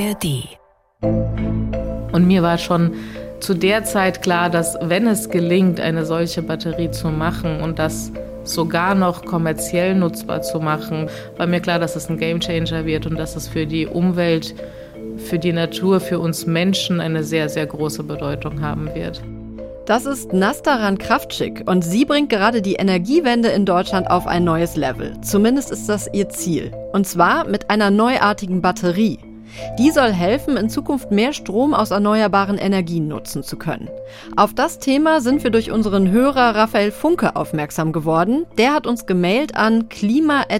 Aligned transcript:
ARD. 0.00 0.58
Und 2.12 2.26
mir 2.26 2.42
war 2.42 2.58
schon 2.58 2.92
zu 3.40 3.54
der 3.54 3.84
Zeit 3.84 4.22
klar, 4.22 4.50
dass 4.50 4.76
wenn 4.82 5.06
es 5.06 5.30
gelingt, 5.30 5.80
eine 5.80 6.04
solche 6.04 6.42
Batterie 6.42 6.90
zu 6.90 7.08
machen 7.08 7.60
und 7.60 7.78
das 7.78 8.12
sogar 8.44 8.94
noch 8.94 9.24
kommerziell 9.24 9.94
nutzbar 9.94 10.42
zu 10.42 10.60
machen, 10.60 11.08
war 11.36 11.46
mir 11.46 11.60
klar, 11.60 11.78
dass 11.78 11.96
es 11.96 12.08
ein 12.08 12.18
Gamechanger 12.18 12.84
wird 12.86 13.06
und 13.06 13.18
dass 13.18 13.36
es 13.36 13.48
für 13.48 13.66
die 13.66 13.86
Umwelt, 13.86 14.54
für 15.16 15.38
die 15.38 15.52
Natur, 15.52 16.00
für 16.00 16.18
uns 16.18 16.46
Menschen 16.46 17.00
eine 17.00 17.22
sehr, 17.22 17.48
sehr 17.48 17.66
große 17.66 18.02
Bedeutung 18.02 18.60
haben 18.60 18.94
wird. 18.94 19.22
Das 19.86 20.06
ist 20.06 20.32
Nastaran 20.32 20.98
Kraftschick 20.98 21.64
und 21.66 21.82
sie 21.82 22.04
bringt 22.04 22.30
gerade 22.30 22.62
die 22.62 22.74
Energiewende 22.74 23.48
in 23.48 23.64
Deutschland 23.64 24.10
auf 24.10 24.26
ein 24.26 24.44
neues 24.44 24.76
Level. 24.76 25.20
Zumindest 25.22 25.70
ist 25.70 25.88
das 25.88 26.08
ihr 26.12 26.28
Ziel. 26.28 26.70
Und 26.92 27.06
zwar 27.06 27.46
mit 27.46 27.70
einer 27.70 27.90
neuartigen 27.90 28.62
Batterie. 28.62 29.18
Die 29.78 29.90
soll 29.90 30.12
helfen, 30.12 30.56
in 30.56 30.68
Zukunft 30.68 31.10
mehr 31.10 31.32
Strom 31.32 31.74
aus 31.74 31.90
erneuerbaren 31.90 32.58
Energien 32.58 33.08
nutzen 33.08 33.42
zu 33.42 33.56
können. 33.56 33.88
Auf 34.36 34.54
das 34.54 34.78
Thema 34.78 35.20
sind 35.20 35.42
wir 35.44 35.50
durch 35.50 35.70
unseren 35.70 36.10
Hörer 36.10 36.54
Raphael 36.54 36.92
Funke 36.92 37.36
aufmerksam 37.36 37.92
geworden. 37.92 38.46
Der 38.58 38.72
hat 38.74 38.86
uns 38.86 39.06
gemailt 39.06 39.56
an 39.56 39.88
klima.ndr.de 39.88 40.50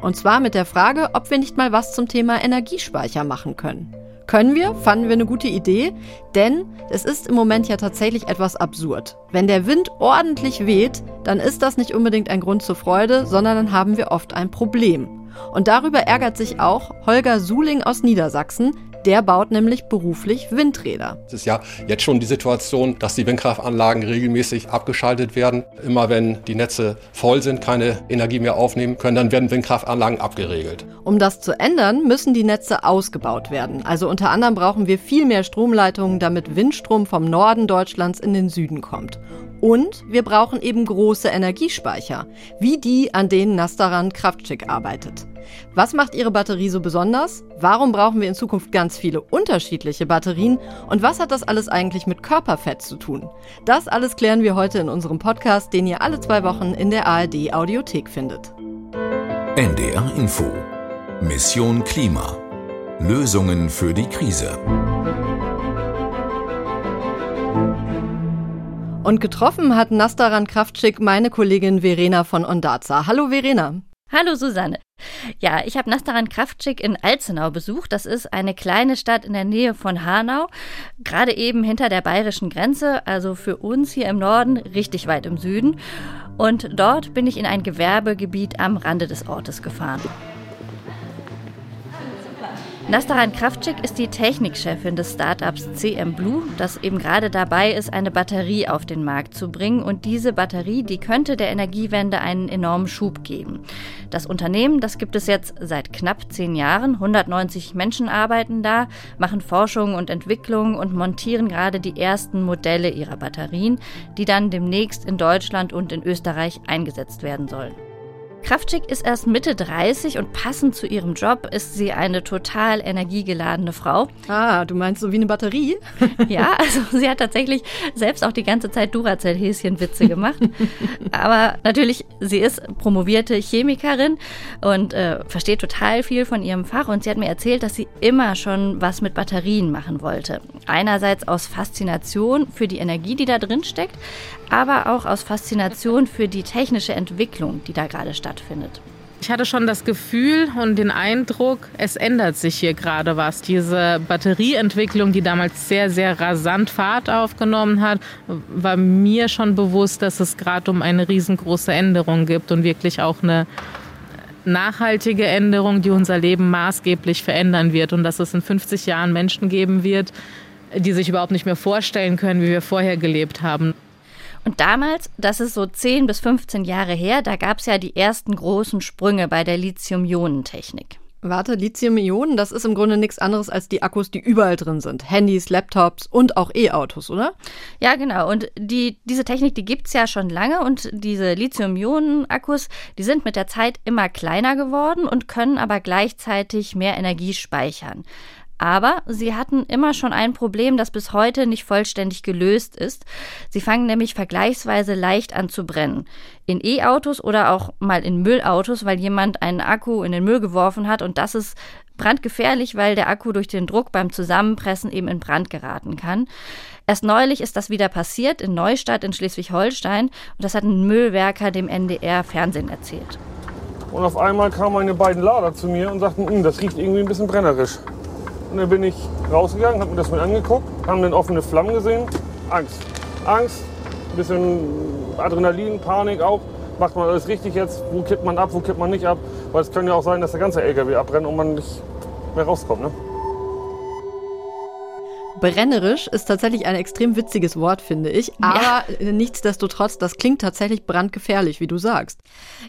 und 0.00 0.16
zwar 0.16 0.40
mit 0.40 0.54
der 0.54 0.64
Frage, 0.64 1.10
ob 1.14 1.30
wir 1.30 1.38
nicht 1.38 1.56
mal 1.56 1.72
was 1.72 1.94
zum 1.94 2.08
Thema 2.08 2.42
Energiespeicher 2.42 3.24
machen 3.24 3.56
können. 3.56 3.94
Können 4.26 4.54
wir, 4.54 4.74
fanden 4.74 5.08
wir 5.08 5.12
eine 5.12 5.26
gute 5.26 5.48
Idee, 5.48 5.92
denn 6.34 6.64
es 6.90 7.04
ist 7.04 7.26
im 7.26 7.34
Moment 7.34 7.68
ja 7.68 7.76
tatsächlich 7.76 8.28
etwas 8.28 8.56
absurd. 8.56 9.16
Wenn 9.30 9.46
der 9.46 9.66
Wind 9.66 9.90
ordentlich 9.98 10.64
weht, 10.64 11.02
dann 11.24 11.38
ist 11.38 11.60
das 11.62 11.76
nicht 11.76 11.94
unbedingt 11.94 12.30
ein 12.30 12.40
Grund 12.40 12.62
zur 12.62 12.76
Freude, 12.76 13.26
sondern 13.26 13.56
dann 13.56 13.72
haben 13.72 13.96
wir 13.96 14.10
oft 14.10 14.32
ein 14.32 14.50
Problem. 14.50 15.21
Und 15.52 15.68
darüber 15.68 16.00
ärgert 16.00 16.36
sich 16.36 16.60
auch 16.60 16.90
Holger 17.06 17.40
Suling 17.40 17.82
aus 17.82 18.02
Niedersachsen. 18.02 18.72
Der 19.04 19.20
baut 19.20 19.50
nämlich 19.50 19.86
beruflich 19.86 20.52
Windräder. 20.52 21.18
Es 21.26 21.32
ist 21.32 21.44
ja 21.44 21.60
jetzt 21.88 22.04
schon 22.04 22.20
die 22.20 22.26
Situation, 22.26 23.00
dass 23.00 23.16
die 23.16 23.26
Windkraftanlagen 23.26 24.04
regelmäßig 24.04 24.68
abgeschaltet 24.68 25.34
werden. 25.34 25.64
Immer 25.84 26.08
wenn 26.08 26.38
die 26.44 26.54
Netze 26.54 26.96
voll 27.12 27.42
sind, 27.42 27.60
keine 27.60 27.98
Energie 28.08 28.38
mehr 28.38 28.56
aufnehmen 28.56 28.98
können, 28.98 29.16
dann 29.16 29.32
werden 29.32 29.50
Windkraftanlagen 29.50 30.20
abgeregelt. 30.20 30.86
Um 31.02 31.18
das 31.18 31.40
zu 31.40 31.58
ändern, 31.58 32.06
müssen 32.06 32.32
die 32.32 32.44
Netze 32.44 32.84
ausgebaut 32.84 33.50
werden. 33.50 33.84
Also 33.84 34.08
unter 34.08 34.30
anderem 34.30 34.54
brauchen 34.54 34.86
wir 34.86 35.00
viel 35.00 35.26
mehr 35.26 35.42
Stromleitungen, 35.42 36.20
damit 36.20 36.54
Windstrom 36.54 37.04
vom 37.04 37.24
Norden 37.24 37.66
Deutschlands 37.66 38.20
in 38.20 38.34
den 38.34 38.48
Süden 38.48 38.82
kommt. 38.82 39.18
Und 39.62 40.04
wir 40.08 40.22
brauchen 40.22 40.60
eben 40.60 40.84
große 40.84 41.28
Energiespeicher, 41.28 42.26
wie 42.58 42.78
die, 42.78 43.14
an 43.14 43.28
denen 43.28 43.54
Nastaran 43.54 44.12
Kraftschick 44.12 44.68
arbeitet. 44.68 45.26
Was 45.74 45.94
macht 45.94 46.14
Ihre 46.14 46.32
Batterie 46.32 46.68
so 46.68 46.80
besonders? 46.80 47.44
Warum 47.60 47.92
brauchen 47.92 48.20
wir 48.20 48.28
in 48.28 48.34
Zukunft 48.34 48.72
ganz 48.72 48.98
viele 48.98 49.20
unterschiedliche 49.20 50.04
Batterien? 50.04 50.58
Und 50.88 51.02
was 51.02 51.20
hat 51.20 51.30
das 51.30 51.44
alles 51.44 51.68
eigentlich 51.68 52.06
mit 52.08 52.24
Körperfett 52.24 52.82
zu 52.82 52.96
tun? 52.96 53.30
Das 53.64 53.86
alles 53.86 54.16
klären 54.16 54.42
wir 54.42 54.56
heute 54.56 54.80
in 54.80 54.88
unserem 54.88 55.20
Podcast, 55.20 55.72
den 55.72 55.86
ihr 55.86 56.02
alle 56.02 56.18
zwei 56.18 56.42
Wochen 56.42 56.74
in 56.74 56.90
der 56.90 57.06
ARD 57.06 57.54
Audiothek 57.54 58.10
findet. 58.10 58.52
NDR 59.56 60.12
Info 60.16 60.50
Mission 61.20 61.84
Klima 61.84 62.36
Lösungen 62.98 63.68
für 63.68 63.94
die 63.94 64.06
Krise. 64.06 64.58
Und 69.02 69.20
getroffen 69.20 69.74
hat 69.74 69.90
Nastaran 69.90 70.46
Kraftschick 70.46 71.00
meine 71.00 71.28
Kollegin 71.28 71.80
Verena 71.80 72.22
von 72.22 72.44
Ondaza. 72.44 73.08
Hallo 73.08 73.30
Verena. 73.30 73.82
Hallo 74.12 74.36
Susanne. 74.36 74.78
Ja, 75.40 75.62
ich 75.64 75.76
habe 75.76 75.90
Nastaran 75.90 76.28
Kraftschick 76.28 76.80
in 76.80 76.96
Alzenau 77.02 77.50
besucht. 77.50 77.92
Das 77.92 78.06
ist 78.06 78.32
eine 78.32 78.54
kleine 78.54 78.96
Stadt 78.96 79.24
in 79.24 79.32
der 79.32 79.44
Nähe 79.44 79.74
von 79.74 80.04
Hanau, 80.04 80.46
gerade 81.02 81.36
eben 81.36 81.64
hinter 81.64 81.88
der 81.88 82.00
bayerischen 82.00 82.48
Grenze, 82.48 83.04
also 83.04 83.34
für 83.34 83.56
uns 83.56 83.90
hier 83.90 84.06
im 84.06 84.18
Norden 84.18 84.56
richtig 84.56 85.08
weit 85.08 85.26
im 85.26 85.36
Süden. 85.36 85.80
Und 86.38 86.78
dort 86.78 87.12
bin 87.12 87.26
ich 87.26 87.38
in 87.38 87.46
ein 87.46 87.64
Gewerbegebiet 87.64 88.60
am 88.60 88.76
Rande 88.76 89.08
des 89.08 89.26
Ortes 89.26 89.62
gefahren. 89.62 90.00
Nastaran 92.92 93.32
Kraftschick 93.32 93.82
ist 93.82 93.96
die 93.96 94.08
Technikchefin 94.08 94.96
des 94.96 95.12
Startups 95.12 95.66
CM 95.76 96.12
Blue, 96.12 96.42
das 96.58 96.76
eben 96.76 96.98
gerade 96.98 97.30
dabei 97.30 97.72
ist, 97.72 97.90
eine 97.90 98.10
Batterie 98.10 98.68
auf 98.68 98.84
den 98.84 99.02
Markt 99.02 99.32
zu 99.32 99.50
bringen. 99.50 99.82
Und 99.82 100.04
diese 100.04 100.34
Batterie, 100.34 100.82
die 100.82 100.98
könnte 100.98 101.38
der 101.38 101.48
Energiewende 101.48 102.20
einen 102.20 102.50
enormen 102.50 102.88
Schub 102.88 103.24
geben. 103.24 103.60
Das 104.10 104.26
Unternehmen, 104.26 104.80
das 104.80 104.98
gibt 104.98 105.16
es 105.16 105.26
jetzt 105.26 105.54
seit 105.58 105.94
knapp 105.94 106.30
zehn 106.30 106.54
Jahren. 106.54 106.96
190 106.96 107.72
Menschen 107.72 108.10
arbeiten 108.10 108.62
da, 108.62 108.88
machen 109.16 109.40
Forschung 109.40 109.94
und 109.94 110.10
Entwicklung 110.10 110.74
und 110.74 110.92
montieren 110.92 111.48
gerade 111.48 111.80
die 111.80 111.98
ersten 111.98 112.42
Modelle 112.42 112.90
ihrer 112.90 113.16
Batterien, 113.16 113.78
die 114.18 114.26
dann 114.26 114.50
demnächst 114.50 115.06
in 115.06 115.16
Deutschland 115.16 115.72
und 115.72 115.92
in 115.92 116.02
Österreich 116.02 116.60
eingesetzt 116.66 117.22
werden 117.22 117.48
sollen. 117.48 117.72
Kraftschick 118.42 118.90
ist 118.90 119.06
erst 119.06 119.26
Mitte 119.26 119.54
30 119.54 120.18
und 120.18 120.32
passend 120.32 120.74
zu 120.74 120.86
ihrem 120.86 121.14
Job 121.14 121.48
ist 121.52 121.74
sie 121.74 121.92
eine 121.92 122.24
total 122.24 122.80
energiegeladene 122.80 123.72
Frau. 123.72 124.08
Ah, 124.28 124.64
du 124.64 124.74
meinst 124.74 125.00
so 125.00 125.12
wie 125.12 125.16
eine 125.16 125.26
Batterie? 125.26 125.76
ja, 126.28 126.50
also 126.58 126.80
sie 126.98 127.08
hat 127.08 127.18
tatsächlich 127.18 127.62
selbst 127.94 128.24
auch 128.24 128.32
die 128.32 128.42
ganze 128.42 128.70
Zeit 128.70 128.94
Duracell-Häschen-Witze 128.94 130.08
gemacht. 130.08 130.40
Aber 131.12 131.58
natürlich, 131.62 132.04
sie 132.20 132.38
ist 132.38 132.62
promovierte 132.78 133.34
Chemikerin 133.36 134.18
und 134.60 134.92
äh, 134.92 135.24
versteht 135.26 135.60
total 135.60 136.02
viel 136.02 136.24
von 136.24 136.42
ihrem 136.42 136.64
Fach. 136.64 136.88
Und 136.88 137.04
sie 137.04 137.10
hat 137.10 137.18
mir 137.18 137.28
erzählt, 137.28 137.62
dass 137.62 137.74
sie 137.74 137.88
immer 138.00 138.34
schon 138.34 138.80
was 138.80 139.00
mit 139.02 139.14
Batterien 139.14 139.70
machen 139.70 140.00
wollte. 140.00 140.40
Einerseits 140.66 141.28
aus 141.28 141.46
Faszination 141.46 142.48
für 142.48 142.66
die 142.66 142.78
Energie, 142.78 143.14
die 143.14 143.24
da 143.24 143.38
drin 143.38 143.64
steckt, 143.64 143.96
aber 144.52 144.86
auch 144.86 145.06
aus 145.06 145.22
Faszination 145.22 146.06
für 146.06 146.28
die 146.28 146.42
technische 146.42 146.92
Entwicklung, 146.92 147.62
die 147.66 147.72
da 147.72 147.86
gerade 147.86 148.12
stattfindet. 148.12 148.82
Ich 149.22 149.30
hatte 149.30 149.46
schon 149.46 149.68
das 149.68 149.84
Gefühl 149.84 150.48
und 150.60 150.76
den 150.76 150.90
Eindruck, 150.90 151.68
es 151.78 151.94
ändert 151.96 152.36
sich 152.36 152.56
hier 152.56 152.74
gerade 152.74 153.16
was. 153.16 153.40
Diese 153.40 154.00
Batterieentwicklung, 154.08 155.12
die 155.12 155.22
damals 155.22 155.68
sehr, 155.68 155.90
sehr 155.90 156.20
rasant 156.20 156.70
Fahrt 156.70 157.08
aufgenommen 157.08 157.80
hat, 157.80 158.00
war 158.26 158.76
mir 158.76 159.28
schon 159.28 159.54
bewusst, 159.54 160.02
dass 160.02 160.18
es 160.18 160.36
gerade 160.36 160.70
um 160.70 160.82
eine 160.82 161.08
riesengroße 161.08 161.72
Änderung 161.72 162.26
gibt 162.26 162.50
und 162.50 162.64
wirklich 162.64 163.00
auch 163.00 163.22
eine 163.22 163.46
nachhaltige 164.44 165.24
Änderung, 165.24 165.82
die 165.82 165.90
unser 165.90 166.18
Leben 166.18 166.50
maßgeblich 166.50 167.22
verändern 167.22 167.72
wird 167.72 167.92
und 167.92 168.02
dass 168.02 168.18
es 168.18 168.34
in 168.34 168.42
50 168.42 168.86
Jahren 168.86 169.12
Menschen 169.12 169.48
geben 169.48 169.84
wird, 169.84 170.12
die 170.76 170.92
sich 170.92 171.08
überhaupt 171.08 171.32
nicht 171.32 171.46
mehr 171.46 171.56
vorstellen 171.56 172.16
können, 172.16 172.42
wie 172.42 172.48
wir 172.48 172.60
vorher 172.60 172.96
gelebt 172.96 173.40
haben. 173.40 173.72
Und 174.44 174.60
damals, 174.60 175.10
das 175.18 175.40
ist 175.40 175.54
so 175.54 175.66
10 175.66 176.06
bis 176.06 176.20
15 176.20 176.64
Jahre 176.64 176.94
her, 176.94 177.22
da 177.22 177.36
gab 177.36 177.58
es 177.58 177.66
ja 177.66 177.78
die 177.78 177.96
ersten 177.96 178.34
großen 178.34 178.80
Sprünge 178.80 179.28
bei 179.28 179.44
der 179.44 179.56
Lithium-Ionen-Technik. 179.56 180.98
Warte, 181.24 181.54
Lithium-Ionen, 181.54 182.36
das 182.36 182.50
ist 182.50 182.64
im 182.64 182.74
Grunde 182.74 182.96
nichts 182.96 183.20
anderes 183.20 183.48
als 183.48 183.68
die 183.68 183.84
Akkus, 183.84 184.10
die 184.10 184.18
überall 184.18 184.56
drin 184.56 184.80
sind. 184.80 185.08
Handys, 185.08 185.50
Laptops 185.50 186.08
und 186.08 186.36
auch 186.36 186.50
E-Autos, 186.52 187.10
oder? 187.10 187.34
Ja, 187.78 187.94
genau. 187.94 188.28
Und 188.28 188.50
die, 188.58 188.98
diese 189.04 189.24
Technik, 189.24 189.54
die 189.54 189.64
gibt's 189.64 189.92
ja 189.92 190.08
schon 190.08 190.28
lange 190.28 190.64
und 190.64 190.90
diese 190.92 191.34
Lithium-Ionen-Akkus, 191.34 192.68
die 192.98 193.04
sind 193.04 193.24
mit 193.24 193.36
der 193.36 193.46
Zeit 193.46 193.78
immer 193.84 194.08
kleiner 194.08 194.56
geworden 194.56 195.06
und 195.06 195.28
können 195.28 195.58
aber 195.58 195.78
gleichzeitig 195.78 196.74
mehr 196.74 196.96
Energie 196.96 197.34
speichern. 197.34 198.02
Aber 198.58 199.02
sie 199.06 199.34
hatten 199.34 199.64
immer 199.64 199.92
schon 199.92 200.12
ein 200.12 200.34
Problem, 200.34 200.76
das 200.76 200.90
bis 200.90 201.12
heute 201.12 201.46
nicht 201.46 201.64
vollständig 201.64 202.22
gelöst 202.22 202.76
ist. 202.76 203.04
Sie 203.50 203.60
fangen 203.60 203.86
nämlich 203.86 204.14
vergleichsweise 204.14 204.94
leicht 204.94 205.34
an 205.34 205.48
zu 205.48 205.66
brennen. 205.66 206.06
In 206.46 206.60
E-Autos 206.62 207.22
oder 207.22 207.50
auch 207.50 207.72
mal 207.80 208.04
in 208.04 208.22
Müllautos, 208.22 208.84
weil 208.84 209.00
jemand 209.00 209.42
einen 209.42 209.60
Akku 209.60 210.04
in 210.04 210.12
den 210.12 210.24
Müll 210.24 210.40
geworfen 210.40 210.86
hat 210.86 211.02
und 211.02 211.18
das 211.18 211.34
ist 211.34 211.56
brandgefährlich, 211.96 212.74
weil 212.74 212.94
der 212.94 213.08
Akku 213.08 213.32
durch 213.32 213.48
den 213.48 213.66
Druck 213.66 213.92
beim 213.92 214.12
Zusammenpressen 214.12 214.90
eben 214.90 215.08
in 215.08 215.20
Brand 215.20 215.50
geraten 215.50 215.96
kann. 215.96 216.26
Erst 216.86 217.04
neulich 217.04 217.40
ist 217.40 217.56
das 217.56 217.70
wieder 217.70 217.88
passiert 217.88 218.40
in 218.40 218.54
Neustadt 218.54 219.04
in 219.04 219.12
Schleswig-Holstein 219.12 220.06
und 220.06 220.12
das 220.38 220.54
hat 220.54 220.64
ein 220.64 220.86
Müllwerker 220.86 221.50
dem 221.50 221.68
NDR 221.68 222.24
Fernsehen 222.24 222.68
erzählt. 222.68 223.18
Und 223.92 224.04
auf 224.04 224.16
einmal 224.16 224.50
kamen 224.50 224.74
meine 224.74 224.94
beiden 224.94 225.22
Lader 225.22 225.54
zu 225.54 225.68
mir 225.68 225.92
und 225.92 226.00
sagten, 226.00 226.28
hm, 226.28 226.42
das 226.42 226.60
riecht 226.60 226.78
irgendwie 226.78 227.00
ein 227.00 227.06
bisschen 227.06 227.26
brennerisch. 227.26 227.78
Dann 228.54 228.68
bin 228.68 228.82
ich 228.82 228.94
rausgegangen, 229.32 229.80
habe 229.80 229.90
mir 229.90 229.96
das 229.96 230.10
mal 230.10 230.20
angeguckt, 230.20 230.64
haben 230.86 231.02
dann 231.02 231.14
offene 231.14 231.40
Flammen 231.40 231.74
gesehen. 231.74 232.06
Angst. 232.50 232.82
Angst, 233.24 233.62
ein 234.10 234.16
bisschen 234.16 234.60
Adrenalin, 235.16 235.78
Panik 235.80 236.20
auch. 236.20 236.40
Macht 236.78 236.96
man 236.96 237.08
alles 237.08 237.28
richtig 237.28 237.54
jetzt? 237.54 237.82
Wo 237.92 238.02
kippt 238.02 238.24
man 238.24 238.36
ab, 238.38 238.50
wo 238.52 238.60
kippt 238.60 238.78
man 238.78 238.90
nicht 238.90 239.06
ab? 239.06 239.18
Weil 239.52 239.62
es 239.62 239.70
kann 239.70 239.86
ja 239.86 239.94
auch 239.94 240.02
sein, 240.02 240.20
dass 240.20 240.32
der 240.32 240.40
ganze 240.40 240.62
LKW 240.62 240.96
abbrennt 240.96 241.26
und 241.26 241.36
man 241.36 241.54
nicht 241.54 241.82
mehr 242.34 242.44
rauskommt. 242.44 242.82
Ne? 242.82 242.90
Brennerisch 245.42 246.06
ist 246.06 246.26
tatsächlich 246.26 246.66
ein 246.66 246.76
extrem 246.76 247.16
witziges 247.16 247.56
Wort, 247.56 247.82
finde 247.82 248.10
ich. 248.10 248.32
Aber 248.40 248.84
ja. 249.00 249.12
nichtsdestotrotz, 249.12 249.98
das 249.98 250.14
klingt 250.14 250.40
tatsächlich 250.40 250.86
brandgefährlich, 250.86 251.58
wie 251.58 251.66
du 251.66 251.78
sagst. 251.78 252.20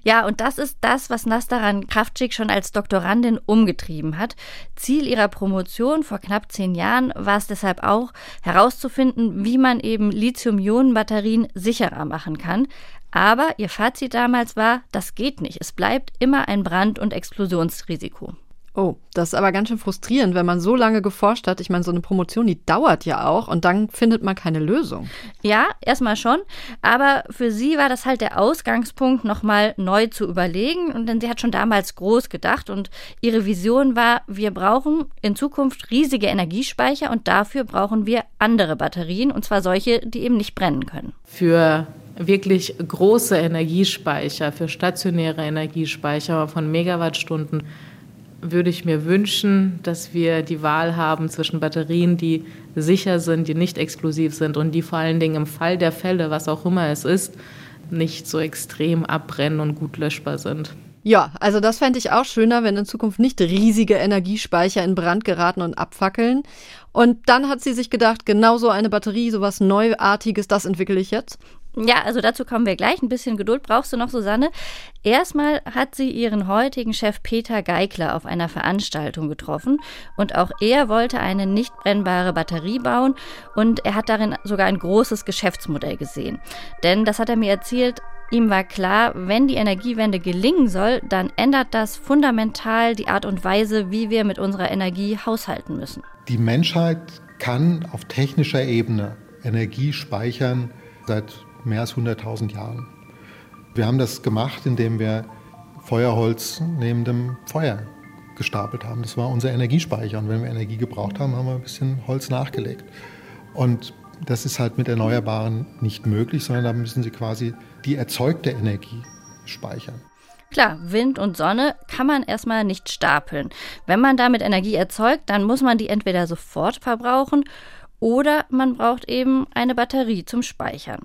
Ja, 0.04 0.26
und 0.26 0.42
das 0.42 0.58
ist 0.58 0.80
das, 0.82 1.12
was 1.12 1.28
Nastaran 1.28 1.86
Kraftschick 1.86 2.34
schon 2.34 2.50
als 2.50 2.72
Doktorandin 2.72 3.40
umgetrieben 3.46 4.18
hat. 4.18 4.36
Ziel 4.76 5.06
ihrer 5.08 5.28
Promotion 5.28 6.02
vor 6.02 6.18
knapp 6.18 6.52
zehn 6.52 6.74
Jahren 6.74 7.14
war 7.16 7.38
es 7.38 7.46
deshalb 7.46 7.84
auch, 7.84 8.12
herauszufinden, 8.42 9.46
wie 9.46 9.60
man 9.60 9.80
eben 9.80 10.10
Lithium-Ionen-Batterien 10.10 11.50
sicherer 11.54 12.06
machen 12.06 12.40
kann. 12.40 12.68
Aber 13.12 13.50
ihr 13.58 13.70
Fazit 13.70 14.16
damals 14.16 14.56
war, 14.56 14.82
das 14.92 15.14
geht 15.14 15.42
nicht. 15.42 15.60
Es 15.62 15.74
bleibt 15.74 16.14
immer 16.18 16.48
ein 16.48 16.64
Brand- 16.64 16.98
und 16.98 17.14
Explosionsrisiko. 17.14 18.34
Oh, 18.76 18.96
das 19.14 19.30
ist 19.30 19.36
aber 19.36 19.52
ganz 19.52 19.70
schön 19.70 19.78
frustrierend, 19.78 20.34
wenn 20.34 20.48
man 20.48 20.60
so 20.60 20.76
lange 20.76 21.04
geforscht 21.04 21.46
hat. 21.46 21.62
Ich 21.62 21.70
meine, 21.70 21.84
so 21.84 21.92
eine 21.92 22.02
Promotion, 22.02 22.48
die 22.48 22.66
dauert 22.66 23.06
ja 23.06 23.28
auch 23.28 23.48
und 23.48 23.66
dann 23.66 23.88
findet 23.90 24.24
man 24.24 24.34
keine 24.34 24.58
Lösung. 24.58 25.10
Ja, 25.44 25.68
erstmal 25.82 26.16
schon. 26.16 26.40
Aber 26.82 27.24
für 27.30 27.52
sie 27.52 27.78
war 27.78 27.88
das 27.88 28.08
halt 28.08 28.22
der 28.22 28.40
Ausgangspunkt, 28.40 29.26
nochmal 29.26 29.76
neu 29.78 30.08
zu 30.08 30.28
überlegen. 30.28 30.92
Und 30.92 31.06
denn 31.06 31.22
sie 31.22 31.30
hat 31.30 31.40
schon 31.40 31.52
damals 31.52 31.94
groß 31.94 32.30
gedacht 32.30 32.72
und 32.72 32.90
ihre 33.22 33.46
Vision 33.46 33.96
war, 33.96 34.22
wir 34.26 34.50
brauchen 34.50 35.06
in 35.22 35.36
Zukunft 35.36 35.92
riesige 35.92 36.26
Energiespeicher 36.26 37.12
und 37.12 37.28
dafür 37.28 37.66
brauchen 37.66 38.08
wir 38.08 38.24
andere 38.40 38.76
Batterien 38.76 39.30
und 39.30 39.46
zwar 39.46 39.62
solche, 39.62 40.00
die 40.00 40.22
eben 40.24 40.38
nicht 40.38 40.56
brennen 40.56 40.88
können. 40.88 41.14
Für 41.26 41.86
wirklich 42.18 42.76
große 42.80 43.38
Energiespeicher, 43.38 44.52
für 44.52 44.68
stationäre 44.68 45.44
Energiespeicher 45.44 46.48
von 46.48 46.72
Megawattstunden 46.72 47.64
würde 48.52 48.70
ich 48.70 48.86
mir 48.86 49.06
wünschen, 49.06 49.80
dass 49.84 50.14
wir 50.14 50.42
die 50.42 50.62
Wahl 50.62 50.96
haben 50.96 51.30
zwischen 51.30 51.60
Batterien, 51.60 52.18
die 52.18 52.46
sicher 52.76 53.20
sind, 53.20 53.48
die 53.48 53.56
nicht 53.56 53.78
explosiv 53.78 54.34
sind 54.34 54.58
und 54.58 54.72
die 54.72 54.82
vor 54.82 55.00
allen 55.00 55.20
Dingen 55.20 55.36
im 55.36 55.46
Fall 55.46 55.78
der 55.78 55.92
Fälle, 55.92 56.30
was 56.30 56.48
auch 56.48 56.66
immer 56.66 56.90
es 56.90 57.06
ist, 57.06 57.34
nicht 57.90 58.28
so 58.28 58.40
extrem 58.40 59.06
abbrennen 59.06 59.60
und 59.60 59.76
gut 59.76 59.98
löschbar 59.98 60.38
sind. 60.38 60.76
Ja, 61.06 61.34
also 61.42 61.60
das 61.60 61.80
fände 61.80 62.00
ich 62.00 62.12
auch 62.12 62.24
schöner, 62.24 62.64
wenn 62.64 62.78
in 62.78 62.86
Zukunft 62.86 63.20
nicht 63.20 63.42
riesige 63.42 63.96
Energiespeicher 63.96 64.84
in 64.84 64.96
Brand 64.96 65.26
geraten 65.26 65.62
und 65.62 65.78
abfackeln. 65.78 66.44
Und 66.94 67.28
dann 67.28 67.50
hat 67.50 67.60
sie 67.60 67.74
sich 67.74 67.90
gedacht, 67.90 68.26
genau 68.26 68.58
so 68.58 68.70
eine 68.70 68.90
Batterie, 68.90 69.30
sowas 69.30 69.60
Neuartiges, 69.60 70.48
das 70.48 70.64
entwickle 70.64 71.00
ich 71.00 71.12
jetzt. 71.12 71.40
Ja, 71.76 72.04
also 72.04 72.22
dazu 72.22 72.46
kommen 72.46 72.66
wir 72.66 72.76
gleich. 72.76 73.02
Ein 73.02 73.10
bisschen 73.10 73.36
Geduld 73.36 73.64
brauchst 73.64 73.92
du 73.92 73.98
noch, 73.98 74.10
Susanne. 74.10 74.52
Erstmal 75.04 75.62
hat 75.66 75.96
sie 75.96 76.12
ihren 76.12 76.48
heutigen 76.48 76.94
Chef 76.94 77.24
Peter 77.24 77.64
Geikler 77.64 78.16
auf 78.16 78.26
einer 78.26 78.48
Veranstaltung 78.48 79.28
getroffen 79.28 79.80
und 80.16 80.36
auch 80.36 80.52
er 80.62 80.88
wollte 80.88 81.20
eine 81.20 81.48
nicht 81.48 81.76
brennbare 81.78 82.32
Batterie 82.34 82.80
bauen 82.80 83.16
und 83.56 83.84
er 83.86 83.96
hat 83.96 84.08
darin 84.08 84.36
sogar 84.44 84.68
ein 84.68 84.78
großes 84.78 85.26
Geschäftsmodell 85.26 85.98
gesehen. 85.98 86.40
Denn, 86.84 87.06
das 87.06 87.20
hat 87.20 87.30
er 87.30 87.38
mir 87.38 87.50
erzählt, 87.50 88.02
Ihm 88.32 88.50
war 88.50 88.64
klar, 88.64 89.12
wenn 89.14 89.48
die 89.48 89.56
Energiewende 89.56 90.20
gelingen 90.20 90.68
soll, 90.68 91.02
dann 91.08 91.32
ändert 91.36 91.68
das 91.70 91.98
fundamental 91.98 92.96
die 92.96 93.08
Art 93.08 93.28
und 93.28 93.44
Weise, 93.44 93.92
wie 93.92 94.10
wir 94.10 94.24
mit 94.24 94.40
unserer 94.40 94.72
Energie 94.72 95.20
haushalten 95.24 95.78
müssen. 95.78 96.02
Die 96.28 96.40
Menschheit 96.40 97.22
kann 97.38 97.88
auf 97.92 98.06
technischer 98.06 98.64
Ebene 98.64 99.18
Energie 99.44 99.94
speichern 99.94 100.72
seit 101.06 101.46
mehr 101.66 101.82
als 101.82 101.96
100.000 101.96 102.54
Jahren. 102.54 102.88
Wir 103.76 103.86
haben 103.86 103.98
das 103.98 104.22
gemacht, 104.22 104.66
indem 104.66 105.00
wir 105.00 105.26
Feuerholz 105.84 106.62
neben 106.80 107.04
dem 107.04 107.38
Feuer 107.46 107.84
gestapelt 108.36 108.84
haben. 108.84 109.02
Das 109.02 109.18
war 109.18 109.30
unser 109.30 109.52
Energiespeicher. 109.52 110.20
Und 110.20 110.30
wenn 110.30 110.44
wir 110.44 110.50
Energie 110.50 110.78
gebraucht 110.78 111.20
haben, 111.20 111.36
haben 111.36 111.46
wir 111.46 111.56
ein 111.56 111.62
bisschen 111.62 112.06
Holz 112.08 112.30
nachgelegt. 112.30 112.84
Und 113.54 113.94
das 114.26 114.46
ist 114.46 114.60
halt 114.60 114.78
mit 114.78 114.88
Erneuerbaren 114.88 115.66
nicht 115.82 116.06
möglich, 116.06 116.44
sondern 116.44 116.64
da 116.64 116.74
müssen 116.74 117.04
sie 117.04 117.12
quasi 117.12 117.54
die 117.86 117.96
erzeugte 117.96 118.52
Energie 118.52 119.02
speichern. 119.46 120.02
Klar, 120.52 120.78
Wind 120.84 121.18
und 121.18 121.36
Sonne 121.36 121.76
kann 121.88 122.06
man 122.06 122.22
erstmal 122.22 122.64
nicht 122.64 122.90
stapeln. 122.90 123.50
Wenn 123.88 124.00
man 124.00 124.18
damit 124.18 124.44
Energie 124.44 124.76
erzeugt, 124.76 125.24
dann 125.26 125.44
muss 125.44 125.62
man 125.62 125.80
die 125.80 125.90
entweder 125.90 126.28
sofort 126.28 126.78
verbrauchen 126.78 127.44
oder 128.04 128.44
man 128.50 128.76
braucht 128.76 129.10
eben 129.10 129.48
eine 129.54 129.76
Batterie 129.76 130.26
zum 130.26 130.44
Speichern. 130.44 131.00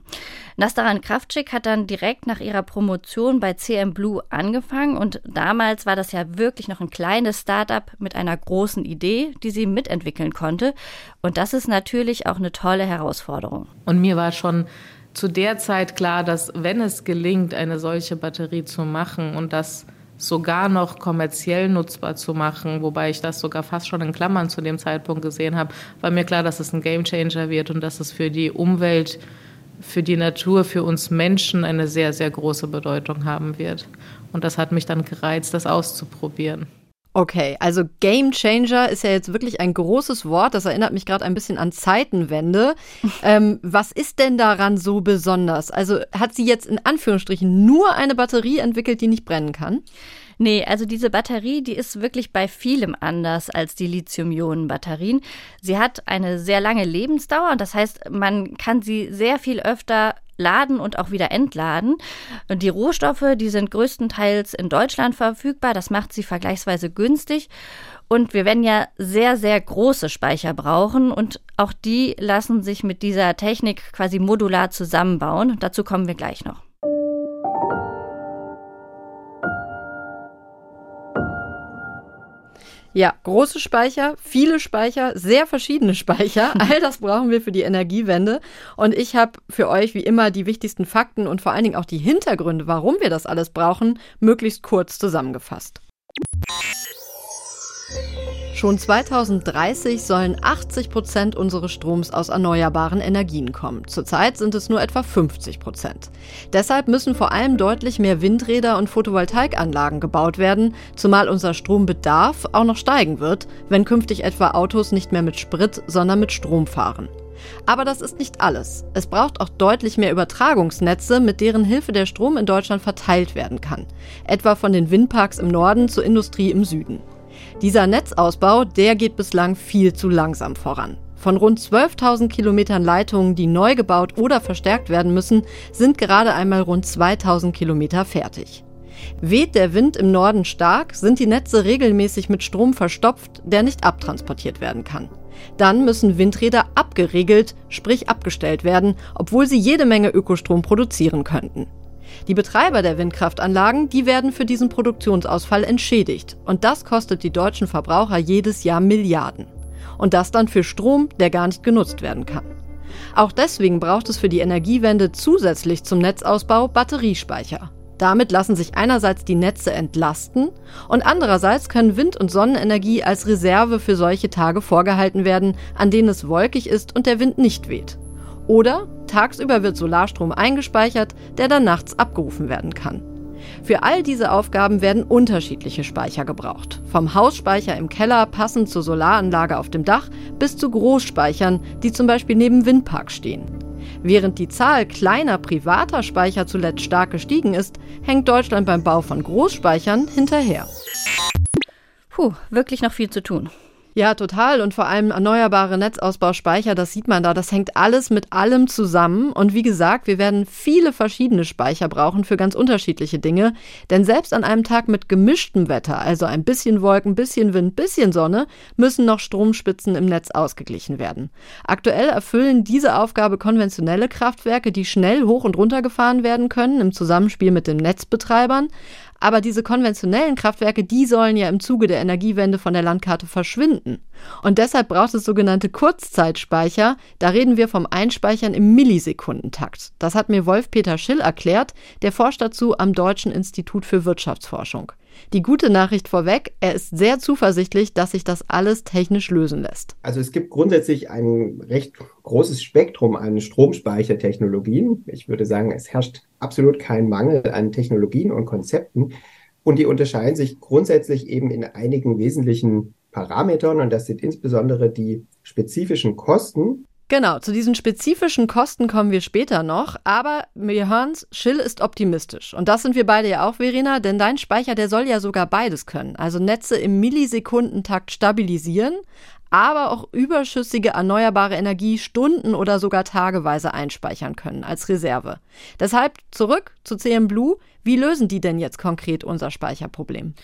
Nastaran 0.56 1.00
Kraftschick 1.00 1.52
hat 1.52 1.64
dann 1.64 1.86
direkt 1.86 2.26
nach 2.26 2.40
ihrer 2.40 2.64
Promotion 2.64 3.38
bei 3.38 3.52
CM 3.52 3.94
Blue 3.94 4.20
angefangen 4.30 4.96
und 4.96 5.20
damals 5.24 5.86
war 5.86 5.94
das 5.94 6.10
ja 6.10 6.24
wirklich 6.36 6.66
noch 6.66 6.80
ein 6.80 6.90
kleines 6.90 7.42
Startup 7.42 7.84
mit 8.00 8.16
einer 8.16 8.36
großen 8.36 8.84
Idee, 8.84 9.32
die 9.44 9.52
sie 9.52 9.66
mitentwickeln 9.66 10.34
konnte. 10.34 10.74
Und 11.22 11.36
das 11.36 11.54
ist 11.54 11.68
natürlich 11.68 12.26
auch 12.26 12.38
eine 12.38 12.50
tolle 12.50 12.84
Herausforderung. 12.84 13.68
Und 13.84 14.00
mir 14.00 14.16
war 14.16 14.32
schon 14.32 14.66
zu 15.14 15.28
der 15.28 15.56
Zeit 15.56 15.94
klar, 15.94 16.24
dass 16.24 16.50
wenn 16.56 16.80
es 16.80 17.04
gelingt, 17.04 17.54
eine 17.54 17.78
solche 17.78 18.16
Batterie 18.16 18.64
zu 18.64 18.82
machen 18.82 19.36
und 19.36 19.52
das 19.52 19.86
sogar 20.18 20.68
noch 20.68 20.98
kommerziell 20.98 21.68
nutzbar 21.68 22.16
zu 22.16 22.34
machen, 22.34 22.82
wobei 22.82 23.08
ich 23.08 23.20
das 23.20 23.40
sogar 23.40 23.62
fast 23.62 23.88
schon 23.88 24.00
in 24.00 24.12
Klammern 24.12 24.50
zu 24.50 24.60
dem 24.60 24.76
Zeitpunkt 24.76 25.22
gesehen 25.22 25.56
habe, 25.56 25.72
war 26.00 26.10
mir 26.10 26.24
klar, 26.24 26.42
dass 26.42 26.60
es 26.60 26.72
ein 26.74 26.82
Gamechanger 26.82 27.48
wird 27.48 27.70
und 27.70 27.80
dass 27.80 28.00
es 28.00 28.12
für 28.12 28.30
die 28.30 28.50
Umwelt, 28.50 29.20
für 29.80 30.02
die 30.02 30.16
Natur, 30.16 30.64
für 30.64 30.82
uns 30.82 31.10
Menschen 31.10 31.64
eine 31.64 31.86
sehr, 31.86 32.12
sehr 32.12 32.30
große 32.30 32.66
Bedeutung 32.66 33.24
haben 33.24 33.58
wird. 33.58 33.86
Und 34.32 34.42
das 34.42 34.58
hat 34.58 34.72
mich 34.72 34.86
dann 34.86 35.04
gereizt, 35.04 35.54
das 35.54 35.66
auszuprobieren. 35.66 36.66
Okay, 37.18 37.56
also 37.58 37.82
Game 37.98 38.30
Changer 38.30 38.90
ist 38.90 39.02
ja 39.02 39.10
jetzt 39.10 39.32
wirklich 39.32 39.60
ein 39.60 39.74
großes 39.74 40.24
Wort. 40.24 40.54
Das 40.54 40.66
erinnert 40.66 40.92
mich 40.92 41.04
gerade 41.04 41.24
ein 41.24 41.34
bisschen 41.34 41.58
an 41.58 41.72
Zeitenwende. 41.72 42.76
ähm, 43.24 43.58
was 43.60 43.90
ist 43.90 44.20
denn 44.20 44.38
daran 44.38 44.76
so 44.76 45.00
besonders? 45.00 45.72
Also 45.72 45.98
hat 46.16 46.36
sie 46.36 46.46
jetzt 46.46 46.66
in 46.66 46.78
Anführungsstrichen 46.78 47.66
nur 47.66 47.92
eine 47.92 48.14
Batterie 48.14 48.58
entwickelt, 48.58 49.00
die 49.00 49.08
nicht 49.08 49.24
brennen 49.24 49.50
kann? 49.50 49.82
Nee, 50.38 50.64
also 50.64 50.86
diese 50.86 51.10
Batterie, 51.10 51.60
die 51.60 51.72
ist 51.72 52.00
wirklich 52.00 52.32
bei 52.32 52.46
vielem 52.46 52.94
anders 53.00 53.50
als 53.50 53.74
die 53.74 53.88
Lithium-Ionen-Batterien. 53.88 55.20
Sie 55.60 55.76
hat 55.76 56.06
eine 56.06 56.38
sehr 56.38 56.60
lange 56.60 56.84
Lebensdauer 56.84 57.50
und 57.50 57.60
das 57.60 57.74
heißt, 57.74 58.10
man 58.10 58.56
kann 58.58 58.80
sie 58.80 59.12
sehr 59.12 59.40
viel 59.40 59.58
öfter 59.58 60.14
laden 60.38 60.80
und 60.80 60.98
auch 60.98 61.10
wieder 61.10 61.30
entladen. 61.30 61.96
Und 62.48 62.62
die 62.62 62.70
Rohstoffe, 62.70 63.24
die 63.36 63.50
sind 63.50 63.70
größtenteils 63.70 64.54
in 64.54 64.70
Deutschland 64.70 65.14
verfügbar. 65.14 65.74
Das 65.74 65.90
macht 65.90 66.12
sie 66.12 66.22
vergleichsweise 66.22 66.88
günstig. 66.88 67.50
Und 68.08 68.32
wir 68.32 68.46
werden 68.46 68.62
ja 68.62 68.88
sehr, 68.96 69.36
sehr 69.36 69.60
große 69.60 70.08
Speicher 70.08 70.54
brauchen 70.54 71.12
und 71.12 71.42
auch 71.58 71.74
die 71.74 72.16
lassen 72.18 72.62
sich 72.62 72.82
mit 72.82 73.02
dieser 73.02 73.36
Technik 73.36 73.82
quasi 73.92 74.18
modular 74.18 74.70
zusammenbauen. 74.70 75.58
Dazu 75.60 75.84
kommen 75.84 76.06
wir 76.06 76.14
gleich 76.14 76.44
noch. 76.44 76.62
Ja, 82.94 83.14
große 83.22 83.60
Speicher, 83.60 84.14
viele 84.22 84.58
Speicher, 84.60 85.12
sehr 85.14 85.46
verschiedene 85.46 85.94
Speicher. 85.94 86.52
All 86.58 86.80
das 86.80 86.98
brauchen 86.98 87.30
wir 87.30 87.40
für 87.40 87.52
die 87.52 87.62
Energiewende. 87.62 88.40
Und 88.76 88.94
ich 88.94 89.14
habe 89.14 89.32
für 89.50 89.68
euch 89.68 89.94
wie 89.94 90.02
immer 90.02 90.30
die 90.30 90.46
wichtigsten 90.46 90.86
Fakten 90.86 91.26
und 91.26 91.40
vor 91.40 91.52
allen 91.52 91.64
Dingen 91.64 91.76
auch 91.76 91.84
die 91.84 91.98
Hintergründe, 91.98 92.66
warum 92.66 92.96
wir 93.00 93.10
das 93.10 93.26
alles 93.26 93.50
brauchen, 93.50 93.98
möglichst 94.20 94.62
kurz 94.62 94.98
zusammengefasst. 94.98 95.80
Schon 98.58 98.76
2030 98.76 100.02
sollen 100.02 100.36
80 100.42 100.90
Prozent 100.90 101.36
unseres 101.36 101.70
Stroms 101.70 102.10
aus 102.10 102.28
erneuerbaren 102.28 103.00
Energien 103.00 103.52
kommen. 103.52 103.86
Zurzeit 103.86 104.36
sind 104.36 104.52
es 104.56 104.68
nur 104.68 104.82
etwa 104.82 105.04
50 105.04 105.60
Prozent. 105.60 106.10
Deshalb 106.52 106.88
müssen 106.88 107.14
vor 107.14 107.30
allem 107.30 107.56
deutlich 107.56 108.00
mehr 108.00 108.20
Windräder 108.20 108.76
und 108.76 108.90
Photovoltaikanlagen 108.90 110.00
gebaut 110.00 110.38
werden, 110.38 110.74
zumal 110.96 111.28
unser 111.28 111.54
Strombedarf 111.54 112.46
auch 112.50 112.64
noch 112.64 112.76
steigen 112.76 113.20
wird, 113.20 113.46
wenn 113.68 113.84
künftig 113.84 114.24
etwa 114.24 114.50
Autos 114.50 114.90
nicht 114.90 115.12
mehr 115.12 115.22
mit 115.22 115.38
Sprit, 115.38 115.80
sondern 115.86 116.18
mit 116.18 116.32
Strom 116.32 116.66
fahren. 116.66 117.08
Aber 117.64 117.84
das 117.84 118.00
ist 118.00 118.18
nicht 118.18 118.40
alles. 118.40 118.84
Es 118.92 119.06
braucht 119.06 119.40
auch 119.40 119.50
deutlich 119.50 119.98
mehr 119.98 120.10
Übertragungsnetze, 120.10 121.20
mit 121.20 121.40
deren 121.40 121.62
Hilfe 121.62 121.92
der 121.92 122.06
Strom 122.06 122.36
in 122.36 122.44
Deutschland 122.44 122.82
verteilt 122.82 123.36
werden 123.36 123.60
kann. 123.60 123.86
Etwa 124.24 124.56
von 124.56 124.72
den 124.72 124.90
Windparks 124.90 125.38
im 125.38 125.46
Norden 125.46 125.88
zur 125.88 126.04
Industrie 126.04 126.50
im 126.50 126.64
Süden. 126.64 126.98
Dieser 127.62 127.86
Netzausbau, 127.86 128.64
der 128.64 128.94
geht 128.94 129.16
bislang 129.16 129.56
viel 129.56 129.92
zu 129.92 130.08
langsam 130.08 130.56
voran. 130.56 130.96
Von 131.16 131.36
rund 131.36 131.58
12.000 131.58 132.28
Kilometern 132.28 132.84
Leitungen, 132.84 133.34
die 133.34 133.48
neu 133.48 133.74
gebaut 133.74 134.16
oder 134.16 134.40
verstärkt 134.40 134.88
werden 134.88 135.12
müssen, 135.12 135.42
sind 135.72 135.98
gerade 135.98 136.32
einmal 136.32 136.60
rund 136.60 136.86
2.000 136.86 137.50
Kilometer 137.52 138.04
fertig. 138.04 138.62
Weht 139.20 139.54
der 139.54 139.74
Wind 139.74 139.96
im 139.96 140.12
Norden 140.12 140.44
stark, 140.44 140.94
sind 140.94 141.18
die 141.18 141.26
Netze 141.26 141.64
regelmäßig 141.64 142.28
mit 142.28 142.42
Strom 142.42 142.72
verstopft, 142.72 143.42
der 143.44 143.62
nicht 143.62 143.84
abtransportiert 143.84 144.60
werden 144.60 144.84
kann. 144.84 145.08
Dann 145.56 145.84
müssen 145.84 146.18
Windräder 146.18 146.66
abgeregelt, 146.74 147.54
sprich 147.68 148.08
abgestellt 148.08 148.64
werden, 148.64 148.94
obwohl 149.14 149.46
sie 149.46 149.58
jede 149.58 149.86
Menge 149.86 150.10
Ökostrom 150.10 150.62
produzieren 150.62 151.24
könnten. 151.24 151.66
Die 152.26 152.34
Betreiber 152.34 152.82
der 152.82 152.98
Windkraftanlagen, 152.98 153.88
die 153.88 154.06
werden 154.06 154.32
für 154.32 154.44
diesen 154.44 154.68
Produktionsausfall 154.68 155.64
entschädigt. 155.64 156.36
Und 156.44 156.64
das 156.64 156.84
kostet 156.84 157.22
die 157.22 157.30
deutschen 157.30 157.66
Verbraucher 157.66 158.18
jedes 158.18 158.64
Jahr 158.64 158.80
Milliarden. 158.80 159.46
Und 159.96 160.14
das 160.14 160.30
dann 160.30 160.48
für 160.48 160.64
Strom, 160.64 161.08
der 161.20 161.30
gar 161.30 161.46
nicht 161.46 161.62
genutzt 161.62 162.02
werden 162.02 162.26
kann. 162.26 162.44
Auch 163.14 163.32
deswegen 163.32 163.80
braucht 163.80 164.08
es 164.08 164.18
für 164.18 164.28
die 164.28 164.40
Energiewende 164.40 165.12
zusätzlich 165.12 165.84
zum 165.84 165.98
Netzausbau 165.98 166.68
Batteriespeicher. 166.68 167.70
Damit 167.98 168.30
lassen 168.30 168.54
sich 168.54 168.76
einerseits 168.76 169.24
die 169.24 169.34
Netze 169.34 169.72
entlasten 169.72 170.50
und 170.88 171.04
andererseits 171.04 171.68
können 171.68 171.96
Wind- 171.96 172.16
und 172.16 172.30
Sonnenenergie 172.30 173.02
als 173.02 173.26
Reserve 173.26 173.80
für 173.80 173.96
solche 173.96 174.30
Tage 174.30 174.60
vorgehalten 174.60 175.24
werden, 175.24 175.56
an 175.74 175.90
denen 175.90 176.08
es 176.08 176.28
wolkig 176.28 176.68
ist 176.68 176.94
und 176.94 177.06
der 177.06 177.18
Wind 177.18 177.38
nicht 177.38 177.68
weht. 177.68 177.98
Oder 178.48 178.88
tagsüber 179.06 179.62
wird 179.62 179.76
Solarstrom 179.76 180.32
eingespeichert, 180.32 181.14
der 181.36 181.48
dann 181.48 181.64
nachts 181.64 181.98
abgerufen 181.98 182.48
werden 182.48 182.74
kann. 182.74 183.02
Für 183.62 183.82
all 183.82 184.02
diese 184.02 184.32
Aufgaben 184.32 184.80
werden 184.80 185.04
unterschiedliche 185.04 185.84
Speicher 185.84 186.24
gebraucht. 186.24 186.80
Vom 186.90 187.14
Hausspeicher 187.14 187.76
im 187.76 187.88
Keller 187.88 188.26
passend 188.26 188.68
zur 188.68 188.82
Solaranlage 188.82 189.58
auf 189.58 189.70
dem 189.70 189.84
Dach 189.84 190.08
bis 190.38 190.56
zu 190.56 190.70
Großspeichern, 190.70 191.60
die 191.82 191.92
zum 191.92 192.06
Beispiel 192.06 192.36
neben 192.36 192.66
Windparks 192.66 193.14
stehen. 193.14 193.44
Während 194.02 194.38
die 194.38 194.48
Zahl 194.48 194.86
kleiner 194.86 195.38
privater 195.38 196.02
Speicher 196.02 196.46
zuletzt 196.46 196.80
stark 196.80 197.10
gestiegen 197.10 197.54
ist, 197.54 197.78
hängt 198.02 198.28
Deutschland 198.28 198.66
beim 198.66 198.82
Bau 198.82 199.02
von 199.02 199.22
Großspeichern 199.22 200.08
hinterher. 200.08 200.66
Puh, 202.10 202.32
wirklich 202.50 202.82
noch 202.82 202.92
viel 202.92 203.10
zu 203.10 203.22
tun. 203.22 203.50
Ja, 203.98 204.14
total. 204.14 204.60
Und 204.60 204.74
vor 204.74 204.86
allem 204.86 205.10
erneuerbare 205.10 205.76
Netzausbauspeicher, 205.76 206.76
das 206.76 206.92
sieht 206.92 207.08
man 207.08 207.24
da, 207.24 207.34
das 207.34 207.50
hängt 207.50 207.76
alles 207.76 208.10
mit 208.10 208.32
allem 208.32 208.68
zusammen. 208.68 209.32
Und 209.32 209.54
wie 209.54 209.62
gesagt, 209.62 210.06
wir 210.06 210.18
werden 210.18 210.46
viele 210.46 210.92
verschiedene 210.92 211.44
Speicher 211.44 211.88
brauchen 211.88 212.22
für 212.22 212.36
ganz 212.36 212.54
unterschiedliche 212.54 213.18
Dinge. 213.18 213.54
Denn 213.90 214.04
selbst 214.04 214.32
an 214.32 214.44
einem 214.44 214.62
Tag 214.62 214.86
mit 214.86 215.08
gemischtem 215.08 215.68
Wetter, 215.68 215.98
also 215.98 216.26
ein 216.26 216.44
bisschen 216.44 216.80
Wolken, 216.80 217.16
bisschen 217.16 217.54
Wind, 217.54 217.74
bisschen 217.74 218.12
Sonne, 218.12 218.46
müssen 218.76 219.04
noch 219.04 219.18
Stromspitzen 219.18 219.96
im 219.96 220.06
Netz 220.06 220.30
ausgeglichen 220.30 221.00
werden. 221.00 221.30
Aktuell 221.66 222.08
erfüllen 222.08 222.62
diese 222.62 222.94
Aufgabe 223.00 223.36
konventionelle 223.36 224.06
Kraftwerke, 224.06 224.70
die 224.70 224.84
schnell 224.84 225.24
hoch 225.24 225.42
und 225.42 225.56
runter 225.56 225.82
gefahren 225.82 226.22
werden 226.22 226.48
können 226.48 226.80
im 226.80 226.92
Zusammenspiel 226.92 227.50
mit 227.50 227.66
den 227.66 227.78
Netzbetreibern. 227.78 228.68
Aber 229.20 229.40
diese 229.40 229.62
konventionellen 229.62 230.36
Kraftwerke, 230.36 230.84
die 230.84 231.04
sollen 231.04 231.36
ja 231.36 231.48
im 231.48 231.58
Zuge 231.60 231.88
der 231.88 232.00
Energiewende 232.00 232.58
von 232.58 232.72
der 232.72 232.82
Landkarte 232.82 233.26
verschwinden. 233.26 233.98
Und 234.42 234.58
deshalb 234.58 234.88
braucht 234.88 235.14
es 235.14 235.24
sogenannte 235.24 235.68
Kurzzeitspeicher. 235.68 236.96
Da 237.18 237.28
reden 237.30 237.56
wir 237.56 237.68
vom 237.68 237.86
Einspeichern 237.90 238.54
im 238.54 238.74
Millisekundentakt. 238.74 239.92
Das 239.98 240.14
hat 240.14 240.28
mir 240.28 240.46
Wolf-Peter 240.46 240.98
Schill 240.98 241.20
erklärt. 241.20 241.74
Der 242.02 242.12
forscht 242.12 242.40
dazu 242.40 242.78
am 242.78 242.92
Deutschen 242.92 243.32
Institut 243.32 243.84
für 243.84 244.04
Wirtschaftsforschung. 244.04 244.92
Die 245.32 245.42
gute 245.42 245.70
Nachricht 245.70 246.08
vorweg, 246.08 246.54
er 246.60 246.74
ist 246.74 246.96
sehr 246.96 247.18
zuversichtlich, 247.18 247.92
dass 247.92 248.12
sich 248.12 248.24
das 248.24 248.44
alles 248.48 248.84
technisch 248.84 249.30
lösen 249.30 249.62
lässt. 249.62 249.96
Also 250.02 250.20
es 250.20 250.32
gibt 250.32 250.50
grundsätzlich 250.50 251.10
ein 251.10 251.60
recht 251.68 251.94
großes 252.22 252.62
Spektrum 252.62 253.16
an 253.16 253.40
Stromspeichertechnologien. 253.40 255.04
Ich 255.06 255.28
würde 255.28 255.46
sagen, 255.46 255.72
es 255.72 255.92
herrscht 255.92 256.22
absolut 256.38 256.78
kein 256.78 257.08
Mangel 257.08 257.50
an 257.50 257.72
Technologien 257.72 258.32
und 258.32 258.46
Konzepten. 258.46 259.12
Und 259.64 259.78
die 259.78 259.86
unterscheiden 259.86 260.36
sich 260.36 260.60
grundsätzlich 260.60 261.28
eben 261.28 261.50
in 261.50 261.64
einigen 261.64 262.18
wesentlichen 262.18 262.94
Parametern. 263.12 263.80
Und 263.80 263.92
das 263.92 264.06
sind 264.06 264.22
insbesondere 264.22 264.90
die 264.90 265.26
spezifischen 265.42 266.16
Kosten, 266.16 266.86
Genau, 267.10 267.38
zu 267.38 267.52
diesen 267.52 267.74
spezifischen 267.74 268.46
Kosten 268.46 268.86
kommen 268.86 269.10
wir 269.10 269.22
später 269.22 269.62
noch, 269.62 269.96
aber 270.04 270.44
wir 270.54 270.90
hören's, 270.90 271.26
Schill 271.32 271.56
ist 271.56 271.80
optimistisch. 271.80 272.52
Und 272.52 272.68
das 272.68 272.82
sind 272.82 272.94
wir 272.94 273.06
beide 273.06 273.28
ja 273.28 273.48
auch, 273.48 273.54
Verena, 273.54 273.98
denn 273.98 274.18
dein 274.18 274.36
Speicher, 274.36 274.74
der 274.74 274.90
soll 274.90 275.08
ja 275.08 275.18
sogar 275.18 275.46
beides 275.46 275.86
können. 275.86 276.16
Also 276.16 276.38
Netze 276.38 276.76
im 276.76 277.00
Millisekundentakt 277.00 278.10
stabilisieren, 278.10 278.92
aber 279.48 279.90
auch 279.90 280.08
überschüssige 280.12 280.90
erneuerbare 280.90 281.54
Energie 281.54 281.96
stunden- 281.96 282.54
oder 282.54 282.78
sogar 282.78 283.04
tageweise 283.04 283.72
einspeichern 283.72 284.36
können 284.36 284.62
als 284.62 284.90
Reserve. 284.90 285.38
Deshalb 285.80 286.18
zurück 286.30 286.74
zu 286.84 286.96
CM 286.96 287.26
Blue. 287.26 287.56
Wie 287.84 287.96
lösen 287.96 288.28
die 288.28 288.42
denn 288.42 288.58
jetzt 288.58 288.76
konkret 288.76 289.24
unser 289.24 289.50
Speicherproblem? 289.50 290.34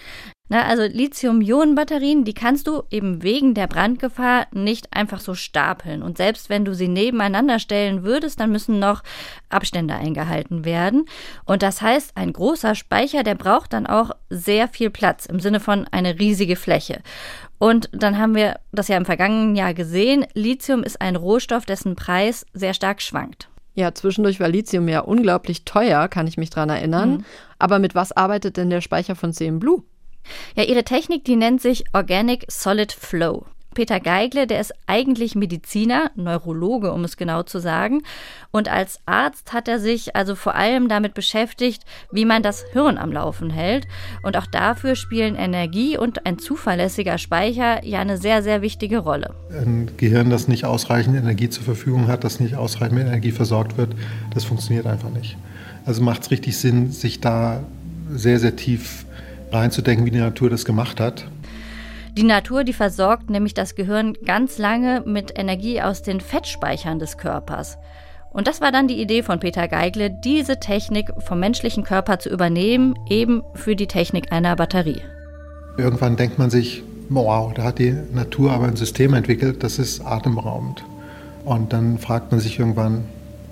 Na, 0.51 0.67
also 0.67 0.83
Lithium-Ionen-Batterien, 0.83 2.25
die 2.25 2.35
kannst 2.35 2.67
du 2.67 2.83
eben 2.91 3.23
wegen 3.23 3.55
der 3.55 3.67
Brandgefahr 3.67 4.47
nicht 4.53 4.95
einfach 4.95 5.21
so 5.21 5.35
stapeln. 5.35 6.03
Und 6.03 6.19
selbst 6.19 6.51
wenn 6.51 6.67
du 6.67 6.75
sie 6.75 6.87
nebeneinander 6.87 7.59
stellen 7.59 8.05
würdest, 8.05 8.41
dann 8.41 8.53
müssen 8.53 8.79
noch 8.79 9.03
Abstände 9.49 9.95
eingehalten 9.95 10.67
werden. 10.67 11.07
Und 11.47 11.63
das 11.63 11.81
heißt, 11.81 12.19
ein 12.19 12.35
großer 12.35 12.75
Speicher, 12.75 13.23
der 13.23 13.37
braucht 13.37 13.73
dann 13.73 13.87
auch 13.87 14.11
sehr 14.29 14.69
viel 14.69 14.91
Platz 14.91 15.25
im 15.25 15.41
Sinne 15.41 15.61
von 15.61 15.87
eine 15.91 16.19
riesige 16.19 16.57
Fläche. 16.57 17.01
Und 17.57 17.89
dann 17.93 18.19
haben 18.19 18.35
wir 18.35 18.61
das 18.71 18.89
ja 18.89 18.99
im 18.99 19.07
vergangenen 19.07 19.57
Jahr 19.57 19.73
gesehen. 19.73 20.27
Lithium 20.35 20.83
ist 20.83 21.01
ein 21.01 21.17
Rohstoff, 21.17 21.65
dessen 21.65 21.97
Preis 21.97 22.45
sehr 22.53 22.75
stark 22.75 23.01
schwankt. 23.01 23.49
Ja, 23.73 23.95
zwischendurch 23.95 24.41
war 24.41 24.49
Lithium 24.49 24.89
ja 24.89 25.01
unglaublich 25.01 25.65
teuer, 25.65 26.07
kann 26.09 26.27
ich 26.27 26.37
mich 26.37 26.51
dran 26.51 26.69
erinnern. 26.69 27.11
Mhm. 27.11 27.25
Aber 27.59 27.79
mit 27.79 27.95
was 27.95 28.13
arbeitet 28.13 28.59
denn 28.59 28.69
der 28.69 28.83
Speicher 28.83 29.17
von 29.17 29.33
CM 29.33 29.59
Blue? 29.59 29.83
Ja, 30.57 30.65
ihre 30.65 30.85
Technik, 30.85 31.25
die 31.25 31.37
nennt 31.37 31.61
sich 31.61 31.85
Organic 31.93 32.45
Solid 32.49 32.93
Flow. 32.93 33.47
Peter 33.75 34.01
Geigle, 34.01 34.47
der 34.47 34.61
ist 34.61 34.73
eigentlich 34.87 35.35
Mediziner, 35.35 36.11
Neurologe, 36.15 36.93
um 36.93 37.05
es 37.05 37.17
genau 37.17 37.43
zu 37.43 37.59
sagen. 37.59 38.03
Und 38.51 38.71
als 38.71 39.01
Arzt 39.05 39.53
hat 39.53 39.69
er 39.69 39.81
sich 39.81 40.17
also 40.17 40.37
vor 40.37 40.55
allem 40.55 40.89
damit 40.89 41.13
beschäftigt, 41.13 41.83
wie 42.11 42.25
man 42.25 42.43
das 42.43 42.65
Hirn 42.73 42.97
am 42.97 43.13
Laufen 43.13 43.51
hält. 43.51 43.87
Und 44.23 44.37
auch 44.37 44.47
dafür 44.47 44.95
spielen 44.95 45.35
Energie 45.35 45.99
und 45.99 46.25
ein 46.25 46.39
zuverlässiger 46.39 47.19
Speicher 47.19 47.85
ja 47.85 48.01
eine 48.01 48.17
sehr, 48.17 48.43
sehr 48.43 48.63
wichtige 48.63 48.99
Rolle. 48.99 49.35
Ein 49.51 49.91
Gehirn, 49.97 50.31
das 50.31 50.49
nicht 50.49 50.65
ausreichend 50.65 51.17
Energie 51.17 51.51
zur 51.51 51.65
Verfügung 51.65 52.07
hat, 52.07 52.25
das 52.25 52.41
nicht 52.41 52.55
ausreichend 52.55 52.99
mit 52.99 53.07
Energie 53.07 53.33
versorgt 53.33 53.77
wird, 53.77 53.95
das 54.33 54.45
funktioniert 54.45 54.87
einfach 54.87 55.11
nicht. 55.11 55.37
Also 55.85 56.03
macht 56.03 56.23
es 56.23 56.31
richtig 56.31 56.57
Sinn, 56.57 56.93
sich 56.93 57.21
da 57.21 57.65
sehr, 58.11 58.39
sehr 58.39 58.57
tief 58.57 59.05
reinzudenken, 59.55 60.05
wie 60.05 60.11
die 60.11 60.19
Natur 60.19 60.51
das 60.51 60.65
gemacht 60.65 61.01
hat. 61.01 61.27
Die 62.17 62.23
Natur, 62.23 62.63
die 62.63 62.73
versorgt 62.73 63.29
nämlich 63.29 63.55
das 63.55 63.75
Gehirn 63.75 64.15
ganz 64.25 64.59
lange 64.59 65.03
mit 65.05 65.37
Energie 65.37 65.81
aus 65.83 66.03
den 66.03 66.21
Fettspeichern 66.21 66.99
des 66.99 67.19
Körpers. 67.19 67.77
Und 68.31 68.47
das 68.47 68.61
war 68.61 68.73
dann 68.73 68.89
die 68.89 69.01
Idee 69.01 69.23
von 69.23 69.41
Peter 69.41 69.69
Geigle, 69.69 70.11
diese 70.11 70.59
Technik 70.61 71.11
vom 71.19 71.41
menschlichen 71.41 71.85
Körper 71.85 72.19
zu 72.19 72.29
übernehmen, 72.29 72.95
eben 73.09 73.43
für 73.55 73.77
die 73.77 73.87
Technik 73.87 74.33
einer 74.33 74.57
Batterie. 74.57 75.01
Irgendwann 75.77 76.17
denkt 76.17 76.39
man 76.39 76.51
sich, 76.51 76.83
wow, 77.09 77.53
da 77.55 77.65
hat 77.65 77.79
die 77.79 77.97
Natur 78.13 78.53
aber 78.53 78.67
ein 78.67 78.77
System 78.77 79.15
entwickelt, 79.15 79.63
das 79.63 79.79
ist 79.79 80.05
atemberaubend. 80.05 80.85
Und 81.45 81.73
dann 81.73 81.99
fragt 81.99 82.31
man 82.31 82.41
sich 82.41 82.59
irgendwann, 82.59 83.05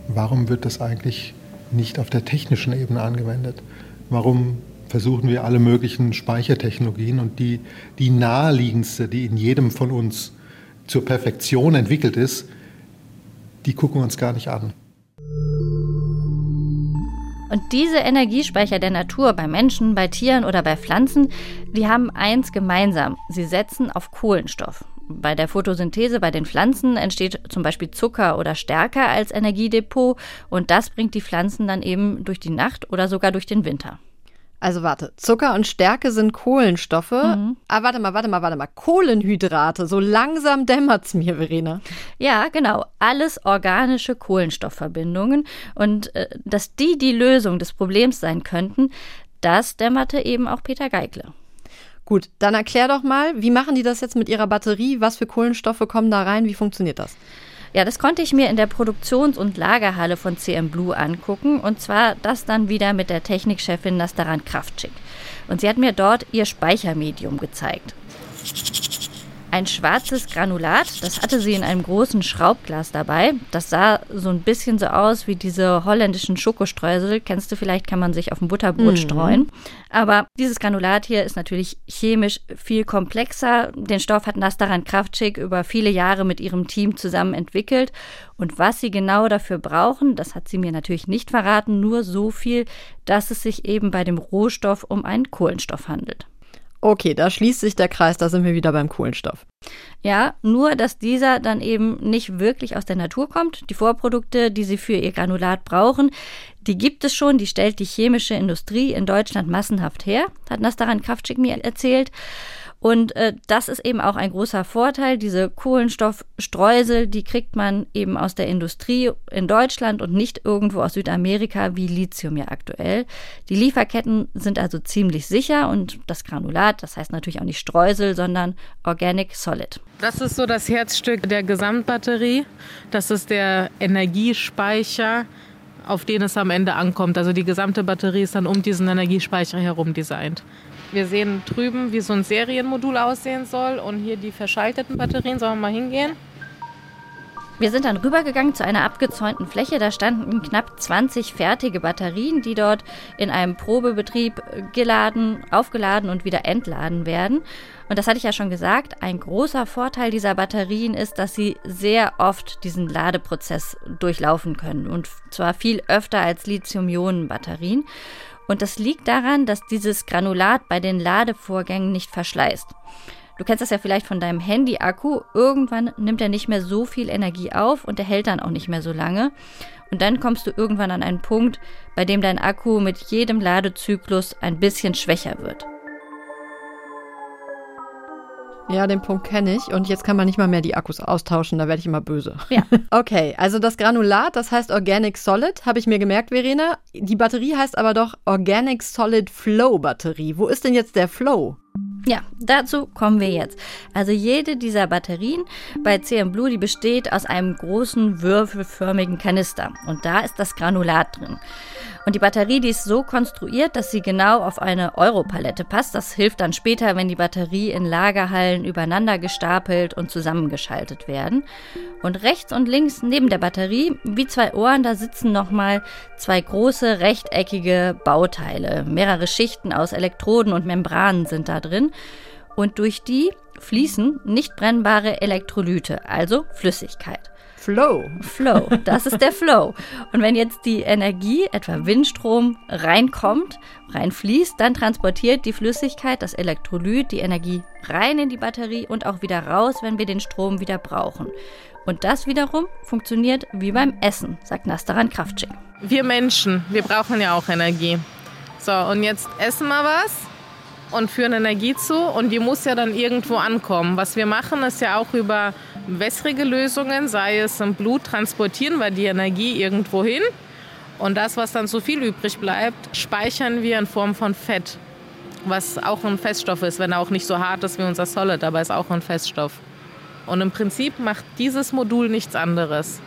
warum 0.09 0.49
wird 0.49 0.64
das 0.64 0.80
eigentlich 0.80 1.35
nicht 1.71 1.99
auf 1.99 2.11
der 2.11 2.25
technischen 2.25 2.73
Ebene 2.73 3.02
angewendet? 3.02 3.62
Warum 4.09 4.59
versuchen 4.92 5.30
wir 5.30 5.42
alle 5.42 5.58
möglichen 5.58 6.12
Speichertechnologien 6.12 7.18
und 7.18 7.38
die, 7.38 7.61
die 7.99 8.11
naheliegendste, 8.11 9.08
die 9.08 9.25
in 9.25 9.38
jedem 9.38 9.70
von 9.70 9.90
uns 9.90 10.34
zur 10.87 11.02
Perfektion 11.02 11.75
entwickelt 11.75 12.18
ist, 12.18 12.46
die 13.64 13.72
gucken 13.72 14.02
wir 14.02 14.04
uns 14.04 14.18
gar 14.18 14.34
nicht 14.34 14.49
an. 14.49 14.75
Und 17.49 17.62
diese 17.72 17.96
Energiespeicher 17.96 18.78
der 18.78 18.90
Natur 18.90 19.32
bei 19.32 19.49
Menschen, 19.49 19.94
bei 19.94 20.08
Tieren 20.08 20.44
oder 20.44 20.62
bei 20.62 20.76
Pflanzen, 20.76 21.28
die 21.75 21.88
haben 21.88 22.11
eins 22.11 22.52
gemeinsam. 22.52 23.16
Sie 23.30 23.44
setzen 23.44 23.90
auf 23.90 24.11
Kohlenstoff. 24.11 24.84
Bei 25.08 25.34
der 25.34 25.49
Photosynthese 25.49 26.20
bei 26.20 26.30
den 26.30 26.44
Pflanzen 26.44 26.99
entsteht 26.99 27.40
zum 27.49 27.62
Beispiel 27.62 27.90
Zucker 27.90 28.37
oder 28.38 28.54
Stärke 28.54 29.00
als 29.00 29.32
Energiedepot 29.32 30.18
und 30.50 30.70
das 30.70 30.90
bringt 30.90 31.14
die 31.14 31.22
Pflanzen 31.22 31.66
dann 31.66 31.80
eben 31.80 32.25
durch 32.25 32.40
die 32.40 32.50
Nacht 32.50 32.92
oder 32.92 33.08
sogar 33.08 33.32
durch 33.32 33.46
den 33.46 33.64
Winter. 33.64 33.99
Also 34.62 34.85
warte, 34.85 35.12
Zucker 35.16 35.54
und 35.54 35.66
Stärke 35.66 36.12
sind 36.12 36.33
Kohlenstoffe. 36.33 37.11
Mhm. 37.11 37.57
Ah, 37.66 37.83
warte 37.83 37.99
mal, 37.99 38.14
warte 38.14 38.28
mal, 38.28 38.42
warte 38.42 38.54
mal. 38.54 38.69
Kohlenhydrate. 38.73 39.88
So 39.88 39.99
langsam 39.99 40.66
dämmert's 40.66 41.14
mir, 41.14 41.35
Verena. 41.35 41.81
Ja, 42.19 42.47
genau. 42.47 42.85
Alles 43.00 43.45
organische 43.45 44.14
Kohlenstoffverbindungen. 44.14 45.49
Und 45.75 46.14
äh, 46.14 46.28
dass 46.45 46.76
die 46.76 46.97
die 46.97 47.11
Lösung 47.11 47.59
des 47.59 47.73
Problems 47.73 48.21
sein 48.21 48.45
könnten, 48.45 48.90
das 49.40 49.76
dämmerte 49.76 50.25
eben 50.25 50.47
auch 50.47 50.62
Peter 50.62 50.88
Geigle. 50.88 51.33
Gut, 52.04 52.31
dann 52.38 52.54
erklär 52.54 52.87
doch 52.87 53.02
mal, 53.02 53.33
wie 53.42 53.50
machen 53.50 53.75
die 53.75 53.83
das 53.83 54.00
jetzt 54.00 54.14
mit 54.14 54.28
ihrer 54.28 54.47
Batterie? 54.47 55.00
Was 55.00 55.16
für 55.16 55.26
Kohlenstoffe 55.26 55.88
kommen 55.88 56.12
da 56.12 56.23
rein? 56.23 56.45
Wie 56.45 56.54
funktioniert 56.54 57.00
das? 57.00 57.16
Ja, 57.74 57.86
das 57.86 57.98
konnte 57.98 58.20
ich 58.20 58.34
mir 58.34 58.50
in 58.50 58.56
der 58.56 58.66
Produktions- 58.66 59.38
und 59.38 59.56
Lagerhalle 59.56 60.18
von 60.18 60.36
CM 60.36 60.68
Blue 60.68 60.94
angucken. 60.96 61.58
Und 61.58 61.80
zwar 61.80 62.16
das 62.16 62.44
dann 62.44 62.68
wieder 62.68 62.92
mit 62.92 63.08
der 63.08 63.22
Technikchefin 63.22 63.96
Nastaran 63.96 64.44
Kraftschick. 64.44 64.92
Und 65.48 65.60
sie 65.62 65.68
hat 65.68 65.78
mir 65.78 65.92
dort 65.92 66.26
ihr 66.32 66.44
Speichermedium 66.44 67.38
gezeigt. 67.38 67.94
Ein 69.52 69.66
schwarzes 69.66 70.26
Granulat. 70.28 71.02
Das 71.02 71.21
hatte 71.21 71.38
sie 71.38 71.52
in 71.52 71.62
einem 71.62 71.82
großen 71.82 72.23
Schraubglas 72.23 72.90
dabei. 72.90 73.35
Das 73.50 73.68
sah 73.68 74.00
so 74.11 74.30
ein 74.30 74.40
bisschen 74.40 74.78
so 74.78 74.87
aus 74.87 75.26
wie 75.26 75.37
diese 75.37 75.85
holländischen 75.85 76.38
Schokostreusel. 76.38 77.21
Kennst 77.21 77.52
du 77.52 77.56
vielleicht, 77.56 77.87
kann 77.87 77.99
man 77.99 78.14
sich 78.14 78.32
auf 78.32 78.40
ein 78.40 78.49
Butterbrot 78.49 78.94
mhm. 78.94 78.97
streuen. 78.97 79.52
Aber 79.90 80.26
dieses 80.38 80.59
Granulat 80.59 81.04
hier 81.04 81.23
ist 81.23 81.37
natürlich 81.37 81.76
chemisch 81.87 82.40
viel 82.56 82.85
komplexer. 82.85 83.73
Den 83.76 84.00
Stoff 84.00 84.26
hat 84.26 84.38
Nastaran 84.38 84.85
Kraftschick 84.85 85.37
über 85.37 85.64
viele 85.64 85.90
Jahre 85.90 86.25
mit 86.25 86.40
ihrem 86.40 86.66
Team 86.66 86.97
zusammen 86.97 87.35
entwickelt. 87.35 87.92
Und 88.38 88.59
was 88.59 88.80
sie 88.80 88.90
genau 88.90 89.28
dafür 89.28 89.59
brauchen, 89.59 90.16
das 90.16 90.35
hat 90.35 90.49
sie 90.49 90.56
mir 90.56 90.73
natürlich 90.73 91.09
nicht 91.09 91.30
verraten, 91.30 91.78
nur 91.78 92.04
so 92.04 92.30
viel, 92.30 92.64
dass 93.04 93.30
es 93.30 93.42
sich 93.42 93.66
eben 93.66 93.90
bei 93.90 94.02
dem 94.02 94.16
Rohstoff 94.16 94.82
um 94.88 95.04
einen 95.04 95.30
Kohlenstoff 95.30 95.88
handelt. 95.88 96.26
Okay, 96.84 97.14
da 97.14 97.30
schließt 97.30 97.60
sich 97.60 97.76
der 97.76 97.86
Kreis, 97.86 98.16
da 98.16 98.28
sind 98.28 98.42
wir 98.42 98.54
wieder 98.54 98.72
beim 98.72 98.88
Kohlenstoff. 98.88 99.46
Ja, 100.02 100.34
nur 100.42 100.74
dass 100.74 100.98
dieser 100.98 101.38
dann 101.38 101.60
eben 101.60 101.94
nicht 102.00 102.40
wirklich 102.40 102.76
aus 102.76 102.84
der 102.84 102.96
Natur 102.96 103.28
kommt. 103.28 103.70
Die 103.70 103.74
Vorprodukte, 103.74 104.50
die 104.50 104.64
sie 104.64 104.76
für 104.76 104.94
ihr 104.94 105.12
Granulat 105.12 105.64
brauchen, 105.64 106.10
die 106.60 106.76
gibt 106.76 107.04
es 107.04 107.14
schon, 107.14 107.38
die 107.38 107.46
stellt 107.46 107.78
die 107.78 107.84
chemische 107.84 108.34
Industrie 108.34 108.92
in 108.94 109.06
Deutschland 109.06 109.48
massenhaft 109.48 110.06
her, 110.06 110.26
hat 110.50 110.58
Nastaran 110.58 111.02
Kraftschick 111.02 111.38
mir 111.38 111.56
erzählt. 111.64 112.10
Und 112.82 113.14
äh, 113.14 113.34
das 113.46 113.68
ist 113.68 113.86
eben 113.86 114.00
auch 114.00 114.16
ein 114.16 114.32
großer 114.32 114.64
Vorteil. 114.64 115.16
Diese 115.16 115.48
Kohlenstoffstreusel, 115.48 117.06
die 117.06 117.22
kriegt 117.22 117.54
man 117.54 117.86
eben 117.94 118.16
aus 118.16 118.34
der 118.34 118.48
Industrie 118.48 119.12
in 119.30 119.46
Deutschland 119.46 120.02
und 120.02 120.12
nicht 120.12 120.40
irgendwo 120.42 120.82
aus 120.82 120.94
Südamerika 120.94 121.76
wie 121.76 121.86
Lithium 121.86 122.36
ja 122.36 122.48
aktuell. 122.48 123.06
Die 123.48 123.54
Lieferketten 123.54 124.28
sind 124.34 124.58
also 124.58 124.80
ziemlich 124.80 125.28
sicher 125.28 125.68
und 125.68 126.00
das 126.08 126.24
Granulat, 126.24 126.82
das 126.82 126.96
heißt 126.96 127.12
natürlich 127.12 127.40
auch 127.40 127.44
nicht 127.44 127.60
Streusel, 127.60 128.16
sondern 128.16 128.56
Organic 128.82 129.36
Solid. 129.36 129.78
Das 130.00 130.20
ist 130.20 130.34
so 130.34 130.44
das 130.44 130.68
Herzstück 130.68 131.28
der 131.28 131.44
Gesamtbatterie. 131.44 132.46
Das 132.90 133.12
ist 133.12 133.30
der 133.30 133.70
Energiespeicher 133.78 135.26
auf 135.86 136.04
den 136.04 136.22
es 136.22 136.36
am 136.36 136.50
Ende 136.50 136.74
ankommt. 136.74 137.18
Also 137.18 137.32
die 137.32 137.44
gesamte 137.44 137.82
Batterie 137.82 138.22
ist 138.22 138.34
dann 138.34 138.46
um 138.46 138.62
diesen 138.62 138.88
Energiespeicher 138.88 139.58
herum 139.58 139.94
designt. 139.94 140.44
Wir 140.92 141.06
sehen 141.06 141.42
drüben, 141.46 141.92
wie 141.92 142.00
so 142.00 142.12
ein 142.12 142.22
Serienmodul 142.22 142.99
aussehen 142.99 143.46
soll 143.46 143.78
und 143.78 143.99
hier 143.99 144.18
die 144.18 144.30
verschalteten 144.30 144.99
Batterien. 144.99 145.38
Sollen 145.38 145.54
wir 145.54 145.62
mal 145.62 145.72
hingehen? 145.72 146.12
Wir 147.58 147.70
sind 147.70 147.84
dann 147.84 147.96
rübergegangen 147.96 148.54
zu 148.54 148.64
einer 148.64 148.82
abgezäunten 148.82 149.46
Fläche. 149.46 149.78
Da 149.78 149.90
standen 149.90 150.42
knapp 150.42 150.80
20 150.80 151.32
fertige 151.32 151.80
Batterien, 151.80 152.42
die 152.42 152.54
dort 152.54 152.82
in 153.18 153.30
einem 153.30 153.56
Probebetrieb 153.56 154.42
geladen, 154.72 155.44
aufgeladen 155.50 156.11
und 156.11 156.25
wieder 156.25 156.44
entladen 156.44 157.06
werden. 157.06 157.42
Und 157.88 157.99
das 157.99 158.06
hatte 158.06 158.16
ich 158.16 158.25
ja 158.25 158.32
schon 158.32 158.50
gesagt, 158.50 159.02
ein 159.02 159.20
großer 159.20 159.64
Vorteil 159.64 160.11
dieser 160.11 160.34
Batterien 160.34 160.94
ist, 160.94 161.18
dass 161.18 161.34
sie 161.34 161.56
sehr 161.62 162.14
oft 162.18 162.64
diesen 162.64 162.88
Ladeprozess 162.88 163.76
durchlaufen 163.99 164.56
können 164.56 164.87
und 164.87 165.08
zwar 165.30 165.54
viel 165.54 165.82
öfter 165.88 166.20
als 166.20 166.46
Lithium-Ionen-Batterien. 166.46 167.84
Und 168.49 168.62
das 168.62 168.78
liegt 168.78 169.08
daran, 169.08 169.46
dass 169.46 169.66
dieses 169.66 170.06
Granulat 170.06 170.68
bei 170.68 170.80
den 170.80 171.00
Ladevorgängen 171.00 171.92
nicht 171.92 172.11
verschleißt. 172.11 172.68
Du 173.38 173.44
kennst 173.44 173.62
das 173.62 173.70
ja 173.70 173.78
vielleicht 173.78 174.06
von 174.06 174.20
deinem 174.20 174.40
Handy-Akku. 174.40 175.20
Irgendwann 175.34 175.92
nimmt 175.96 176.20
er 176.20 176.28
nicht 176.28 176.49
mehr 176.49 176.62
so 176.62 176.84
viel 176.84 177.08
Energie 177.08 177.52
auf 177.52 177.84
und 177.84 177.99
er 177.99 178.04
hält 178.04 178.26
dann 178.26 178.40
auch 178.40 178.50
nicht 178.50 178.68
mehr 178.68 178.82
so 178.82 178.92
lange. 178.92 179.32
Und 179.90 180.02
dann 180.02 180.20
kommst 180.20 180.46
du 180.46 180.52
irgendwann 180.56 180.90
an 180.90 181.02
einen 181.02 181.20
Punkt, 181.20 181.61
bei 181.96 182.04
dem 182.04 182.20
dein 182.20 182.38
Akku 182.38 182.80
mit 182.80 182.99
jedem 183.11 183.40
Ladezyklus 183.40 184.37
ein 184.40 184.61
bisschen 184.61 184.94
schwächer 184.94 185.37
wird. 185.40 185.66
Ja, 188.72 188.86
den 188.86 189.02
Punkt 189.02 189.24
kenne 189.26 189.54
ich. 189.54 189.68
Und 189.68 189.88
jetzt 189.88 190.02
kann 190.02 190.16
man 190.16 190.26
nicht 190.26 190.38
mal 190.38 190.48
mehr 190.48 190.62
die 190.62 190.74
Akkus 190.74 191.00
austauschen, 191.00 191.58
da 191.58 191.68
werde 191.68 191.80
ich 191.80 191.86
immer 191.86 192.00
böse. 192.00 192.36
Ja. 192.48 192.62
Okay, 192.90 193.34
also 193.38 193.58
das 193.58 193.76
Granulat, 193.76 194.36
das 194.36 194.50
heißt 194.50 194.70
Organic 194.70 195.16
Solid, 195.16 195.64
habe 195.64 195.78
ich 195.78 195.86
mir 195.86 195.98
gemerkt, 195.98 196.28
Verena. 196.28 196.78
Die 196.94 197.16
Batterie 197.16 197.56
heißt 197.56 197.78
aber 197.78 197.94
doch 197.94 198.14
Organic 198.26 198.82
Solid 198.82 199.30
Flow 199.30 199.78
Batterie. 199.78 200.36
Wo 200.36 200.46
ist 200.48 200.64
denn 200.64 200.74
jetzt 200.74 200.94
der 200.94 201.08
Flow? 201.08 201.56
Ja, 202.04 202.22
dazu 202.40 202.86
kommen 202.86 203.20
wir 203.20 203.30
jetzt. 203.30 203.58
Also 203.94 204.10
jede 204.10 204.56
dieser 204.56 204.88
Batterien 204.88 205.44
bei 205.84 205.98
CM 205.98 206.32
Blue, 206.32 206.50
die 206.50 206.58
besteht 206.58 207.12
aus 207.12 207.26
einem 207.26 207.54
großen 207.56 208.20
würfelförmigen 208.22 209.18
Kanister 209.18 209.72
und 209.86 210.04
da 210.04 210.20
ist 210.20 210.38
das 210.38 210.56
Granulat 210.56 211.18
drin. 211.18 211.38
Und 212.04 212.16
die 212.16 212.21
Batterie, 212.21 212.59
die 212.59 212.71
ist 212.71 212.85
so 212.85 213.04
konstruiert, 213.04 213.76
dass 213.76 213.92
sie 213.92 214.02
genau 214.02 214.42
auf 214.42 214.61
eine 214.61 214.99
Europalette 214.99 215.64
passt. 215.64 215.94
Das 215.94 216.12
hilft 216.12 216.40
dann 216.40 216.52
später, 216.52 216.97
wenn 216.97 217.09
die 217.09 217.14
Batterie 217.14 217.71
in 217.71 217.85
Lagerhallen 217.85 218.64
übereinander 218.64 219.18
gestapelt 219.18 219.94
und 219.94 220.11
zusammengeschaltet 220.11 221.07
werden. 221.07 221.44
Und 222.03 222.24
rechts 222.24 222.53
und 222.53 222.66
links 222.66 223.03
neben 223.03 223.29
der 223.29 223.38
Batterie, 223.38 223.98
wie 224.03 224.26
zwei 224.26 224.53
Ohren, 224.53 224.83
da 224.83 224.96
sitzen 224.96 225.31
nochmal 225.31 225.85
zwei 226.16 226.40
große 226.40 226.98
rechteckige 226.98 227.96
Bauteile. 228.05 228.85
Mehrere 228.85 229.29
Schichten 229.29 229.72
aus 229.72 229.92
Elektroden 229.92 230.53
und 230.53 230.66
Membranen 230.66 231.26
sind 231.26 231.48
da 231.48 231.61
drin. 231.61 231.92
Und 232.57 232.81
durch 232.81 233.03
die 233.03 233.31
fließen 233.61 234.20
nicht 234.24 234.57
brennbare 234.57 235.22
Elektrolyte, 235.22 236.09
also 236.09 236.46
Flüssigkeit. 236.53 237.32
Flow. 237.62 238.11
Flow, 238.22 238.68
das 238.85 239.07
ist 239.07 239.20
der 239.20 239.31
Flow. 239.31 239.75
Und 240.12 240.20
wenn 240.20 240.35
jetzt 240.35 240.64
die 240.64 240.81
Energie, 240.81 241.46
etwa 241.53 241.87
Windstrom, 241.87 242.59
reinkommt, 242.68 243.61
reinfließt, 243.90 244.55
dann 244.59 244.75
transportiert 244.75 245.44
die 245.44 245.53
Flüssigkeit, 245.53 246.22
das 246.22 246.35
Elektrolyt, 246.35 247.12
die 247.12 247.20
Energie 247.20 247.62
rein 247.85 248.18
in 248.18 248.29
die 248.29 248.37
Batterie 248.37 248.88
und 248.88 249.07
auch 249.07 249.22
wieder 249.22 249.46
raus, 249.46 249.77
wenn 249.81 249.96
wir 249.96 250.07
den 250.07 250.18
Strom 250.18 250.59
wieder 250.59 250.77
brauchen. 250.77 251.29
Und 251.87 252.03
das 252.03 252.27
wiederum 252.27 252.66
funktioniert 252.83 253.46
wie 253.53 253.70
beim 253.70 253.94
Essen, 254.01 254.38
sagt 254.42 254.66
Nastaran 254.66 255.09
Kraftschick. 255.09 255.51
Wir 255.81 256.03
Menschen, 256.03 256.64
wir 256.68 256.83
brauchen 256.83 257.20
ja 257.20 257.37
auch 257.37 257.48
Energie. 257.48 257.96
So, 258.59 258.72
und 258.72 259.05
jetzt 259.05 259.29
essen 259.38 259.68
wir 259.68 259.85
was 259.85 260.16
und 260.92 261.11
führen 261.11 261.33
Energie 261.33 261.75
zu 261.75 261.96
und 261.96 262.31
die 262.31 262.38
muss 262.38 262.64
ja 262.64 262.75
dann 262.75 262.94
irgendwo 262.94 263.37
ankommen. 263.37 263.96
Was 263.96 264.16
wir 264.16 264.27
machen, 264.27 264.62
ist 264.62 264.81
ja 264.81 264.98
auch 264.98 265.14
über 265.14 265.55
wässrige 265.87 266.45
Lösungen, 266.45 267.09
sei 267.09 267.38
es 267.38 267.61
im 267.61 267.75
Blut, 267.75 268.05
transportieren 268.05 268.79
wir 268.79 268.90
die 268.90 269.07
Energie 269.07 269.62
irgendwo 269.62 270.05
hin. 270.05 270.23
Und 270.99 271.16
das, 271.16 271.37
was 271.37 271.53
dann 271.53 271.66
so 271.66 271.81
viel 271.81 272.03
übrig 272.03 272.38
bleibt, 272.38 272.97
speichern 272.97 273.62
wir 273.62 273.79
in 273.79 273.87
Form 273.87 274.14
von 274.14 274.35
Fett, 274.35 274.79
was 275.45 275.79
auch 275.79 276.05
ein 276.05 276.18
Feststoff 276.18 276.62
ist, 276.62 276.79
wenn 276.79 276.92
er 276.92 276.99
auch 276.99 277.11
nicht 277.11 277.27
so 277.27 277.38
hart 277.38 277.64
ist 277.64 277.79
wie 277.79 277.83
unser 277.83 278.07
Solid, 278.07 278.45
aber 278.45 278.61
ist 278.61 278.71
auch 278.71 278.88
ein 278.90 279.03
Feststoff. 279.03 279.53
Und 280.27 280.40
im 280.40 280.51
Prinzip 280.51 280.99
macht 280.99 281.25
dieses 281.38 281.73
Modul 281.73 282.09
nichts 282.09 282.37
anderes. 282.37 283.01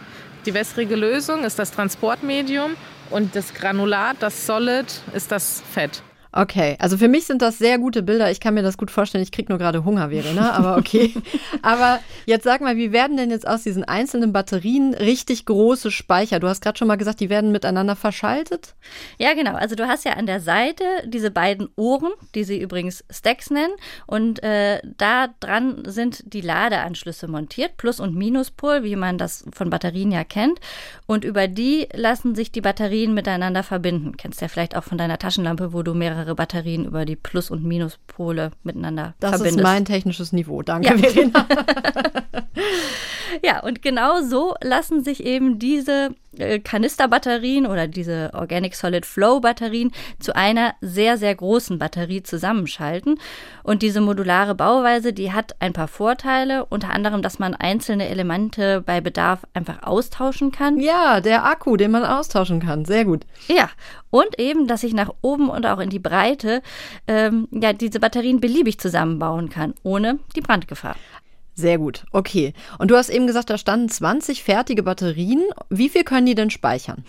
Die 0.45 0.53
wässrige 0.53 0.95
Lösung 0.95 1.43
ist 1.43 1.57
das 1.57 1.71
Transportmedium 1.71 2.75
und 3.09 3.35
das 3.35 3.53
Granulat, 3.53 4.17
das 4.19 4.45
Solid, 4.45 4.85
ist 5.13 5.31
das 5.31 5.63
Fett. 5.71 6.03
Okay, 6.37 6.75
also 6.79 6.97
für 6.97 7.07
mich 7.07 7.25
sind 7.27 7.41
das 7.41 7.57
sehr 7.57 7.79
gute 7.79 8.03
Bilder. 8.03 8.29
Ich 8.29 8.41
kann 8.41 8.55
mir 8.55 8.61
das 8.61 8.77
gut 8.77 8.91
vorstellen. 8.91 9.23
Ich 9.23 9.31
kriege 9.31 9.49
nur 9.49 9.57
gerade 9.57 9.85
Hunger, 9.85 10.09
Verena, 10.09 10.51
aber 10.51 10.75
okay. 10.75 11.13
aber 11.61 12.01
jetzt 12.25 12.43
sag 12.43 12.59
mal, 12.59 12.75
wie 12.75 12.91
werden 12.91 13.15
denn 13.15 13.31
jetzt 13.31 13.47
aus 13.47 13.63
diesen 13.63 13.85
einzelnen 13.85 14.33
Batterien 14.33 14.93
richtig 14.93 15.45
große 15.45 15.91
Speicher? 15.91 16.41
Du 16.41 16.49
hast 16.49 16.59
gerade 16.59 16.77
schon 16.77 16.89
mal 16.89 16.97
gesagt, 16.97 17.21
die 17.21 17.29
werden 17.29 17.53
miteinander 17.53 17.95
verschaltet? 17.95 18.75
Ja, 19.17 19.33
genau. 19.33 19.53
Also 19.53 19.75
du 19.75 19.87
hast 19.87 20.03
ja 20.03 20.11
an 20.13 20.25
der 20.25 20.41
Seite 20.41 20.83
diese 21.05 21.31
beiden 21.31 21.69
Ohren, 21.77 22.11
die 22.35 22.43
sie 22.43 22.59
übrigens 22.59 23.05
Stacks 23.09 23.49
nennen. 23.49 23.73
Und 24.05 24.43
äh, 24.43 24.81
da 24.97 25.29
dran 25.39 25.83
sind 25.85 26.33
die 26.33 26.41
Ladeanschlüsse 26.41 27.29
montiert, 27.29 27.77
Plus- 27.77 28.01
und 28.01 28.13
Minuspol, 28.13 28.83
wie 28.83 28.97
man 28.97 29.17
das 29.17 29.45
von 29.53 29.69
Batterien 29.69 30.11
ja 30.11 30.25
kennt. 30.25 30.59
Und 31.05 31.23
über 31.23 31.47
die 31.47 31.87
lassen 31.93 32.35
sich 32.35 32.51
die 32.51 32.59
Batterien 32.59 33.13
miteinander 33.13 33.63
verbinden. 33.63 34.17
Kennst 34.17 34.41
du 34.41 34.45
ja 34.45 34.49
vielleicht 34.49 34.75
auch 34.75 34.83
von 34.83 34.97
deiner 34.97 35.17
Taschenlampe, 35.17 35.71
wo 35.71 35.81
du 35.81 35.93
mehrere 35.93 36.24
mehrere 36.25 36.35
Batterien 36.35 36.85
über 36.85 37.05
die 37.05 37.15
Plus- 37.15 37.51
und 37.51 37.63
Minuspole 37.63 38.51
miteinander 38.63 39.13
das 39.19 39.31
verbindest. 39.31 39.57
Das 39.57 39.61
ist 39.61 39.63
mein 39.63 39.85
technisches 39.85 40.33
Niveau. 40.33 40.61
Danke, 40.63 40.89
ja. 40.89 40.97
Verena. 40.97 41.47
ja, 43.43 43.61
und 43.61 43.81
genau 43.81 44.21
so 44.21 44.55
lassen 44.61 45.03
sich 45.03 45.23
eben 45.25 45.59
diese 45.59 46.15
äh, 46.37 46.59
Kanisterbatterien 46.59 47.65
oder 47.65 47.87
diese 47.87 48.31
Organic 48.33 48.75
Solid 48.75 49.05
Flow 49.05 49.39
Batterien 49.39 49.91
zu 50.19 50.35
einer 50.35 50.75
sehr, 50.81 51.17
sehr 51.17 51.33
großen 51.35 51.79
Batterie 51.79 52.23
zusammenschalten. 52.23 53.19
Und 53.63 53.81
diese 53.81 54.01
modulare 54.01 54.55
Bauweise, 54.55 55.13
die 55.13 55.31
hat 55.31 55.55
ein 55.59 55.73
paar 55.73 55.87
Vorteile, 55.87 56.65
unter 56.65 56.89
anderem, 56.89 57.21
dass 57.21 57.39
man 57.39 57.53
einzelne 57.53 58.07
Elemente 58.07 58.81
bei 58.81 59.01
Bedarf 59.01 59.45
einfach 59.53 59.83
austauschen 59.83 60.51
kann. 60.51 60.79
Ja, 60.79 61.21
der 61.21 61.45
Akku, 61.45 61.77
den 61.77 61.91
man 61.91 62.03
austauschen 62.03 62.59
kann. 62.59 62.85
Sehr 62.85 63.05
gut. 63.05 63.25
Ja, 63.47 63.69
und 64.09 64.39
eben, 64.39 64.67
dass 64.67 64.83
ich 64.83 64.93
nach 64.93 65.11
oben 65.21 65.49
und 65.49 65.65
auch 65.65 65.79
in 65.79 65.89
die 65.89 65.99
Breite 65.99 66.61
ähm, 67.07 67.47
ja, 67.51 67.73
diese 67.73 67.99
Batterien 67.99 68.39
beliebig 68.39 68.79
zusammenbauen 68.79 69.49
kann, 69.49 69.73
ohne 69.83 70.19
die 70.35 70.41
Brandgefahr. 70.41 70.95
Sehr 71.57 71.77
gut, 71.77 72.03
okay. 72.11 72.53
Und 72.79 72.91
du 72.91 72.97
hast 72.97 73.07
eben 73.07 73.27
gesagt, 73.27 73.49
da 73.49 73.57
standen 73.57 73.87
20 73.87 74.43
fertige 74.43 74.83
Batterien. 74.83 75.41
Wie 75.69 75.87
viel 75.87 76.03
können 76.03 76.25
die 76.25 76.35
denn 76.35 76.49
speichern? 76.49 77.05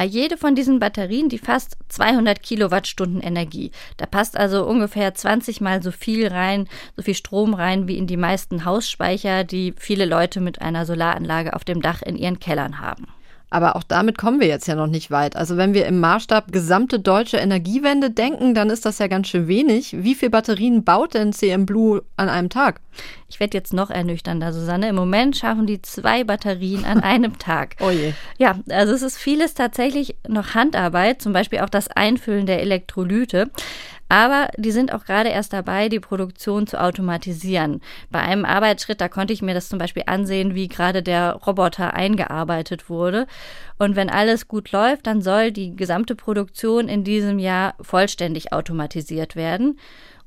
Jede 0.00 0.36
von 0.36 0.54
diesen 0.54 0.78
Batterien, 0.78 1.28
die 1.28 1.38
fasst 1.38 1.76
200 1.88 2.40
Kilowattstunden 2.40 3.20
Energie. 3.20 3.72
Da 3.96 4.06
passt 4.06 4.36
also 4.36 4.64
ungefähr 4.64 5.12
20 5.12 5.60
mal 5.60 5.82
so 5.82 5.90
viel 5.90 6.28
rein, 6.28 6.68
so 6.96 7.02
viel 7.02 7.16
Strom 7.16 7.52
rein, 7.52 7.88
wie 7.88 7.98
in 7.98 8.06
die 8.06 8.16
meisten 8.16 8.64
Hausspeicher, 8.64 9.42
die 9.42 9.74
viele 9.76 10.04
Leute 10.04 10.40
mit 10.40 10.62
einer 10.62 10.86
Solaranlage 10.86 11.54
auf 11.54 11.64
dem 11.64 11.82
Dach 11.82 12.00
in 12.00 12.14
ihren 12.14 12.38
Kellern 12.38 12.78
haben. 12.78 13.08
Aber 13.50 13.74
auch 13.74 13.82
damit 13.82 14.16
kommen 14.16 14.38
wir 14.38 14.46
jetzt 14.46 14.68
ja 14.68 14.76
noch 14.76 14.86
nicht 14.86 15.10
weit. 15.10 15.34
Also 15.34 15.56
wenn 15.56 15.74
wir 15.74 15.86
im 15.86 15.98
Maßstab 15.98 16.52
gesamte 16.52 17.00
deutsche 17.00 17.38
Energiewende 17.38 18.10
denken, 18.10 18.54
dann 18.54 18.70
ist 18.70 18.86
das 18.86 19.00
ja 19.00 19.08
ganz 19.08 19.26
schön 19.26 19.48
wenig. 19.48 20.04
Wie 20.04 20.14
viele 20.14 20.30
Batterien 20.30 20.84
baut 20.84 21.14
denn 21.14 21.32
CM 21.32 21.66
Blue 21.66 22.02
an 22.16 22.28
einem 22.28 22.48
Tag? 22.48 22.80
Ich 23.30 23.38
werde 23.38 23.56
jetzt 23.56 23.72
noch 23.72 23.90
ernüchternder, 23.90 24.52
Susanne. 24.52 24.88
Im 24.88 24.96
Moment 24.96 25.36
schaffen 25.36 25.64
die 25.64 25.80
zwei 25.80 26.24
Batterien 26.24 26.84
an 26.84 27.00
einem 27.02 27.38
Tag. 27.38 27.76
oh 27.80 27.90
je. 27.90 28.12
Ja, 28.38 28.58
also 28.68 28.92
es 28.92 29.02
ist 29.02 29.18
vieles 29.18 29.54
tatsächlich 29.54 30.16
noch 30.26 30.54
Handarbeit, 30.54 31.22
zum 31.22 31.32
Beispiel 31.32 31.60
auch 31.60 31.70
das 31.70 31.88
Einfüllen 31.88 32.46
der 32.46 32.60
Elektrolyte. 32.60 33.50
Aber 34.10 34.48
die 34.56 34.72
sind 34.72 34.92
auch 34.92 35.04
gerade 35.04 35.28
erst 35.28 35.52
dabei, 35.52 35.88
die 35.88 36.00
Produktion 36.00 36.66
zu 36.66 36.80
automatisieren. 36.80 37.80
Bei 38.10 38.18
einem 38.18 38.44
Arbeitsschritt, 38.44 39.00
da 39.00 39.08
konnte 39.08 39.32
ich 39.32 39.40
mir 39.40 39.54
das 39.54 39.68
zum 39.68 39.78
Beispiel 39.78 40.02
ansehen, 40.06 40.56
wie 40.56 40.66
gerade 40.66 41.04
der 41.04 41.34
Roboter 41.34 41.94
eingearbeitet 41.94 42.90
wurde. 42.90 43.28
Und 43.78 43.94
wenn 43.94 44.10
alles 44.10 44.48
gut 44.48 44.72
läuft, 44.72 45.06
dann 45.06 45.22
soll 45.22 45.52
die 45.52 45.76
gesamte 45.76 46.16
Produktion 46.16 46.88
in 46.88 47.04
diesem 47.04 47.38
Jahr 47.38 47.74
vollständig 47.80 48.52
automatisiert 48.52 49.36
werden. 49.36 49.78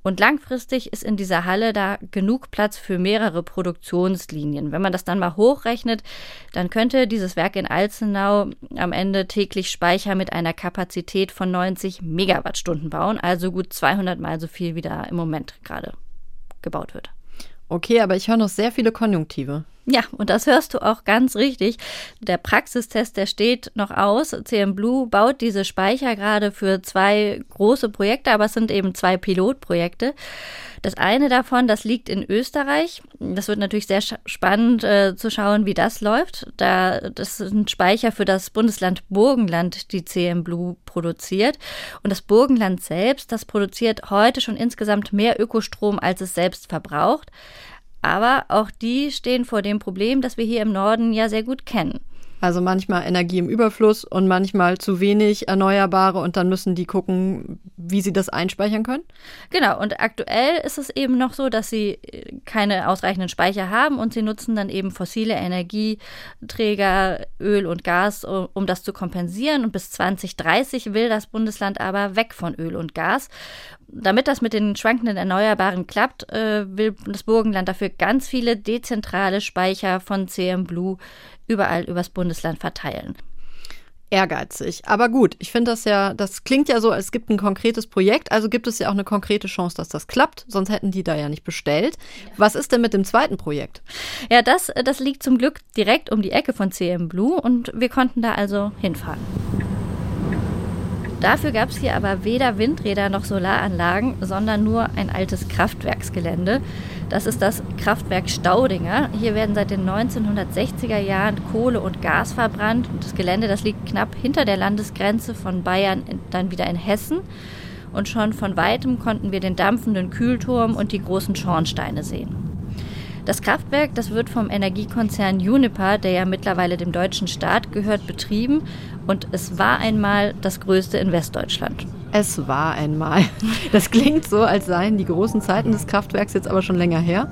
Und 0.04 0.20
langfristig 0.20 0.92
ist 0.92 1.04
in 1.04 1.16
dieser 1.16 1.46
Halle 1.46 1.72
da 1.72 1.98
genug 2.12 2.52
Platz 2.52 2.78
für 2.78 3.00
mehrere 3.00 3.42
Produktionslinien. 3.42 4.74
Wenn 4.74 4.82
man 4.82 4.92
das 4.92 5.06
dann 5.06 5.18
mal 5.18 5.38
hochrechnet, 5.38 6.04
dann 6.52 6.70
könnte 6.70 7.08
dieses 7.08 7.38
Werk 7.38 7.56
in 7.56 7.66
Alzenau 7.66 8.50
am 8.76 8.92
Ende 8.92 9.28
täglich 9.28 9.72
Speicher 9.72 10.16
mit 10.16 10.34
einer 10.34 10.54
Kapazität 10.54 11.32
von 11.32 11.52
90 11.52 12.02
Megawattstunden 12.02 12.90
bauen, 12.90 13.18
also 13.18 13.52
gut 13.52 13.72
200 13.72 14.20
mal 14.20 14.40
so 14.40 14.48
viel, 14.48 14.76
wie 14.76 14.82
da 14.82 15.04
im 15.04 15.16
Moment 15.16 15.56
gerade 15.64 15.94
gebaut 16.62 16.94
wird. 16.94 17.10
Okay, 17.70 18.02
aber 18.02 18.16
ich 18.18 18.28
höre 18.28 18.38
noch 18.38 18.50
sehr 18.50 18.72
viele 18.72 18.92
Konjunktive. 18.92 19.64
Ja, 19.86 20.04
und 20.14 20.30
das 20.30 20.48
hörst 20.48 20.74
du 20.74 20.80
auch 20.80 21.04
ganz 21.04 21.36
richtig. 21.36 21.78
Der 22.22 22.38
Praxistest, 22.38 23.18
der 23.18 23.26
steht 23.26 23.72
noch 23.76 23.92
aus. 23.92 24.34
CM 24.46 24.76
Blue 24.76 25.08
baut 25.08 25.42
diese 25.42 25.66
Speicher 25.66 26.16
gerade 26.16 26.52
für 26.52 26.82
zwei 26.82 27.42
große 27.50 27.90
Projekte, 27.90 28.32
aber 28.32 28.46
es 28.46 28.54
sind 28.54 28.72
eben 28.72 28.96
zwei 28.96 29.18
Pilotprojekte. 29.18 30.14
Das 30.84 30.96
eine 30.96 31.28
davon, 31.28 31.68
das 31.68 31.84
liegt 31.84 32.08
in 32.08 32.30
Österreich. 32.30 33.02
Das 33.20 33.50
wird 33.50 33.60
natürlich 33.60 33.88
sehr 33.88 34.02
spannend 34.26 34.86
äh, 34.86 35.16
zu 35.18 35.30
schauen, 35.30 35.66
wie 35.66 35.74
das 35.74 36.00
läuft. 36.00 36.48
Da, 36.56 37.10
das 37.10 37.38
sind 37.38 37.70
Speicher 37.70 38.14
für 38.14 38.26
das 38.26 38.50
Bundesland 38.50 39.04
Burgenland, 39.10 39.92
die 39.92 40.06
CM 40.06 40.46
Blue 40.46 40.78
produziert. 40.86 41.58
Und 42.04 42.10
das 42.10 42.22
Burgenland 42.22 42.82
selbst, 42.82 43.34
das 43.34 43.44
produziert 43.44 44.12
heute 44.12 44.40
schon 44.40 44.56
insgesamt 44.56 45.12
mehr 45.12 45.42
Ökostrom, 45.42 46.00
als 46.00 46.22
es 46.22 46.34
selbst 46.36 46.68
verbraucht. 46.70 47.32
Aber 48.04 48.46
auch 48.50 48.70
die 48.70 49.12
stehen 49.12 49.46
vor 49.46 49.62
dem 49.64 49.80
Problem, 49.80 50.22
das 50.22 50.38
wir 50.38 50.46
hier 50.46 50.62
im 50.62 50.72
Norden 50.72 51.14
ja 51.14 51.30
sehr 51.30 51.44
gut 51.44 51.66
kennen. 51.66 52.00
Also 52.44 52.60
manchmal 52.60 53.08
Energie 53.08 53.38
im 53.38 53.48
Überfluss 53.48 54.04
und 54.04 54.28
manchmal 54.28 54.78
zu 54.78 55.00
wenig 55.00 55.48
Erneuerbare 55.48 56.20
und 56.20 56.36
dann 56.36 56.50
müssen 56.50 56.76
die 56.76 56.84
gucken, 56.86 57.62
wie 57.78 58.02
sie 58.02 58.12
das 58.12 58.28
einspeichern 58.28 58.84
können? 58.84 59.04
Genau, 59.50 59.80
und 59.80 60.02
aktuell 60.02 60.58
ist 60.58 60.78
es 60.78 60.90
eben 60.90 61.18
noch 61.18 61.32
so, 61.32 61.48
dass 61.48 61.70
sie 61.70 62.00
äh, 62.02 62.42
keine 62.44 62.90
ausreichenden 62.90 63.30
Speicher 63.30 63.70
haben 63.70 63.98
und 63.98 64.14
sie 64.14 64.24
nutzen 64.24 64.58
dann 64.58 64.68
eben 64.68 64.92
fossile 64.92 65.36
Energieträger, 65.36 67.26
Öl 67.40 67.66
und 67.66 67.86
Gas, 67.86 68.26
um 68.26 68.66
das 68.66 68.84
zu 68.84 68.92
kompensieren. 68.92 69.64
Und 69.64 69.72
bis 69.72 69.92
2030 69.92 70.94
will 70.94 71.08
das 71.08 71.28
Bundesland 71.28 71.80
aber 71.80 72.18
weg 72.18 72.34
von 72.34 72.56
Öl 72.56 72.76
und 72.76 72.94
Gas. 72.94 73.30
Damit 73.96 74.28
das 74.28 74.42
mit 74.42 74.54
den 74.54 74.76
schwankenden 74.76 75.18
Erneuerbaren 75.18 75.86
klappt, 75.86 76.32
äh, 76.32 76.66
will 76.68 76.96
das 77.06 77.24
Burgenland 77.24 77.70
dafür 77.70 77.90
ganz 77.90 78.28
viele 78.28 78.58
dezentrale 78.58 79.40
Speicher 79.40 80.00
von 80.00 80.28
CM 80.28 80.64
Blue 80.64 80.98
überall 81.48 81.84
übers 81.84 82.10
Bundesland 82.10 82.60
verteilen. 82.60 83.16
Ehrgeizig. 84.10 84.82
Aber 84.86 85.10
gut, 85.10 85.36
ich 85.40 85.52
finde 85.52 85.72
das 85.72 85.86
ja, 85.86 86.14
das 86.14 86.44
klingt 86.44 86.70
ja 86.70 86.80
so, 86.80 86.94
es 86.94 87.12
gibt 87.12 87.32
ein 87.32 87.38
konkretes 87.38 87.88
Projekt, 87.88 88.32
also 88.32 88.48
gibt 88.48 88.68
es 88.68 88.78
ja 88.78 88.90
auch 88.90 88.94
eine 88.94 89.04
konkrete 89.04 89.48
Chance, 89.48 89.76
dass 89.76 89.90
das 89.90 90.06
klappt, 90.06 90.46
sonst 90.48 90.70
hätten 90.70 90.92
die 90.92 91.04
da 91.04 91.16
ja 91.16 91.30
nicht 91.30 91.44
bestellt. 91.44 91.98
Was 92.38 92.54
ist 92.54 92.72
denn 92.72 92.82
mit 92.82 92.94
dem 92.94 93.06
zweiten 93.06 93.38
Projekt? 93.38 93.82
Ja, 94.30 94.44
das, 94.44 94.72
das 94.86 95.00
liegt 95.00 95.24
zum 95.24 95.40
Glück 95.40 95.62
direkt 95.76 96.12
um 96.12 96.22
die 96.22 96.32
Ecke 96.32 96.54
von 96.54 96.72
CM 96.72 97.10
Blue 97.10 97.42
und 97.42 97.72
wir 97.74 97.90
konnten 97.90 98.22
da 98.22 98.36
also 98.36 98.72
hinfahren. 98.80 99.73
Dafür 101.24 101.54
gab 101.54 101.70
es 101.70 101.78
hier 101.78 101.96
aber 101.96 102.26
weder 102.26 102.58
Windräder 102.58 103.08
noch 103.08 103.24
Solaranlagen, 103.24 104.16
sondern 104.20 104.66
nur 104.66 104.90
ein 104.98 105.10
altes 105.10 105.48
Kraftwerksgelände. 105.48 106.60
Das 107.08 107.26
ist 107.26 107.42
das 107.42 107.64
Kraftwerk 107.82 108.30
Staudinger. 108.30 109.10
Hier 109.18 109.34
werden 109.34 109.56
seit 109.56 109.72
den 109.72 109.90
1960er 109.90 110.98
Jahren 110.98 111.38
Kohle 111.54 111.80
und 111.80 112.02
Gas 112.02 112.34
verbrannt. 112.34 112.90
Und 112.92 113.06
das 113.06 113.16
Gelände, 113.16 113.48
das 113.48 113.64
liegt 113.64 113.86
knapp 113.86 114.16
hinter 114.22 114.44
der 114.44 114.58
Landesgrenze 114.58 115.34
von 115.34 115.64
Bayern 115.64 116.04
dann 116.30 116.52
wieder 116.52 116.68
in 116.70 116.76
Hessen. 116.76 117.20
Und 117.94 118.10
schon 118.10 118.34
von 118.34 118.58
weitem 118.58 119.00
konnten 119.00 119.32
wir 119.32 119.40
den 119.40 119.56
dampfenden 119.56 120.10
Kühlturm 120.10 120.76
und 120.76 120.92
die 120.92 121.02
großen 121.02 121.38
Schornsteine 121.38 122.04
sehen. 122.04 122.36
Das 123.26 123.42
Kraftwerk, 123.42 123.96
das 123.96 124.10
wird 124.10 124.30
vom 124.30 124.50
Energiekonzern 124.50 125.38
Uniper, 125.38 125.98
der 125.98 126.12
ja 126.12 126.26
mittlerweile 126.26 126.76
dem 126.76 126.92
deutschen 126.92 127.30
Staat 127.30 127.72
gehört, 127.72 128.06
betrieben 128.06 128.64
und 129.08 129.28
es 129.32 129.58
war 129.58 129.80
einmal 129.80 130.34
das 130.42 130.60
größte 130.60 130.98
in 130.98 131.12
Westdeutschland. 131.12 131.86
Es 132.12 132.48
war 132.48 132.74
einmal. 132.74 133.24
Das 133.72 133.90
klingt 133.90 134.26
so, 134.26 134.44
als 134.44 134.68
seien 134.68 134.98
die 134.98 135.06
großen 135.06 135.42
Zeiten 135.42 135.72
des 135.72 135.88
Kraftwerks 135.88 136.34
jetzt 136.34 136.48
aber 136.48 136.62
schon 136.62 136.76
länger 136.76 137.00
her. 137.00 137.32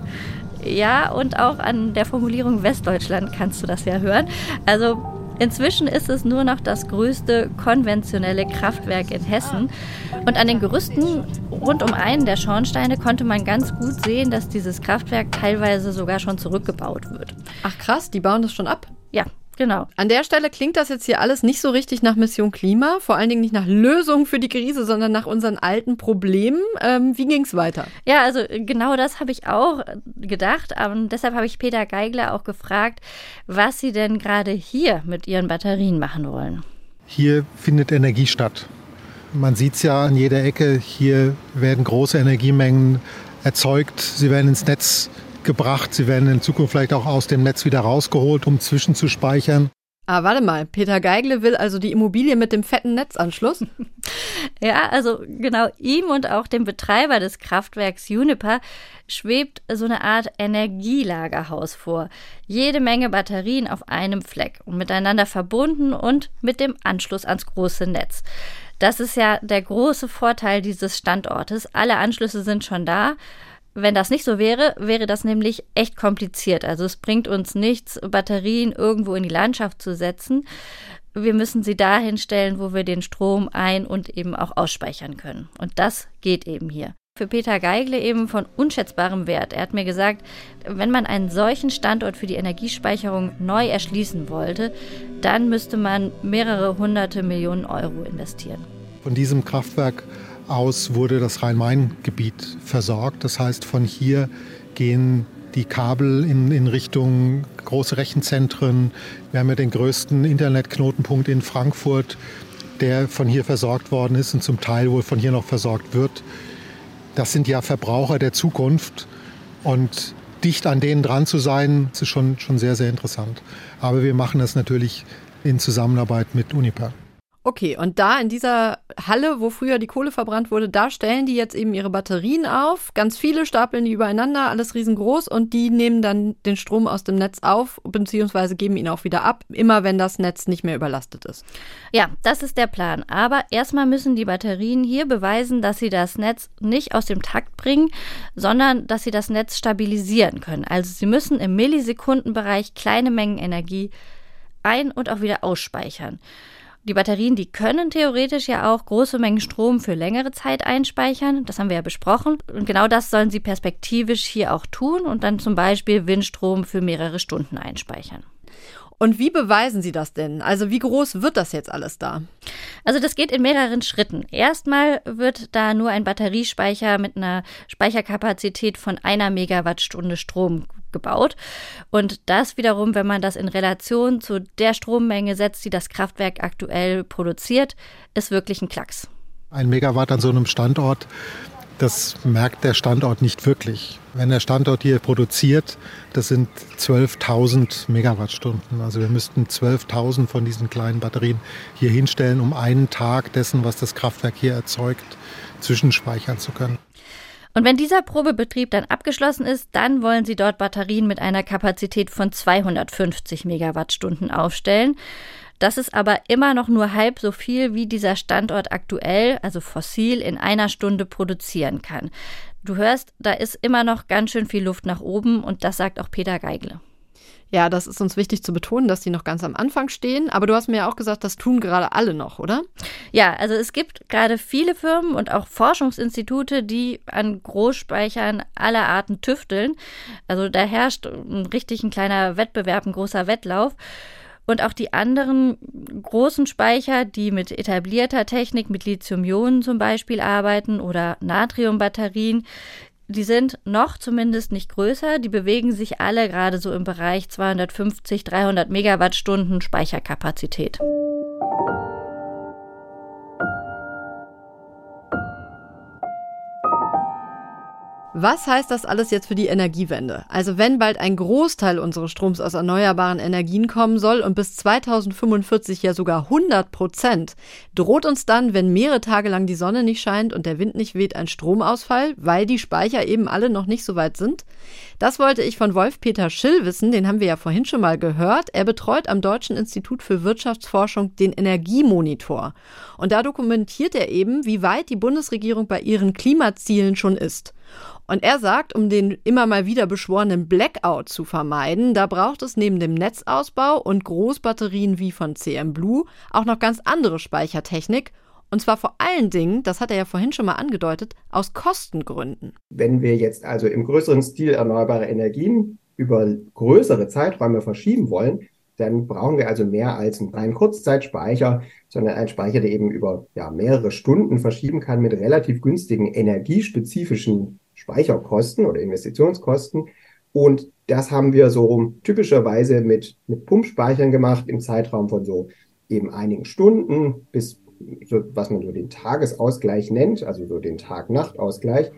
Ja, 0.63 1.11
und 1.11 1.39
auch 1.39 1.59
an 1.59 1.93
der 1.93 2.05
Formulierung 2.05 2.63
Westdeutschland 2.63 3.31
kannst 3.31 3.61
du 3.61 3.67
das 3.67 3.85
ja 3.85 3.99
hören. 3.99 4.27
Also 4.65 4.97
Inzwischen 5.41 5.87
ist 5.87 6.07
es 6.07 6.23
nur 6.23 6.43
noch 6.43 6.59
das 6.59 6.87
größte 6.87 7.49
konventionelle 7.57 8.45
Kraftwerk 8.45 9.09
in 9.09 9.23
Hessen. 9.23 9.71
Und 10.27 10.37
an 10.37 10.45
den 10.45 10.59
Gerüsten 10.59 11.23
rund 11.49 11.81
um 11.81 11.93
einen 11.93 12.25
der 12.25 12.37
Schornsteine 12.37 12.95
konnte 12.95 13.23
man 13.23 13.43
ganz 13.43 13.73
gut 13.73 14.05
sehen, 14.05 14.29
dass 14.29 14.49
dieses 14.49 14.81
Kraftwerk 14.81 15.31
teilweise 15.31 15.93
sogar 15.93 16.19
schon 16.19 16.37
zurückgebaut 16.37 17.09
wird. 17.09 17.33
Ach 17.63 17.75
krass, 17.79 18.11
die 18.11 18.19
bauen 18.19 18.43
das 18.43 18.53
schon 18.53 18.67
ab? 18.67 18.85
Ja, 19.09 19.25
Genau. 19.61 19.87
An 19.95 20.09
der 20.09 20.23
Stelle 20.23 20.49
klingt 20.49 20.75
das 20.75 20.89
jetzt 20.89 21.05
hier 21.05 21.21
alles 21.21 21.43
nicht 21.43 21.61
so 21.61 21.69
richtig 21.69 22.01
nach 22.01 22.15
Mission 22.15 22.49
Klima, 22.49 22.97
vor 22.99 23.15
allen 23.15 23.29
Dingen 23.29 23.41
nicht 23.41 23.53
nach 23.53 23.67
Lösung 23.67 24.25
für 24.25 24.39
die 24.39 24.49
Krise, 24.49 24.87
sondern 24.87 25.11
nach 25.11 25.27
unseren 25.27 25.59
alten 25.59 25.97
Problemen. 25.97 26.59
Ähm, 26.81 27.15
wie 27.15 27.27
ging 27.27 27.43
es 27.43 27.53
weiter? 27.53 27.85
Ja, 28.07 28.23
also 28.23 28.39
genau 28.49 28.95
das 28.95 29.19
habe 29.19 29.31
ich 29.31 29.45
auch 29.45 29.83
gedacht. 30.15 30.73
Und 30.83 31.09
deshalb 31.09 31.35
habe 31.35 31.45
ich 31.45 31.59
Peter 31.59 31.85
Geigler 31.85 32.33
auch 32.33 32.43
gefragt, 32.43 33.01
was 33.45 33.79
sie 33.79 33.91
denn 33.91 34.17
gerade 34.17 34.49
hier 34.49 35.03
mit 35.05 35.27
ihren 35.27 35.47
Batterien 35.47 35.99
machen 35.99 36.27
wollen. 36.31 36.63
Hier 37.05 37.45
findet 37.55 37.91
Energie 37.91 38.25
statt. 38.25 38.65
Man 39.31 39.53
sieht 39.53 39.75
es 39.75 39.83
ja 39.83 40.05
an 40.05 40.15
jeder 40.15 40.43
Ecke. 40.43 40.79
Hier 40.83 41.35
werden 41.53 41.83
große 41.83 42.17
Energiemengen 42.17 42.99
erzeugt. 43.43 44.01
Sie 44.01 44.31
werden 44.31 44.47
ins 44.47 44.65
Netz 44.65 45.11
gebracht. 45.43 45.93
Sie 45.93 46.07
werden 46.07 46.29
in 46.29 46.41
Zukunft 46.41 46.71
vielleicht 46.71 46.93
auch 46.93 47.05
aus 47.05 47.27
dem 47.27 47.43
Netz 47.43 47.65
wieder 47.65 47.81
rausgeholt, 47.81 48.47
um 48.47 48.59
zwischenzuspeichern. 48.59 49.69
Ah, 50.07 50.23
warte 50.23 50.41
mal. 50.41 50.65
Peter 50.65 50.99
Geigle 50.99 51.41
will 51.41 51.55
also 51.55 51.79
die 51.79 51.91
Immobilie 51.91 52.35
mit 52.35 52.51
dem 52.51 52.63
fetten 52.63 52.95
Netzanschluss? 52.95 53.63
ja, 54.61 54.89
also 54.89 55.23
genau 55.25 55.69
ihm 55.77 56.05
und 56.05 56.29
auch 56.29 56.47
dem 56.47 56.63
Betreiber 56.63 57.19
des 57.19 57.39
Kraftwerks 57.39 58.09
Uniper 58.09 58.59
schwebt 59.07 59.61
so 59.71 59.85
eine 59.85 60.01
Art 60.01 60.27
Energielagerhaus 60.37 61.75
vor. 61.75 62.09
Jede 62.47 62.81
Menge 62.81 63.09
Batterien 63.09 63.67
auf 63.67 63.87
einem 63.87 64.21
Fleck 64.21 64.59
und 64.65 64.77
miteinander 64.77 65.25
verbunden 65.25 65.93
und 65.93 66.29
mit 66.41 66.59
dem 66.59 66.75
Anschluss 66.83 67.23
ans 67.23 67.45
große 67.45 67.87
Netz. 67.87 68.23
Das 68.79 68.99
ist 68.99 69.15
ja 69.15 69.37
der 69.43 69.61
große 69.61 70.07
Vorteil 70.07 70.63
dieses 70.63 70.97
Standortes. 70.97 71.73
Alle 71.73 71.97
Anschlüsse 71.97 72.43
sind 72.43 72.65
schon 72.65 72.85
da. 72.85 73.13
Wenn 73.73 73.95
das 73.95 74.09
nicht 74.09 74.25
so 74.25 74.37
wäre, 74.37 74.75
wäre 74.77 75.05
das 75.05 75.23
nämlich 75.23 75.63
echt 75.75 75.95
kompliziert. 75.95 76.65
Also 76.65 76.83
es 76.83 76.97
bringt 76.97 77.27
uns 77.27 77.55
nichts, 77.55 77.99
Batterien 78.01 78.73
irgendwo 78.73 79.15
in 79.15 79.23
die 79.23 79.29
Landschaft 79.29 79.81
zu 79.81 79.95
setzen. 79.95 80.45
Wir 81.13 81.33
müssen 81.33 81.63
sie 81.63 81.75
dahin 81.75 82.17
stellen, 82.17 82.59
wo 82.59 82.73
wir 82.73 82.83
den 82.83 83.01
Strom 83.01 83.49
ein- 83.51 83.85
und 83.85 84.09
eben 84.09 84.35
auch 84.35 84.55
ausspeichern 84.55 85.17
können. 85.17 85.49
Und 85.57 85.73
das 85.75 86.07
geht 86.21 86.47
eben 86.47 86.69
hier. 86.69 86.95
Für 87.17 87.27
Peter 87.27 87.59
Geigle 87.59 87.99
eben 87.99 88.29
von 88.29 88.45
unschätzbarem 88.55 89.27
Wert. 89.27 89.51
Er 89.51 89.61
hat 89.61 89.73
mir 89.73 89.83
gesagt, 89.83 90.25
wenn 90.65 90.91
man 90.91 91.05
einen 91.05 91.29
solchen 91.29 91.69
Standort 91.69 92.15
für 92.15 92.27
die 92.27 92.35
Energiespeicherung 92.35 93.33
neu 93.39 93.67
erschließen 93.67 94.29
wollte, 94.29 94.73
dann 95.19 95.49
müsste 95.49 95.75
man 95.75 96.11
mehrere 96.23 96.77
hunderte 96.77 97.23
Millionen 97.23 97.65
Euro 97.65 98.03
investieren. 98.03 98.63
Von 99.03 99.13
diesem 99.13 99.43
Kraftwerk 99.43 100.03
aus 100.51 100.93
wurde 100.93 101.19
das 101.19 101.41
Rhein-Main-Gebiet 101.41 102.57
versorgt. 102.63 103.23
Das 103.23 103.39
heißt, 103.39 103.65
von 103.65 103.85
hier 103.85 104.29
gehen 104.75 105.25
die 105.55 105.65
Kabel 105.65 106.23
in, 106.23 106.51
in 106.51 106.67
Richtung 106.67 107.43
große 107.65 107.97
Rechenzentren. 107.97 108.91
Wir 109.31 109.39
haben 109.39 109.49
ja 109.49 109.55
den 109.55 109.71
größten 109.71 110.25
Internetknotenpunkt 110.25 111.27
in 111.27 111.41
Frankfurt, 111.41 112.17
der 112.79 113.07
von 113.07 113.27
hier 113.27 113.43
versorgt 113.43 113.91
worden 113.91 114.15
ist 114.15 114.33
und 114.33 114.43
zum 114.43 114.59
Teil 114.59 114.91
wohl 114.91 115.03
von 115.03 115.19
hier 115.19 115.31
noch 115.31 115.43
versorgt 115.43 115.93
wird. 115.93 116.23
Das 117.15 117.31
sind 117.31 117.47
ja 117.47 117.61
Verbraucher 117.61 118.19
der 118.19 118.33
Zukunft 118.33 119.07
und 119.63 120.15
dicht 120.43 120.65
an 120.65 120.79
denen 120.79 121.03
dran 121.03 121.25
zu 121.25 121.37
sein, 121.37 121.89
ist 121.93 122.07
schon, 122.07 122.39
schon 122.39 122.57
sehr, 122.57 122.75
sehr 122.75 122.89
interessant. 122.89 123.41
Aber 123.79 124.03
wir 124.03 124.13
machen 124.13 124.39
das 124.39 124.55
natürlich 124.55 125.05
in 125.43 125.59
Zusammenarbeit 125.59 126.33
mit 126.33 126.53
Uniper. 126.53 126.93
Okay, 127.43 127.75
und 127.75 127.97
da 127.97 128.19
in 128.19 128.29
dieser 128.29 128.77
Halle, 129.07 129.39
wo 129.39 129.49
früher 129.49 129.79
die 129.79 129.87
Kohle 129.87 130.11
verbrannt 130.11 130.51
wurde, 130.51 130.69
da 130.69 130.91
stellen 130.91 131.25
die 131.25 131.35
jetzt 131.35 131.55
eben 131.55 131.73
ihre 131.73 131.89
Batterien 131.89 132.45
auf. 132.45 132.93
Ganz 132.93 133.17
viele 133.17 133.47
stapeln 133.47 133.83
die 133.83 133.93
übereinander, 133.93 134.49
alles 134.49 134.75
riesengroß 134.75 135.27
und 135.27 135.51
die 135.51 135.71
nehmen 135.71 136.03
dann 136.03 136.35
den 136.45 136.55
Strom 136.55 136.85
aus 136.85 137.03
dem 137.03 137.15
Netz 137.15 137.39
auf 137.41 137.81
bzw. 137.83 138.53
geben 138.53 138.77
ihn 138.77 138.87
auch 138.87 139.03
wieder 139.05 139.23
ab, 139.23 139.43
immer 139.49 139.83
wenn 139.83 139.97
das 139.97 140.19
Netz 140.19 140.47
nicht 140.47 140.63
mehr 140.63 140.75
überlastet 140.75 141.25
ist. 141.25 141.43
Ja, 141.91 142.11
das 142.21 142.43
ist 142.43 142.57
der 142.57 142.67
Plan. 142.67 143.03
Aber 143.09 143.43
erstmal 143.49 143.87
müssen 143.87 144.15
die 144.15 144.25
Batterien 144.25 144.83
hier 144.83 145.07
beweisen, 145.07 145.63
dass 145.63 145.79
sie 145.79 145.89
das 145.89 146.19
Netz 146.19 146.51
nicht 146.59 146.93
aus 146.93 147.05
dem 147.05 147.23
Takt 147.23 147.57
bringen, 147.57 147.89
sondern 148.35 148.85
dass 148.85 149.01
sie 149.01 149.11
das 149.11 149.31
Netz 149.31 149.57
stabilisieren 149.57 150.41
können. 150.41 150.63
Also 150.63 150.93
sie 150.93 151.07
müssen 151.07 151.39
im 151.39 151.55
Millisekundenbereich 151.55 152.75
kleine 152.75 153.09
Mengen 153.09 153.39
Energie 153.39 153.89
ein- 154.61 154.91
und 154.91 155.09
auch 155.09 155.21
wieder 155.21 155.43
ausspeichern. 155.43 156.19
Die 156.83 156.95
Batterien, 156.95 157.35
die 157.35 157.45
können 157.45 157.91
theoretisch 157.91 158.47
ja 158.47 158.73
auch 158.73 158.85
große 158.85 159.19
Mengen 159.19 159.39
Strom 159.39 159.79
für 159.79 159.93
längere 159.93 160.31
Zeit 160.31 160.65
einspeichern. 160.65 161.45
Das 161.45 161.59
haben 161.59 161.69
wir 161.69 161.75
ja 161.75 161.83
besprochen. 161.83 162.39
Und 162.51 162.65
genau 162.65 162.87
das 162.87 163.11
sollen 163.11 163.29
sie 163.29 163.39
perspektivisch 163.39 164.25
hier 164.25 164.53
auch 164.53 164.65
tun 164.65 165.01
und 165.01 165.23
dann 165.23 165.37
zum 165.37 165.53
Beispiel 165.53 166.07
Windstrom 166.07 166.63
für 166.63 166.81
mehrere 166.81 167.19
Stunden 167.19 167.59
einspeichern. 167.59 168.23
Und 169.01 169.17
wie 169.17 169.31
beweisen 169.31 169.81
Sie 169.81 169.91
das 169.91 170.13
denn? 170.13 170.43
Also 170.43 170.69
wie 170.69 170.77
groß 170.77 171.23
wird 171.23 171.35
das 171.35 171.53
jetzt 171.53 171.71
alles 171.71 171.97
da? 171.97 172.21
Also 172.83 172.99
das 172.99 173.15
geht 173.15 173.31
in 173.31 173.41
mehreren 173.41 173.81
Schritten. 173.81 174.27
Erstmal 174.29 175.01
wird 175.05 175.55
da 175.55 175.73
nur 175.73 175.89
ein 175.89 176.03
Batteriespeicher 176.03 176.99
mit 176.99 177.17
einer 177.17 177.41
Speicherkapazität 177.67 178.77
von 178.77 178.99
einer 178.99 179.31
Megawattstunde 179.31 180.17
Strom 180.17 180.67
gebaut. 180.91 181.35
Und 181.89 182.29
das 182.29 182.57
wiederum, 182.57 182.93
wenn 182.93 183.07
man 183.07 183.23
das 183.23 183.37
in 183.37 183.47
Relation 183.47 184.21
zu 184.21 184.41
der 184.59 184.75
Strommenge 184.75 185.35
setzt, 185.35 185.65
die 185.65 185.71
das 185.71 185.89
Kraftwerk 185.89 186.43
aktuell 186.43 187.03
produziert, 187.03 187.75
ist 188.13 188.29
wirklich 188.29 188.61
ein 188.61 188.69
Klacks. 188.69 189.07
Ein 189.49 189.69
Megawatt 189.69 190.11
an 190.11 190.19
so 190.19 190.29
einem 190.29 190.45
Standort, 190.45 191.07
das 191.81 192.15
merkt 192.23 192.63
der 192.63 192.75
Standort 192.75 193.23
nicht 193.23 193.45
wirklich. 193.47 193.99
Wenn 194.13 194.29
der 194.29 194.39
Standort 194.39 194.83
hier 194.83 194.99
produziert, 194.99 195.77
das 196.13 196.27
sind 196.27 196.47
12.000 196.77 197.89
Megawattstunden. 197.91 198.81
Also 198.81 198.99
wir 198.99 199.07
müssten 199.07 199.45
12.000 199.45 200.27
von 200.27 200.45
diesen 200.45 200.69
kleinen 200.69 200.99
Batterien 200.99 201.39
hier 201.75 201.89
hinstellen, 201.89 202.39
um 202.39 202.53
einen 202.53 202.91
Tag 202.91 203.33
dessen, 203.33 203.63
was 203.63 203.77
das 203.77 203.95
Kraftwerk 203.95 204.35
hier 204.35 204.53
erzeugt, 204.53 205.17
zwischenspeichern 205.59 206.37
zu 206.37 206.51
können. 206.51 206.77
Und 207.53 207.65
wenn 207.65 207.77
dieser 207.77 208.01
Probebetrieb 208.01 208.71
dann 208.71 208.85
abgeschlossen 208.85 209.45
ist, 209.45 209.69
dann 209.73 210.01
wollen 210.01 210.25
sie 210.25 210.35
dort 210.35 210.57
Batterien 210.57 211.07
mit 211.07 211.19
einer 211.19 211.43
Kapazität 211.43 212.09
von 212.09 212.31
250 212.31 213.45
Megawattstunden 213.45 214.31
aufstellen. 214.31 214.95
Das 215.59 215.77
ist 215.77 215.93
aber 215.93 216.21
immer 216.27 216.53
noch 216.53 216.69
nur 216.69 216.93
halb 216.93 217.19
so 217.19 217.31
viel, 217.31 217.75
wie 217.75 217.85
dieser 217.85 218.15
Standort 218.15 218.71
aktuell, 218.71 219.37
also 219.43 219.61
fossil, 219.61 220.19
in 220.19 220.37
einer 220.37 220.69
Stunde 220.69 221.05
produzieren 221.05 221.81
kann. 221.81 222.09
Du 222.63 222.77
hörst, 222.77 223.13
da 223.19 223.33
ist 223.33 223.59
immer 223.61 223.83
noch 223.83 224.07
ganz 224.07 224.31
schön 224.31 224.47
viel 224.47 224.63
Luft 224.63 224.85
nach 224.85 225.01
oben 225.01 225.43
und 225.43 225.63
das 225.63 225.77
sagt 225.77 225.99
auch 225.99 226.09
Peter 226.09 226.39
Geigle. 226.39 226.79
Ja, 227.51 227.69
das 227.69 227.85
ist 227.85 227.99
uns 227.99 228.15
wichtig 228.15 228.43
zu 228.43 228.53
betonen, 228.53 228.87
dass 228.87 229.01
die 229.01 229.09
noch 229.09 229.25
ganz 229.25 229.43
am 229.43 229.55
Anfang 229.55 229.89
stehen. 229.89 230.29
Aber 230.29 230.47
du 230.47 230.55
hast 230.55 230.69
mir 230.69 230.77
ja 230.77 230.89
auch 230.89 230.95
gesagt, 230.95 231.23
das 231.25 231.35
tun 231.35 231.59
gerade 231.59 231.91
alle 231.91 232.13
noch, 232.13 232.39
oder? 232.39 232.61
Ja, 233.11 233.33
also 233.33 233.53
es 233.53 233.73
gibt 233.73 234.07
gerade 234.07 234.37
viele 234.37 234.73
Firmen 234.73 235.15
und 235.15 235.31
auch 235.31 235.47
Forschungsinstitute, 235.47 236.63
die 236.63 237.01
an 237.05 237.43
Großspeichern 237.43 238.43
aller 238.55 238.87
Arten 238.87 239.19
tüfteln. 239.19 239.75
Also 240.29 240.47
da 240.47 240.61
herrscht 240.61 241.05
ein 241.05 241.45
richtig 241.47 241.83
ein 241.83 241.89
kleiner 241.89 242.37
Wettbewerb, 242.37 242.85
ein 242.85 242.93
großer 242.93 243.27
Wettlauf. 243.27 243.75
Und 244.47 244.63
auch 244.63 244.73
die 244.73 244.91
anderen 244.91 245.57
großen 246.01 246.47
Speicher, 246.47 247.05
die 247.05 247.31
mit 247.31 247.51
etablierter 247.51 248.25
Technik, 248.25 248.69
mit 248.69 248.85
Lithium-Ionen 248.85 249.61
zum 249.61 249.77
Beispiel 249.77 250.19
arbeiten 250.19 250.81
oder 250.81 251.17
Natriumbatterien, 251.21 252.45
die 253.11 253.23
sind 253.23 253.59
noch 253.65 253.97
zumindest 253.97 254.51
nicht 254.51 254.69
größer. 254.69 255.19
Die 255.19 255.29
bewegen 255.29 255.71
sich 255.71 256.01
alle 256.01 256.29
gerade 256.29 256.57
so 256.57 256.73
im 256.73 256.83
Bereich 256.83 257.29
250, 257.29 258.23
300 258.23 258.69
Megawattstunden 258.69 259.61
Speicherkapazität. 259.61 260.79
Was 268.13 268.45
heißt 268.45 268.69
das 268.69 268.83
alles 268.83 269.09
jetzt 269.09 269.27
für 269.27 269.35
die 269.35 269.47
Energiewende? 269.47 270.25
Also 270.27 270.57
wenn 270.57 270.79
bald 270.79 270.99
ein 270.99 271.15
Großteil 271.15 271.79
unseres 271.79 272.11
Stroms 272.11 272.41
aus 272.41 272.55
erneuerbaren 272.55 273.19
Energien 273.19 273.67
kommen 273.67 273.99
soll 273.99 274.19
und 274.19 274.35
bis 274.35 274.57
2045 274.57 275.81
ja 275.81 275.93
sogar 275.93 276.23
100 276.23 276.73
Prozent, 276.73 277.35
droht 277.73 278.05
uns 278.05 278.25
dann, 278.25 278.53
wenn 278.53 278.73
mehrere 278.73 278.99
Tage 278.99 279.29
lang 279.29 279.45
die 279.45 279.55
Sonne 279.55 279.83
nicht 279.83 280.01
scheint 280.01 280.33
und 280.33 280.45
der 280.45 280.59
Wind 280.59 280.75
nicht 280.75 280.93
weht, 280.93 281.15
ein 281.15 281.27
Stromausfall, 281.27 282.13
weil 282.17 282.45
die 282.45 282.59
Speicher 282.59 283.07
eben 283.07 283.29
alle 283.29 283.49
noch 283.49 283.65
nicht 283.65 283.85
so 283.85 283.95
weit 283.95 284.17
sind? 284.17 284.43
Das 284.99 285.17
wollte 285.17 285.41
ich 285.41 285.55
von 285.55 285.73
Wolf-Peter 285.73 286.29
Schill 286.29 286.65
wissen, 286.65 286.91
den 286.91 287.07
haben 287.07 287.21
wir 287.21 287.27
ja 287.27 287.37
vorhin 287.37 287.63
schon 287.63 287.79
mal 287.79 287.97
gehört. 287.97 288.49
Er 288.51 288.65
betreut 288.65 289.07
am 289.07 289.21
Deutschen 289.21 289.55
Institut 289.55 290.03
für 290.03 290.23
Wirtschaftsforschung 290.23 291.15
den 291.15 291.31
Energiemonitor. 291.31 292.55
Und 292.97 293.13
da 293.13 293.23
dokumentiert 293.23 293.95
er 293.95 294.09
eben, 294.09 294.45
wie 294.45 294.61
weit 294.61 294.89
die 294.89 294.97
Bundesregierung 294.97 295.67
bei 295.67 295.79
ihren 295.79 296.11
Klimazielen 296.11 296.97
schon 296.97 297.15
ist. 297.15 297.53
Und 298.07 298.23
er 298.23 298.39
sagt, 298.39 298.75
um 298.75 298.89
den 298.89 299.17
immer 299.23 299.45
mal 299.45 299.65
wieder 299.65 299.85
beschworenen 299.85 300.47
Blackout 300.47 301.07
zu 301.07 301.23
vermeiden, 301.23 301.93
da 301.93 302.07
braucht 302.07 302.41
es 302.41 302.57
neben 302.57 302.79
dem 302.79 302.93
Netzausbau 302.93 303.79
und 303.81 304.03
Großbatterien 304.03 304.99
wie 304.99 305.11
von 305.11 305.35
CM 305.35 305.73
Blue 305.73 306.03
auch 306.31 306.45
noch 306.45 306.59
ganz 306.59 306.81
andere 306.83 307.19
Speichertechnik. 307.19 308.11
Und 308.49 308.61
zwar 308.61 308.75
vor 308.75 308.95
allen 308.97 309.29
Dingen, 309.29 309.63
das 309.63 309.79
hat 309.79 309.91
er 309.91 309.97
ja 309.97 310.05
vorhin 310.05 310.33
schon 310.33 310.45
mal 310.45 310.55
angedeutet, 310.55 311.15
aus 311.29 311.53
Kostengründen. 311.53 312.53
Wenn 312.69 313.01
wir 313.01 313.15
jetzt 313.15 313.45
also 313.45 313.67
im 313.67 313.85
größeren 313.85 314.21
Stil 314.21 314.49
erneuerbare 314.49 315.05
Energien 315.05 315.79
über 315.95 316.27
größere 316.53 317.07
Zeiträume 317.07 317.61
verschieben 317.61 318.09
wollen, 318.09 318.49
dann 318.75 319.07
brauchen 319.07 319.37
wir 319.37 319.47
also 319.47 319.63
mehr 319.65 319.97
als 319.97 320.19
einen 320.19 320.31
reinen 320.31 320.53
Kurzzeitspeicher, 320.53 321.61
sondern 321.87 322.15
einen 322.15 322.27
Speicher, 322.27 322.59
der 322.59 322.71
eben 322.71 322.91
über 322.91 323.25
ja, 323.35 323.51
mehrere 323.51 323.91
Stunden 323.91 324.39
verschieben 324.39 324.81
kann 324.81 325.01
mit 325.01 325.13
relativ 325.13 325.61
günstigen 325.61 326.07
energiespezifischen 326.07 327.60
Speicherkosten 327.81 328.65
oder 328.65 328.79
Investitionskosten. 328.79 329.87
Und 330.33 330.71
das 330.87 331.11
haben 331.11 331.33
wir 331.33 331.49
so 331.49 331.93
typischerweise 332.03 332.81
mit, 332.81 333.17
mit 333.27 333.45
Pumpspeichern 333.45 334.11
gemacht 334.11 334.45
im 334.47 334.59
Zeitraum 334.59 335.09
von 335.09 335.25
so 335.25 335.49
eben 335.89 336.13
einigen 336.13 336.45
Stunden 336.45 337.27
bis 337.31 337.59
so, 338.05 338.23
was 338.33 338.51
man 338.51 338.61
so 338.61 338.71
den 338.71 338.89
Tagesausgleich 338.89 339.89
nennt, 339.89 340.23
also 340.23 340.45
so 340.45 340.59
den 340.59 340.77
Tag-Nacht-Ausgleich. 340.77 341.91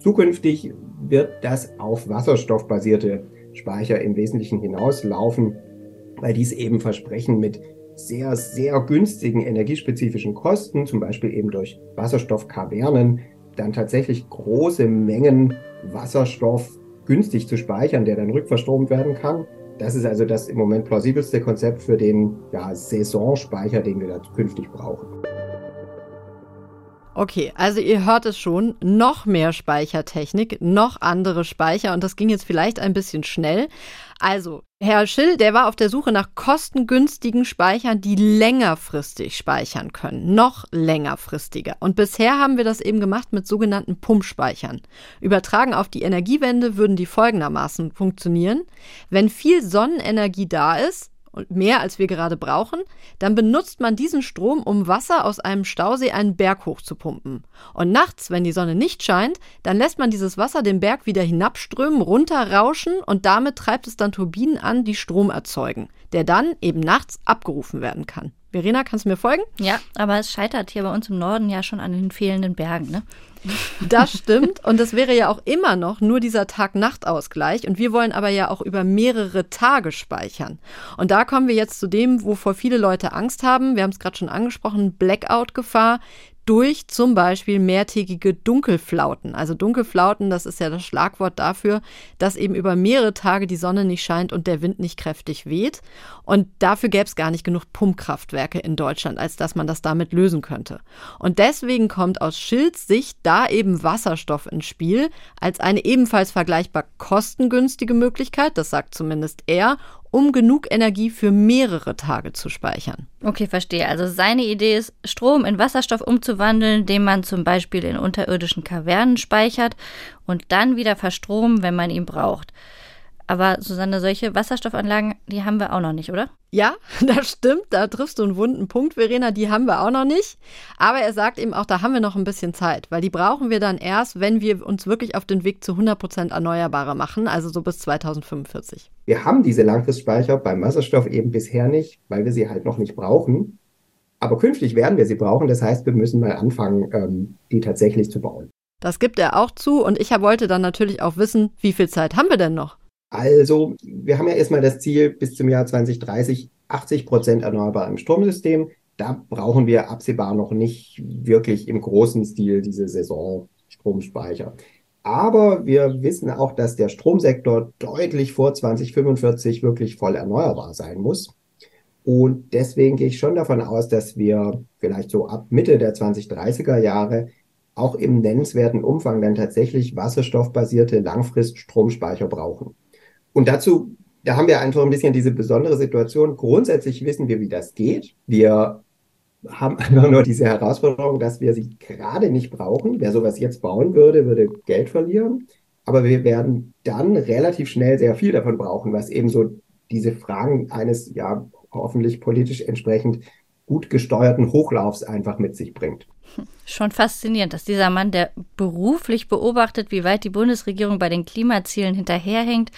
Zukünftig 0.00 0.72
wird 1.08 1.44
das 1.44 1.78
auf 1.78 2.08
wasserstoffbasierte 2.08 3.24
Speicher 3.52 4.00
im 4.00 4.16
Wesentlichen 4.16 4.60
hinauslaufen, 4.60 5.56
weil 6.16 6.34
dies 6.34 6.50
eben 6.50 6.80
versprechen 6.80 7.38
mit 7.38 7.60
sehr, 7.94 8.34
sehr 8.36 8.80
günstigen 8.80 9.40
energiespezifischen 9.40 10.34
Kosten, 10.34 10.86
zum 10.86 10.98
Beispiel 10.98 11.32
eben 11.32 11.50
durch 11.50 11.80
Wasserstoffkavernen, 11.94 13.20
dann 13.58 13.72
tatsächlich 13.72 14.28
große 14.28 14.86
Mengen 14.86 15.54
Wasserstoff 15.92 16.78
günstig 17.06 17.48
zu 17.48 17.56
speichern, 17.56 18.04
der 18.04 18.16
dann 18.16 18.30
rückverstromt 18.30 18.90
werden 18.90 19.14
kann. 19.14 19.46
Das 19.78 19.94
ist 19.94 20.04
also 20.04 20.24
das 20.24 20.48
im 20.48 20.58
Moment 20.58 20.84
plausibelste 20.84 21.40
Konzept 21.40 21.82
für 21.82 21.96
den 21.96 22.36
ja, 22.52 22.74
Saisonspeicher, 22.74 23.80
den 23.80 24.00
wir 24.00 24.08
da 24.08 24.20
künftig 24.34 24.70
brauchen. 24.70 25.06
Okay, 27.14 27.52
also 27.56 27.80
ihr 27.80 28.04
hört 28.04 28.26
es 28.26 28.38
schon, 28.38 28.76
noch 28.80 29.26
mehr 29.26 29.52
Speichertechnik, 29.52 30.58
noch 30.60 31.00
andere 31.00 31.44
Speicher 31.44 31.92
und 31.92 32.04
das 32.04 32.14
ging 32.14 32.28
jetzt 32.28 32.44
vielleicht 32.44 32.78
ein 32.78 32.92
bisschen 32.92 33.24
schnell. 33.24 33.66
Also, 34.20 34.62
Herr 34.80 35.08
Schill, 35.08 35.36
der 35.36 35.54
war 35.54 35.66
auf 35.66 35.74
der 35.74 35.88
Suche 35.88 36.12
nach 36.12 36.36
kostengünstigen 36.36 37.44
Speichern, 37.44 38.00
die 38.00 38.14
längerfristig 38.14 39.36
speichern 39.36 39.92
können, 39.92 40.36
noch 40.36 40.66
längerfristiger. 40.70 41.74
Und 41.80 41.96
bisher 41.96 42.38
haben 42.38 42.56
wir 42.56 42.62
das 42.62 42.80
eben 42.80 43.00
gemacht 43.00 43.32
mit 43.32 43.44
sogenannten 43.44 44.00
Pumpspeichern. 44.00 44.80
Übertragen 45.20 45.74
auf 45.74 45.88
die 45.88 46.02
Energiewende 46.02 46.76
würden 46.76 46.94
die 46.94 47.06
folgendermaßen 47.06 47.90
funktionieren. 47.90 48.62
Wenn 49.10 49.30
viel 49.30 49.64
Sonnenenergie 49.64 50.46
da 50.46 50.76
ist, 50.76 51.10
und 51.38 51.52
mehr 51.52 51.80
als 51.80 51.98
wir 51.98 52.08
gerade 52.08 52.36
brauchen, 52.36 52.80
dann 53.20 53.36
benutzt 53.36 53.80
man 53.80 53.94
diesen 53.94 54.22
Strom, 54.22 54.62
um 54.62 54.88
Wasser 54.88 55.24
aus 55.24 55.38
einem 55.38 55.64
Stausee 55.64 56.10
einen 56.10 56.36
Berg 56.36 56.66
hoch 56.66 56.82
zu 56.82 56.96
pumpen. 56.96 57.44
Und 57.72 57.92
nachts, 57.92 58.30
wenn 58.30 58.42
die 58.42 58.52
Sonne 58.52 58.74
nicht 58.74 59.04
scheint, 59.04 59.38
dann 59.62 59.78
lässt 59.78 59.98
man 59.98 60.10
dieses 60.10 60.36
Wasser 60.36 60.62
den 60.62 60.80
Berg 60.80 61.06
wieder 61.06 61.22
hinabströmen, 61.22 62.02
runterrauschen 62.02 62.94
und 63.06 63.24
damit 63.24 63.56
treibt 63.56 63.86
es 63.86 63.96
dann 63.96 64.12
Turbinen 64.12 64.58
an, 64.58 64.84
die 64.84 64.96
Strom 64.96 65.30
erzeugen, 65.30 65.88
der 66.12 66.24
dann 66.24 66.56
eben 66.60 66.80
nachts 66.80 67.20
abgerufen 67.24 67.80
werden 67.80 68.06
kann. 68.06 68.32
Verena, 68.50 68.82
kannst 68.82 69.04
du 69.04 69.10
mir 69.10 69.16
folgen? 69.16 69.42
Ja, 69.60 69.78
aber 69.96 70.18
es 70.18 70.30
scheitert 70.30 70.70
hier 70.70 70.82
bei 70.82 70.92
uns 70.92 71.10
im 71.10 71.18
Norden 71.18 71.50
ja 71.50 71.62
schon 71.62 71.80
an 71.80 71.92
den 71.92 72.10
fehlenden 72.10 72.54
Bergen, 72.54 72.90
ne? 72.90 73.02
Das 73.88 74.12
stimmt. 74.18 74.64
Und 74.64 74.80
das 74.80 74.94
wäre 74.94 75.14
ja 75.14 75.28
auch 75.28 75.40
immer 75.44 75.76
noch 75.76 76.00
nur 76.00 76.18
dieser 76.18 76.46
Tag-Nacht-Ausgleich. 76.46 77.68
Und 77.68 77.78
wir 77.78 77.92
wollen 77.92 78.12
aber 78.12 78.30
ja 78.30 78.50
auch 78.50 78.62
über 78.62 78.84
mehrere 78.84 79.50
Tage 79.50 79.92
speichern. 79.92 80.58
Und 80.96 81.10
da 81.10 81.24
kommen 81.24 81.46
wir 81.46 81.54
jetzt 81.54 81.78
zu 81.78 81.88
dem, 81.88 82.24
wovor 82.24 82.54
viele 82.54 82.78
Leute 82.78 83.12
Angst 83.12 83.42
haben. 83.42 83.76
Wir 83.76 83.82
haben 83.82 83.90
es 83.90 83.98
gerade 83.98 84.16
schon 84.16 84.28
angesprochen, 84.30 84.92
Blackout-Gefahr 84.92 86.00
durch 86.48 86.88
zum 86.88 87.14
Beispiel 87.14 87.58
mehrtägige 87.58 88.32
Dunkelflauten. 88.32 89.34
Also 89.34 89.52
Dunkelflauten, 89.52 90.30
das 90.30 90.46
ist 90.46 90.60
ja 90.60 90.70
das 90.70 90.82
Schlagwort 90.82 91.38
dafür, 91.38 91.82
dass 92.16 92.36
eben 92.36 92.54
über 92.54 92.74
mehrere 92.74 93.12
Tage 93.12 93.46
die 93.46 93.56
Sonne 93.56 93.84
nicht 93.84 94.02
scheint 94.02 94.32
und 94.32 94.46
der 94.46 94.62
Wind 94.62 94.78
nicht 94.78 94.96
kräftig 94.96 95.44
weht. 95.44 95.82
Und 96.24 96.48
dafür 96.58 96.88
gäbe 96.88 97.04
es 97.04 97.16
gar 97.16 97.30
nicht 97.30 97.44
genug 97.44 97.64
Pumpkraftwerke 97.74 98.60
in 98.60 98.76
Deutschland, 98.76 99.18
als 99.18 99.36
dass 99.36 99.56
man 99.56 99.66
das 99.66 99.82
damit 99.82 100.14
lösen 100.14 100.40
könnte. 100.40 100.80
Und 101.18 101.38
deswegen 101.38 101.88
kommt 101.88 102.22
aus 102.22 102.38
Schilds 102.38 102.86
Sicht 102.86 103.18
da 103.24 103.46
eben 103.46 103.82
Wasserstoff 103.82 104.50
ins 104.50 104.64
Spiel, 104.64 105.10
als 105.38 105.60
eine 105.60 105.84
ebenfalls 105.84 106.30
vergleichbar 106.30 106.86
kostengünstige 106.96 107.92
Möglichkeit, 107.92 108.56
das 108.56 108.70
sagt 108.70 108.94
zumindest 108.94 109.42
er, 109.46 109.76
um 110.18 110.32
genug 110.32 110.66
Energie 110.68 111.10
für 111.10 111.30
mehrere 111.30 111.94
Tage 111.94 112.32
zu 112.32 112.48
speichern. 112.48 113.06
Okay, 113.22 113.46
verstehe. 113.46 113.86
Also 113.86 114.08
seine 114.08 114.42
Idee 114.42 114.76
ist, 114.76 114.92
Strom 115.04 115.44
in 115.44 115.60
Wasserstoff 115.60 116.00
umzuwandeln, 116.00 116.86
den 116.86 117.04
man 117.04 117.22
zum 117.22 117.44
Beispiel 117.44 117.84
in 117.84 117.96
unterirdischen 117.96 118.64
Kavernen 118.64 119.16
speichert 119.16 119.76
und 120.26 120.46
dann 120.48 120.74
wieder 120.74 120.96
verstromen, 120.96 121.62
wenn 121.62 121.76
man 121.76 121.90
ihn 121.90 122.04
braucht. 122.04 122.52
Aber 123.28 123.58
Susanne, 123.60 124.00
solche 124.00 124.34
Wasserstoffanlagen, 124.34 125.14
die 125.26 125.44
haben 125.44 125.60
wir 125.60 125.74
auch 125.74 125.80
noch 125.80 125.92
nicht, 125.92 126.10
oder? 126.10 126.30
Ja, 126.50 126.72
das 127.06 127.30
stimmt. 127.30 127.64
Da 127.70 127.86
triffst 127.86 128.18
du 128.18 128.24
einen 128.24 128.36
wunden 128.36 128.68
Punkt, 128.68 128.94
Verena. 128.94 129.30
Die 129.30 129.50
haben 129.50 129.66
wir 129.66 129.82
auch 129.82 129.90
noch 129.90 130.06
nicht. 130.06 130.38
Aber 130.78 130.98
er 130.98 131.12
sagt 131.12 131.38
eben 131.38 131.52
auch, 131.52 131.66
da 131.66 131.82
haben 131.82 131.92
wir 131.92 132.00
noch 132.00 132.16
ein 132.16 132.24
bisschen 132.24 132.54
Zeit, 132.54 132.90
weil 132.90 133.02
die 133.02 133.10
brauchen 133.10 133.50
wir 133.50 133.60
dann 133.60 133.76
erst, 133.76 134.18
wenn 134.18 134.40
wir 134.40 134.66
uns 134.66 134.86
wirklich 134.86 135.14
auf 135.14 135.26
den 135.26 135.44
Weg 135.44 135.62
zu 135.62 135.72
100 135.72 135.98
Prozent 135.98 136.32
Erneuerbare 136.32 136.96
machen, 136.96 137.28
also 137.28 137.50
so 137.50 137.60
bis 137.60 137.78
2045. 137.80 138.90
Wir 139.04 139.26
haben 139.26 139.42
diese 139.42 139.62
Langfristspeicher 139.62 140.38
beim 140.38 140.62
Wasserstoff 140.62 141.06
eben 141.06 141.30
bisher 141.30 141.68
nicht, 141.68 142.00
weil 142.08 142.24
wir 142.24 142.32
sie 142.32 142.48
halt 142.48 142.64
noch 142.64 142.78
nicht 142.78 142.96
brauchen. 142.96 143.58
Aber 144.20 144.38
künftig 144.38 144.74
werden 144.74 144.96
wir 144.96 145.04
sie 145.04 145.16
brauchen. 145.16 145.48
Das 145.48 145.60
heißt, 145.60 145.84
wir 145.84 145.92
müssen 145.92 146.20
mal 146.20 146.32
anfangen, 146.32 146.90
ähm, 146.94 147.36
die 147.52 147.60
tatsächlich 147.60 148.10
zu 148.10 148.22
bauen. 148.22 148.50
Das 148.80 148.98
gibt 148.98 149.18
er 149.18 149.36
auch 149.36 149.50
zu. 149.50 149.84
Und 149.84 150.00
ich 150.00 150.10
wollte 150.18 150.48
dann 150.48 150.62
natürlich 150.62 151.02
auch 151.02 151.18
wissen, 151.18 151.50
wie 151.60 151.74
viel 151.74 151.90
Zeit 151.90 152.16
haben 152.16 152.30
wir 152.30 152.38
denn 152.38 152.54
noch? 152.54 152.78
Also, 153.10 153.74
wir 153.82 154.18
haben 154.18 154.28
ja 154.28 154.34
erstmal 154.34 154.60
das 154.60 154.80
Ziel, 154.80 155.10
bis 155.10 155.34
zum 155.34 155.48
Jahr 155.48 155.66
2030 155.66 156.50
80 156.68 157.06
Prozent 157.06 157.42
erneuerbar 157.42 157.88
im 157.88 157.96
Stromsystem. 157.96 158.70
Da 158.96 159.24
brauchen 159.28 159.66
wir 159.66 159.90
absehbar 159.90 160.34
noch 160.34 160.52
nicht 160.52 161.02
wirklich 161.04 161.68
im 161.68 161.80
großen 161.80 162.24
Stil 162.24 162.62
diese 162.62 162.88
Saisonstromspeicher. 162.88 164.54
Aber 165.02 165.64
wir 165.64 166.02
wissen 166.02 166.30
auch, 166.30 166.52
dass 166.52 166.76
der 166.76 166.88
Stromsektor 166.88 167.72
deutlich 167.78 168.32
vor 168.32 168.52
2045 168.52 169.62
wirklich 169.62 169.96
voll 169.96 170.16
erneuerbar 170.16 170.74
sein 170.74 170.98
muss. 170.98 171.34
Und 172.04 172.52
deswegen 172.52 172.96
gehe 172.96 173.06
ich 173.06 173.18
schon 173.18 173.34
davon 173.34 173.60
aus, 173.60 173.88
dass 173.88 174.16
wir 174.16 174.64
vielleicht 174.78 175.10
so 175.10 175.28
ab 175.28 175.46
Mitte 175.50 175.78
der 175.78 175.94
2030er 175.94 176.78
Jahre 176.78 177.28
auch 177.74 177.94
im 177.94 178.20
nennenswerten 178.20 178.82
Umfang 178.82 179.22
dann 179.22 179.36
tatsächlich 179.36 179.94
wasserstoffbasierte 179.94 180.98
Langfriststromspeicher 180.98 182.26
brauchen. 182.26 182.74
Und 183.38 183.46
dazu, 183.46 183.96
da 184.24 184.36
haben 184.36 184.48
wir 184.48 184.60
einfach 184.60 184.82
ein 184.82 184.90
bisschen 184.90 185.12
diese 185.12 185.30
besondere 185.30 185.76
Situation. 185.76 186.34
Grundsätzlich 186.34 187.04
wissen 187.04 187.28
wir, 187.28 187.38
wie 187.38 187.48
das 187.48 187.72
geht. 187.72 188.16
Wir 188.26 188.82
haben 189.46 189.78
einfach 189.78 190.10
nur 190.10 190.24
diese 190.24 190.44
Herausforderung, 190.44 191.20
dass 191.20 191.40
wir 191.40 191.54
sie 191.54 191.70
gerade 191.78 192.30
nicht 192.30 192.50
brauchen. 192.50 193.00
Wer 193.00 193.12
sowas 193.12 193.38
jetzt 193.38 193.62
bauen 193.62 193.94
würde, 193.94 194.26
würde 194.26 194.48
Geld 194.66 194.90
verlieren. 194.90 195.46
Aber 195.84 196.02
wir 196.02 196.24
werden 196.24 196.74
dann 196.82 197.16
relativ 197.16 197.68
schnell 197.68 197.96
sehr 197.96 198.16
viel 198.16 198.32
davon 198.32 198.58
brauchen, 198.58 198.92
was 198.92 199.08
eben 199.08 199.28
so 199.28 199.52
diese 199.92 200.16
Fragen 200.16 200.72
eines, 200.72 201.14
ja, 201.14 201.48
hoffentlich 201.70 202.20
politisch 202.20 202.62
entsprechend 202.62 203.20
gut 203.66 203.88
gesteuerten 203.88 204.50
Hochlaufs 204.50 205.04
einfach 205.04 205.38
mit 205.38 205.54
sich 205.54 205.74
bringt. 205.74 206.08
Schon 206.66 206.90
faszinierend, 206.90 207.52
dass 207.52 207.64
dieser 207.64 207.88
Mann, 207.88 208.10
der 208.10 208.32
beruflich 208.56 209.28
beobachtet, 209.28 209.92
wie 209.92 210.02
weit 210.02 210.24
die 210.24 210.30
Bundesregierung 210.30 210.98
bei 210.98 211.08
den 211.08 211.24
Klimazielen 211.24 211.94
hinterherhängt, 211.94 212.72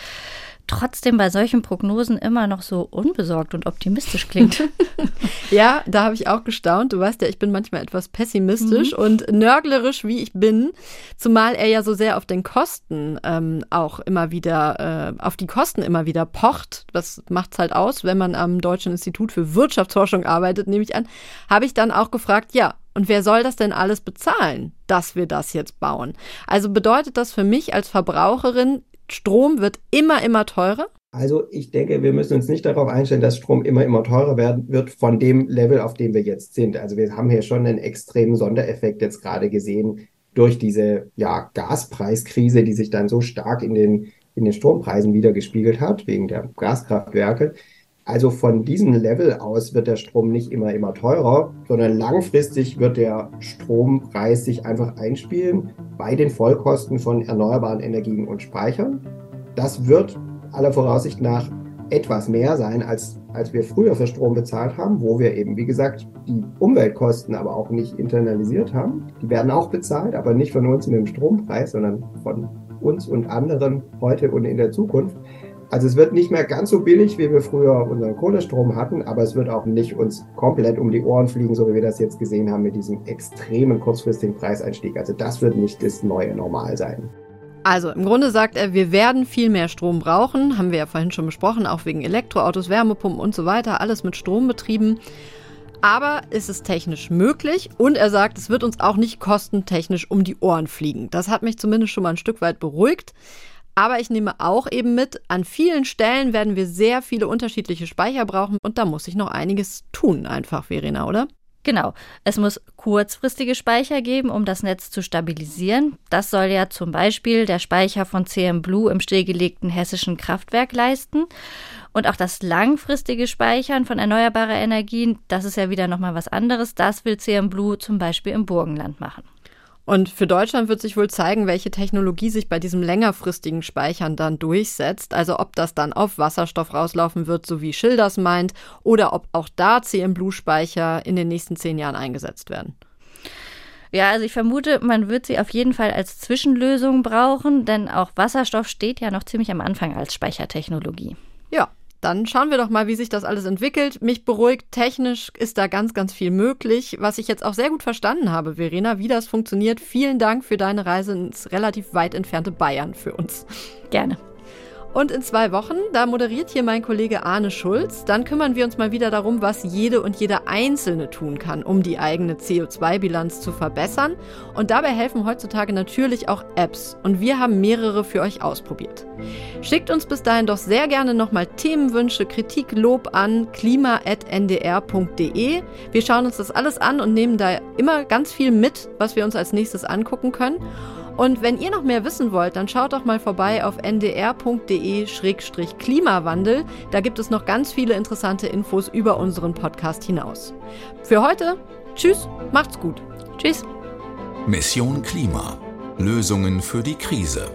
trotzdem 0.71 1.17
bei 1.17 1.31
solchen 1.31 1.63
Prognosen 1.63 2.17
immer 2.17 2.47
noch 2.47 2.63
so 2.63 2.87
unbesorgt 2.89 3.55
und 3.55 3.67
optimistisch 3.67 4.29
klingt. 4.29 4.63
ja, 5.51 5.83
da 5.87 6.05
habe 6.05 6.15
ich 6.15 6.29
auch 6.29 6.45
gestaunt. 6.45 6.93
Du 6.93 7.01
weißt 7.01 7.21
ja, 7.23 7.29
ich 7.29 7.41
bin 7.41 7.51
manchmal 7.51 7.83
etwas 7.83 8.09
pessimistisch 8.09 8.93
mhm. 8.93 8.99
und 8.99 9.33
nörglerisch, 9.33 10.05
wie 10.05 10.23
ich 10.23 10.33
bin, 10.33 10.71
zumal 11.17 11.55
er 11.57 11.67
ja 11.67 11.83
so 11.83 11.95
sehr 11.95 12.17
auf 12.17 12.25
den 12.25 12.45
Kosten 12.45 13.19
ähm, 13.25 13.65
auch 13.71 13.99
immer 13.99 14.31
wieder, 14.31 15.17
äh, 15.19 15.23
auf 15.23 15.37
die 15.37 15.49
Kosten 15.49 15.83
immer 15.83 16.07
wieder 16.07 16.25
pocht. 16.25 16.87
Das 16.93 17.21
macht 17.29 17.53
es 17.53 17.59
halt 17.59 17.73
aus, 17.73 18.05
wenn 18.05 18.19
man 18.19 18.37
am 18.37 18.61
Deutschen 18.61 18.93
Institut 18.93 19.33
für 19.33 19.55
Wirtschaftsforschung 19.55 20.25
arbeitet, 20.25 20.69
nehme 20.69 20.85
ich 20.85 20.95
an, 20.95 21.09
habe 21.49 21.65
ich 21.65 21.75
dann 21.75 21.91
auch 21.91 22.13
gefragt, 22.13 22.55
ja, 22.55 22.75
und 22.95 23.09
wer 23.09 23.23
soll 23.23 23.43
das 23.43 23.57
denn 23.57 23.73
alles 23.73 24.01
bezahlen, 24.01 24.73
dass 24.87 25.15
wir 25.15 25.27
das 25.27 25.53
jetzt 25.53 25.79
bauen? 25.79 26.15
Also 26.47 26.71
bedeutet 26.71 27.17
das 27.17 27.33
für 27.33 27.45
mich 27.45 27.73
als 27.73 27.89
Verbraucherin, 27.89 28.83
Strom 29.13 29.61
wird 29.61 29.81
immer, 29.91 30.23
immer 30.23 30.47
teurer? 30.47 30.89
Also 31.13 31.45
ich 31.51 31.71
denke, 31.71 32.03
wir 32.03 32.13
müssen 32.13 32.35
uns 32.35 32.49
nicht 32.49 32.65
darauf 32.65 32.89
einstellen, 32.89 33.21
dass 33.21 33.37
Strom 33.37 33.65
immer, 33.65 33.85
immer 33.85 34.05
teurer 34.05 34.37
werden 34.37 34.69
wird 34.69 34.91
von 34.91 35.19
dem 35.19 35.49
Level, 35.49 35.81
auf 35.81 35.95
dem 35.95 36.15
wir 36.15 36.23
jetzt 36.23 36.55
sind. 36.55 36.77
Also 36.77 36.97
wir 36.97 37.17
haben 37.17 37.31
hier 37.31 37.43
schon 37.43 37.67
einen 37.67 37.79
extremen 37.79 38.37
Sondereffekt 38.37 39.03
jetzt 39.03 39.21
gerade 39.21 39.51
gesehen 39.51 40.09
durch 40.35 40.59
diese 40.59 41.11
ja, 41.17 41.51
Gaspreiskrise, 41.55 42.63
die 42.63 42.75
sich 42.75 42.91
dann 42.91 43.09
so 43.09 43.21
stark 43.21 43.65
in 43.65 43.75
den, 43.75 44.13
in 44.37 44.45
den 44.45 44.53
Strompreisen 44.53 45.13
wiedergespiegelt 45.13 45.81
hat, 45.81 46.07
wegen 46.07 46.29
der 46.29 46.49
Gaskraftwerke. 46.57 47.55
Also 48.11 48.31
von 48.31 48.65
diesem 48.65 48.93
Level 48.93 49.35
aus 49.35 49.73
wird 49.73 49.87
der 49.87 49.95
Strom 49.95 50.33
nicht 50.33 50.51
immer, 50.51 50.75
immer 50.75 50.93
teurer, 50.95 51.55
sondern 51.69 51.97
langfristig 51.97 52.81
wird 52.81 52.97
der 52.97 53.31
Strompreis 53.39 54.45
sich 54.45 54.67
einfach 54.67 54.97
einspielen 54.97 55.71
bei 55.97 56.17
den 56.17 56.29
Vollkosten 56.29 56.99
von 56.99 57.23
erneuerbaren 57.23 57.79
Energien 57.79 58.27
und 58.27 58.43
Speichern. 58.43 59.07
Das 59.55 59.87
wird 59.87 60.19
aller 60.51 60.73
Voraussicht 60.73 61.21
nach 61.21 61.49
etwas 61.91 62.29
mehr 62.29 62.57
sein, 62.57 62.83
als, 62.83 63.21
als 63.33 63.53
wir 63.53 63.63
früher 63.63 63.95
für 63.95 64.09
Strom 64.09 64.35
bezahlt 64.35 64.77
haben, 64.77 65.01
wo 65.01 65.21
wir 65.21 65.37
eben, 65.37 65.57
wie 65.57 65.67
gesagt, 65.67 66.09
die 66.27 66.43
Umweltkosten 66.59 67.37
aber 67.37 67.55
auch 67.55 67.71
nicht 67.71 67.97
internalisiert 67.97 68.75
haben. 68.75 69.07
Die 69.23 69.31
werden 69.31 69.53
auch 69.53 69.71
bezahlt, 69.71 70.17
aber 70.17 70.35
nicht 70.35 70.51
von 70.51 70.67
uns 70.67 70.89
mit 70.89 70.99
dem 70.99 71.07
Strompreis, 71.07 71.71
sondern 71.71 72.03
von 72.25 72.49
uns 72.81 73.07
und 73.07 73.27
anderen 73.27 73.83
heute 74.01 74.33
und 74.33 74.47
in 74.47 74.57
der 74.57 74.73
Zukunft. 74.73 75.17
Also 75.71 75.87
es 75.87 75.95
wird 75.95 76.13
nicht 76.13 76.33
mehr 76.33 76.43
ganz 76.43 76.71
so 76.71 76.81
billig, 76.81 77.17
wie 77.17 77.31
wir 77.31 77.41
früher 77.41 77.87
unseren 77.89 78.17
Kohlestrom 78.17 78.75
hatten, 78.75 79.03
aber 79.03 79.23
es 79.23 79.37
wird 79.37 79.49
auch 79.49 79.67
nicht 79.67 79.95
uns 79.95 80.27
komplett 80.35 80.79
um 80.79 80.91
die 80.91 81.03
Ohren 81.03 81.29
fliegen, 81.29 81.55
so 81.55 81.69
wie 81.69 81.75
wir 81.75 81.83
das 81.83 82.01
jetzt 82.01 82.19
gesehen 82.19 82.51
haben 82.51 82.65
mit 82.65 82.75
diesem 82.75 83.05
extremen 83.07 83.79
kurzfristigen 83.79 84.35
Preiseinstieg. 84.35 84.97
Also 84.97 85.13
das 85.13 85.41
wird 85.41 85.55
nicht 85.55 85.81
das 85.81 86.03
neue 86.03 86.35
Normal 86.35 86.77
sein. 86.77 87.09
Also 87.63 87.91
im 87.91 88.05
Grunde 88.05 88.31
sagt 88.31 88.57
er, 88.57 88.73
wir 88.73 88.91
werden 88.91 89.27
viel 89.27 89.49
mehr 89.49 89.69
Strom 89.69 90.01
brauchen, 90.01 90.59
haben 90.59 90.73
wir 90.73 90.79
ja 90.79 90.87
vorhin 90.87 91.13
schon 91.13 91.27
besprochen, 91.27 91.67
auch 91.67 91.85
wegen 91.85 92.03
Elektroautos, 92.03 92.69
Wärmepumpen 92.69 93.21
und 93.21 93.35
so 93.35 93.45
weiter, 93.45 93.81
alles 93.81 94.03
mit 94.03 94.17
Strom 94.17 94.49
betrieben. 94.49 94.99
Aber 95.83 96.23
ist 96.31 96.49
es 96.51 96.63
technisch 96.63 97.11
möglich 97.11 97.71
und 97.79 97.97
er 97.97 98.11
sagt, 98.11 98.39
es 98.39 98.51
wird 98.51 98.65
uns 98.65 98.81
auch 98.81 98.97
nicht 98.97 99.21
kostentechnisch 99.21 100.11
um 100.11 100.25
die 100.25 100.37
Ohren 100.41 100.67
fliegen. 100.67 101.11
Das 101.11 101.29
hat 101.29 101.43
mich 101.43 101.59
zumindest 101.59 101.93
schon 101.93 102.03
mal 102.03 102.11
ein 102.11 102.17
Stück 102.17 102.41
weit 102.41 102.59
beruhigt. 102.59 103.15
Aber 103.75 104.01
ich 104.01 104.11
nehme 104.11 104.35
auch 104.39 104.67
eben 104.71 104.95
mit, 104.95 105.21
an 105.29 105.45
vielen 105.45 105.85
Stellen 105.85 106.33
werden 106.33 106.57
wir 106.57 106.67
sehr 106.67 107.03
viele 107.03 107.29
unterschiedliche 107.29 107.87
Speicher 107.87 108.27
brauchen 108.27 108.59
und 108.63 108.79
da 108.79 108.85
muss 108.85 109.09
ich 109.09 109.15
noch 109.15 109.29
einiges 109.29 109.85
tun, 109.93 110.27
einfach, 110.27 110.65
Verena, 110.65 111.07
oder? 111.07 111.29
Genau. 111.63 111.93
Es 112.25 112.39
muss 112.39 112.61
kurzfristige 112.77 113.55
Speicher 113.55 114.01
geben, 114.01 114.31
um 114.31 114.45
das 114.47 114.63
Netz 114.63 114.91
zu 114.91 115.03
stabilisieren. 115.03 115.99
Das 116.09 116.31
soll 116.31 116.47
ja 116.47 116.71
zum 116.71 116.91
Beispiel 116.91 117.45
der 117.45 117.59
Speicher 117.59 118.07
von 118.07 118.25
CM 118.25 118.63
Blue 118.63 118.91
im 118.91 119.01
stillgelegten 119.01 119.69
hessischen 119.69 120.17
Kraftwerk 120.17 120.73
leisten. 120.73 121.27
Und 121.93 122.07
auch 122.07 122.17
das 122.17 122.43
langfristige 122.43 123.27
Speichern 123.27 123.85
von 123.85 123.99
erneuerbarer 123.99 124.55
Energien, 124.55 125.19
das 125.29 125.45
ist 125.45 125.57
ja 125.57 125.69
wieder 125.69 125.87
nochmal 125.87 126.15
was 126.15 126.29
anderes. 126.29 126.75
Das 126.75 127.05
will 127.05 127.19
CM 127.19 127.51
Blue 127.51 127.77
zum 127.77 127.99
Beispiel 127.99 128.33
im 128.33 128.47
Burgenland 128.47 129.01
machen. 129.01 129.25
Und 129.91 130.09
für 130.09 130.29
Deutschland 130.29 130.69
wird 130.69 130.81
sich 130.81 130.97
wohl 130.97 131.11
zeigen, 131.11 131.49
welche 131.49 131.73
Technologie 131.73 132.31
sich 132.31 132.49
bei 132.49 132.61
diesem 132.61 132.81
längerfristigen 132.81 133.61
Speichern 133.61 134.15
dann 134.15 134.39
durchsetzt. 134.39 135.15
Also 135.15 135.41
ob 135.41 135.57
das 135.57 135.75
dann 135.75 135.93
auf 135.93 136.17
Wasserstoff 136.17 136.73
rauslaufen 136.73 137.27
wird, 137.27 137.45
so 137.45 137.61
wie 137.61 137.73
Schilders 137.73 138.17
meint, 138.17 138.55
oder 138.85 139.13
ob 139.13 139.27
auch 139.33 139.49
da 139.57 139.83
CM 139.83 140.15
Blue-Speicher 140.15 141.05
in 141.05 141.17
den 141.17 141.27
nächsten 141.27 141.57
zehn 141.57 141.77
Jahren 141.77 141.97
eingesetzt 141.97 142.51
werden. 142.51 142.77
Ja, 143.91 144.11
also 144.11 144.25
ich 144.25 144.33
vermute, 144.33 144.79
man 144.79 145.09
wird 145.09 145.27
sie 145.27 145.41
auf 145.41 145.51
jeden 145.51 145.75
Fall 145.75 145.91
als 145.91 146.21
Zwischenlösung 146.21 147.03
brauchen, 147.03 147.65
denn 147.65 147.89
auch 147.89 148.13
Wasserstoff 148.15 148.69
steht 148.69 149.01
ja 149.01 149.11
noch 149.11 149.25
ziemlich 149.25 149.51
am 149.51 149.61
Anfang 149.61 149.97
als 149.97 150.15
Speichertechnologie. 150.15 151.17
Ja, 151.51 151.69
dann 152.01 152.27
schauen 152.27 152.51
wir 152.51 152.59
doch 152.59 152.71
mal, 152.71 152.87
wie 152.87 152.95
sich 152.95 153.09
das 153.09 153.25
alles 153.25 153.45
entwickelt. 153.45 154.01
Mich 154.03 154.25
beruhigt, 154.25 154.71
technisch 154.71 155.31
ist 155.39 155.59
da 155.59 155.67
ganz, 155.67 155.95
ganz 155.95 156.13
viel 156.13 156.31
möglich. 156.31 156.97
Was 157.01 157.19
ich 157.19 157.29
jetzt 157.29 157.45
auch 157.45 157.55
sehr 157.55 157.71
gut 157.71 157.83
verstanden 157.83 158.31
habe, 158.31 158.55
Verena, 158.55 158.99
wie 158.99 159.09
das 159.09 159.27
funktioniert. 159.27 159.81
Vielen 159.81 160.19
Dank 160.19 160.45
für 160.45 160.57
deine 160.57 160.87
Reise 160.87 161.13
ins 161.13 161.53
relativ 161.53 161.93
weit 161.93 162.15
entfernte 162.15 162.53
Bayern 162.53 162.95
für 162.95 163.15
uns. 163.15 163.47
Gerne. 163.91 164.17
Und 164.93 165.13
in 165.13 165.23
zwei 165.23 165.53
Wochen, 165.53 165.77
da 165.93 166.05
moderiert 166.07 166.51
hier 166.51 166.65
mein 166.65 166.83
Kollege 166.83 167.25
Arne 167.25 167.53
Schulz, 167.53 168.05
dann 168.05 168.25
kümmern 168.25 168.57
wir 168.57 168.65
uns 168.65 168.77
mal 168.77 168.91
wieder 168.91 169.11
darum, 169.11 169.41
was 169.41 169.63
jede 169.63 170.03
und 170.03 170.17
jeder 170.17 170.49
Einzelne 170.49 171.09
tun 171.11 171.39
kann, 171.39 171.63
um 171.63 171.85
die 171.85 171.99
eigene 171.99 172.35
CO2-Bilanz 172.35 173.41
zu 173.41 173.53
verbessern. 173.53 174.17
Und 174.55 174.73
dabei 174.73 174.89
helfen 174.89 175.25
heutzutage 175.25 175.73
natürlich 175.73 176.29
auch 176.29 176.45
Apps. 176.57 176.97
Und 177.05 177.21
wir 177.21 177.39
haben 177.39 177.61
mehrere 177.61 178.03
für 178.03 178.21
euch 178.21 178.43
ausprobiert. 178.43 179.07
Schickt 179.63 179.91
uns 179.91 180.07
bis 180.07 180.25
dahin 180.25 180.47
doch 180.47 180.57
sehr 180.57 180.89
gerne 180.89 181.15
nochmal 181.15 181.47
Themenwünsche, 181.47 182.27
Kritik, 182.27 182.73
Lob 182.73 183.11
an 183.13 183.53
klima.ndr.de. 183.53 184.03
Wir 185.93 186.03
schauen 186.03 186.27
uns 186.27 186.39
das 186.39 186.51
alles 186.51 186.79
an 186.79 187.01
und 187.01 187.15
nehmen 187.15 187.37
da 187.37 187.61
immer 187.77 188.05
ganz 188.05 188.33
viel 188.33 188.51
mit, 188.51 188.89
was 188.99 189.15
wir 189.15 189.25
uns 189.25 189.37
als 189.37 189.53
nächstes 189.53 189.85
angucken 189.85 190.33
können. 190.33 190.59
Und 191.17 191.43
wenn 191.43 191.59
ihr 191.59 191.71
noch 191.71 191.83
mehr 191.83 192.05
wissen 192.05 192.33
wollt, 192.33 192.57
dann 192.57 192.69
schaut 192.69 192.93
doch 192.93 193.05
mal 193.05 193.21
vorbei 193.21 193.65
auf 193.65 193.79
ndr.de-klimawandel. 193.79 196.65
Da 196.91 197.01
gibt 197.01 197.19
es 197.19 197.31
noch 197.31 197.45
ganz 197.45 197.73
viele 197.73 197.95
interessante 197.95 198.47
Infos 198.47 198.89
über 198.89 199.19
unseren 199.19 199.55
Podcast 199.55 200.05
hinaus. 200.05 200.55
Für 201.03 201.23
heute, 201.23 201.57
tschüss, 201.95 202.29
macht's 202.53 202.79
gut. 202.79 203.03
Tschüss. 203.39 203.65
Mission 204.47 205.03
Klima. 205.03 205.59
Lösungen 205.99 206.63
für 206.63 206.83
die 206.83 206.95
Krise. 206.95 207.51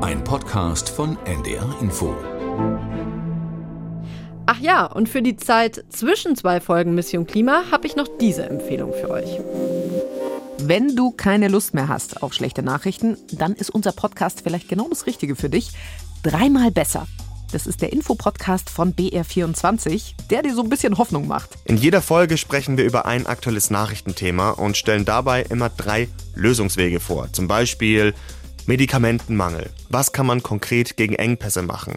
Ein 0.00 0.22
Podcast 0.22 0.88
von 0.88 1.18
NDR 1.24 1.74
Info. 1.80 2.14
Ach 4.46 4.60
ja, 4.60 4.86
und 4.86 5.08
für 5.08 5.20
die 5.20 5.34
Zeit 5.36 5.84
zwischen 5.90 6.36
zwei 6.36 6.60
Folgen 6.60 6.94
Mission 6.94 7.26
Klima 7.26 7.64
habe 7.70 7.86
ich 7.86 7.96
noch 7.96 8.08
diese 8.20 8.44
Empfehlung 8.44 8.94
für 8.94 9.10
euch. 9.10 9.40
Wenn 10.60 10.96
du 10.96 11.12
keine 11.12 11.46
Lust 11.46 11.72
mehr 11.72 11.86
hast 11.86 12.22
auf 12.22 12.34
schlechte 12.34 12.64
Nachrichten, 12.64 13.16
dann 13.32 13.54
ist 13.54 13.70
unser 13.70 13.92
Podcast 13.92 14.40
vielleicht 14.42 14.68
genau 14.68 14.88
das 14.88 15.06
Richtige 15.06 15.36
für 15.36 15.48
dich. 15.48 15.70
Dreimal 16.24 16.72
besser. 16.72 17.06
Das 17.52 17.66
ist 17.66 17.80
der 17.80 17.92
Infopodcast 17.92 18.68
von 18.68 18.92
BR24, 18.92 20.14
der 20.30 20.42
dir 20.42 20.54
so 20.54 20.62
ein 20.62 20.68
bisschen 20.68 20.98
Hoffnung 20.98 21.28
macht. 21.28 21.50
In 21.64 21.76
jeder 21.76 22.02
Folge 22.02 22.36
sprechen 22.36 22.76
wir 22.76 22.84
über 22.84 23.06
ein 23.06 23.26
aktuelles 23.26 23.70
Nachrichtenthema 23.70 24.50
und 24.50 24.76
stellen 24.76 25.04
dabei 25.04 25.42
immer 25.42 25.70
drei 25.70 26.08
Lösungswege 26.34 26.98
vor. 26.98 27.32
Zum 27.32 27.46
Beispiel 27.46 28.12
Medikamentenmangel. 28.66 29.70
Was 29.88 30.12
kann 30.12 30.26
man 30.26 30.42
konkret 30.42 30.96
gegen 30.96 31.14
Engpässe 31.14 31.62
machen? 31.62 31.94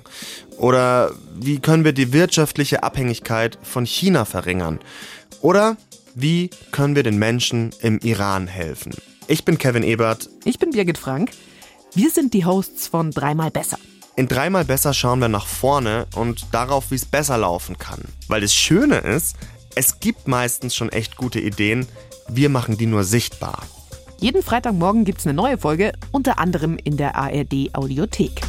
Oder 0.58 1.12
wie 1.34 1.60
können 1.60 1.84
wir 1.84 1.94
die 1.94 2.14
wirtschaftliche 2.14 2.84
Abhängigkeit 2.84 3.58
von 3.64 3.86
China 3.86 4.24
verringern? 4.24 4.80
Oder 5.42 5.76
wie 6.16 6.50
können 6.72 6.96
wir 6.96 7.04
den 7.04 7.18
Menschen 7.18 7.72
im 7.82 8.00
Iran 8.00 8.48
helfen? 8.48 8.94
Ich 9.28 9.46
bin 9.46 9.58
Kevin 9.58 9.84
Ebert. 9.84 10.30
Ich 10.44 10.60
bin 10.60 10.72
Birgit 10.72 10.98
Frank. 10.98 11.32
Wir 11.94 12.10
sind 12.10 12.34
die 12.34 12.46
Hosts 12.46 12.88
von 12.88 13.12
Dreimal 13.12 13.52
Besser. 13.52 13.78
In 14.16 14.28
Dreimal 14.28 14.66
Besser 14.66 14.94
schauen 14.94 15.20
wir 15.20 15.30
nach 15.30 15.48
vorne 15.48 16.08
und 16.16 16.48
darauf, 16.52 16.92
wie 16.92 16.96
es 16.96 17.06
besser 17.06 17.38
laufen 17.38 17.78
kann. 17.78 18.02
Weil 18.28 18.42
das 18.42 18.54
Schöne 18.54 18.98
ist, 18.98 19.38
es 19.76 20.00
gibt 20.00 20.28
meistens 20.28 20.76
schon 20.76 20.90
echt 20.90 21.16
gute 21.16 21.40
Ideen, 21.40 21.88
wir 22.28 22.50
machen 22.50 22.78
die 22.78 22.88
nur 22.88 23.04
sichtbar. 23.04 23.64
Jeden 24.20 24.44
Freitagmorgen 24.44 25.06
gibt 25.06 25.20
es 25.20 25.26
eine 25.26 25.34
neue 25.34 25.58
Folge, 25.58 25.94
unter 26.12 26.40
anderem 26.40 26.78
in 26.78 26.98
der 26.98 27.16
ARD 27.16 27.74
Audiothek. 27.74 28.42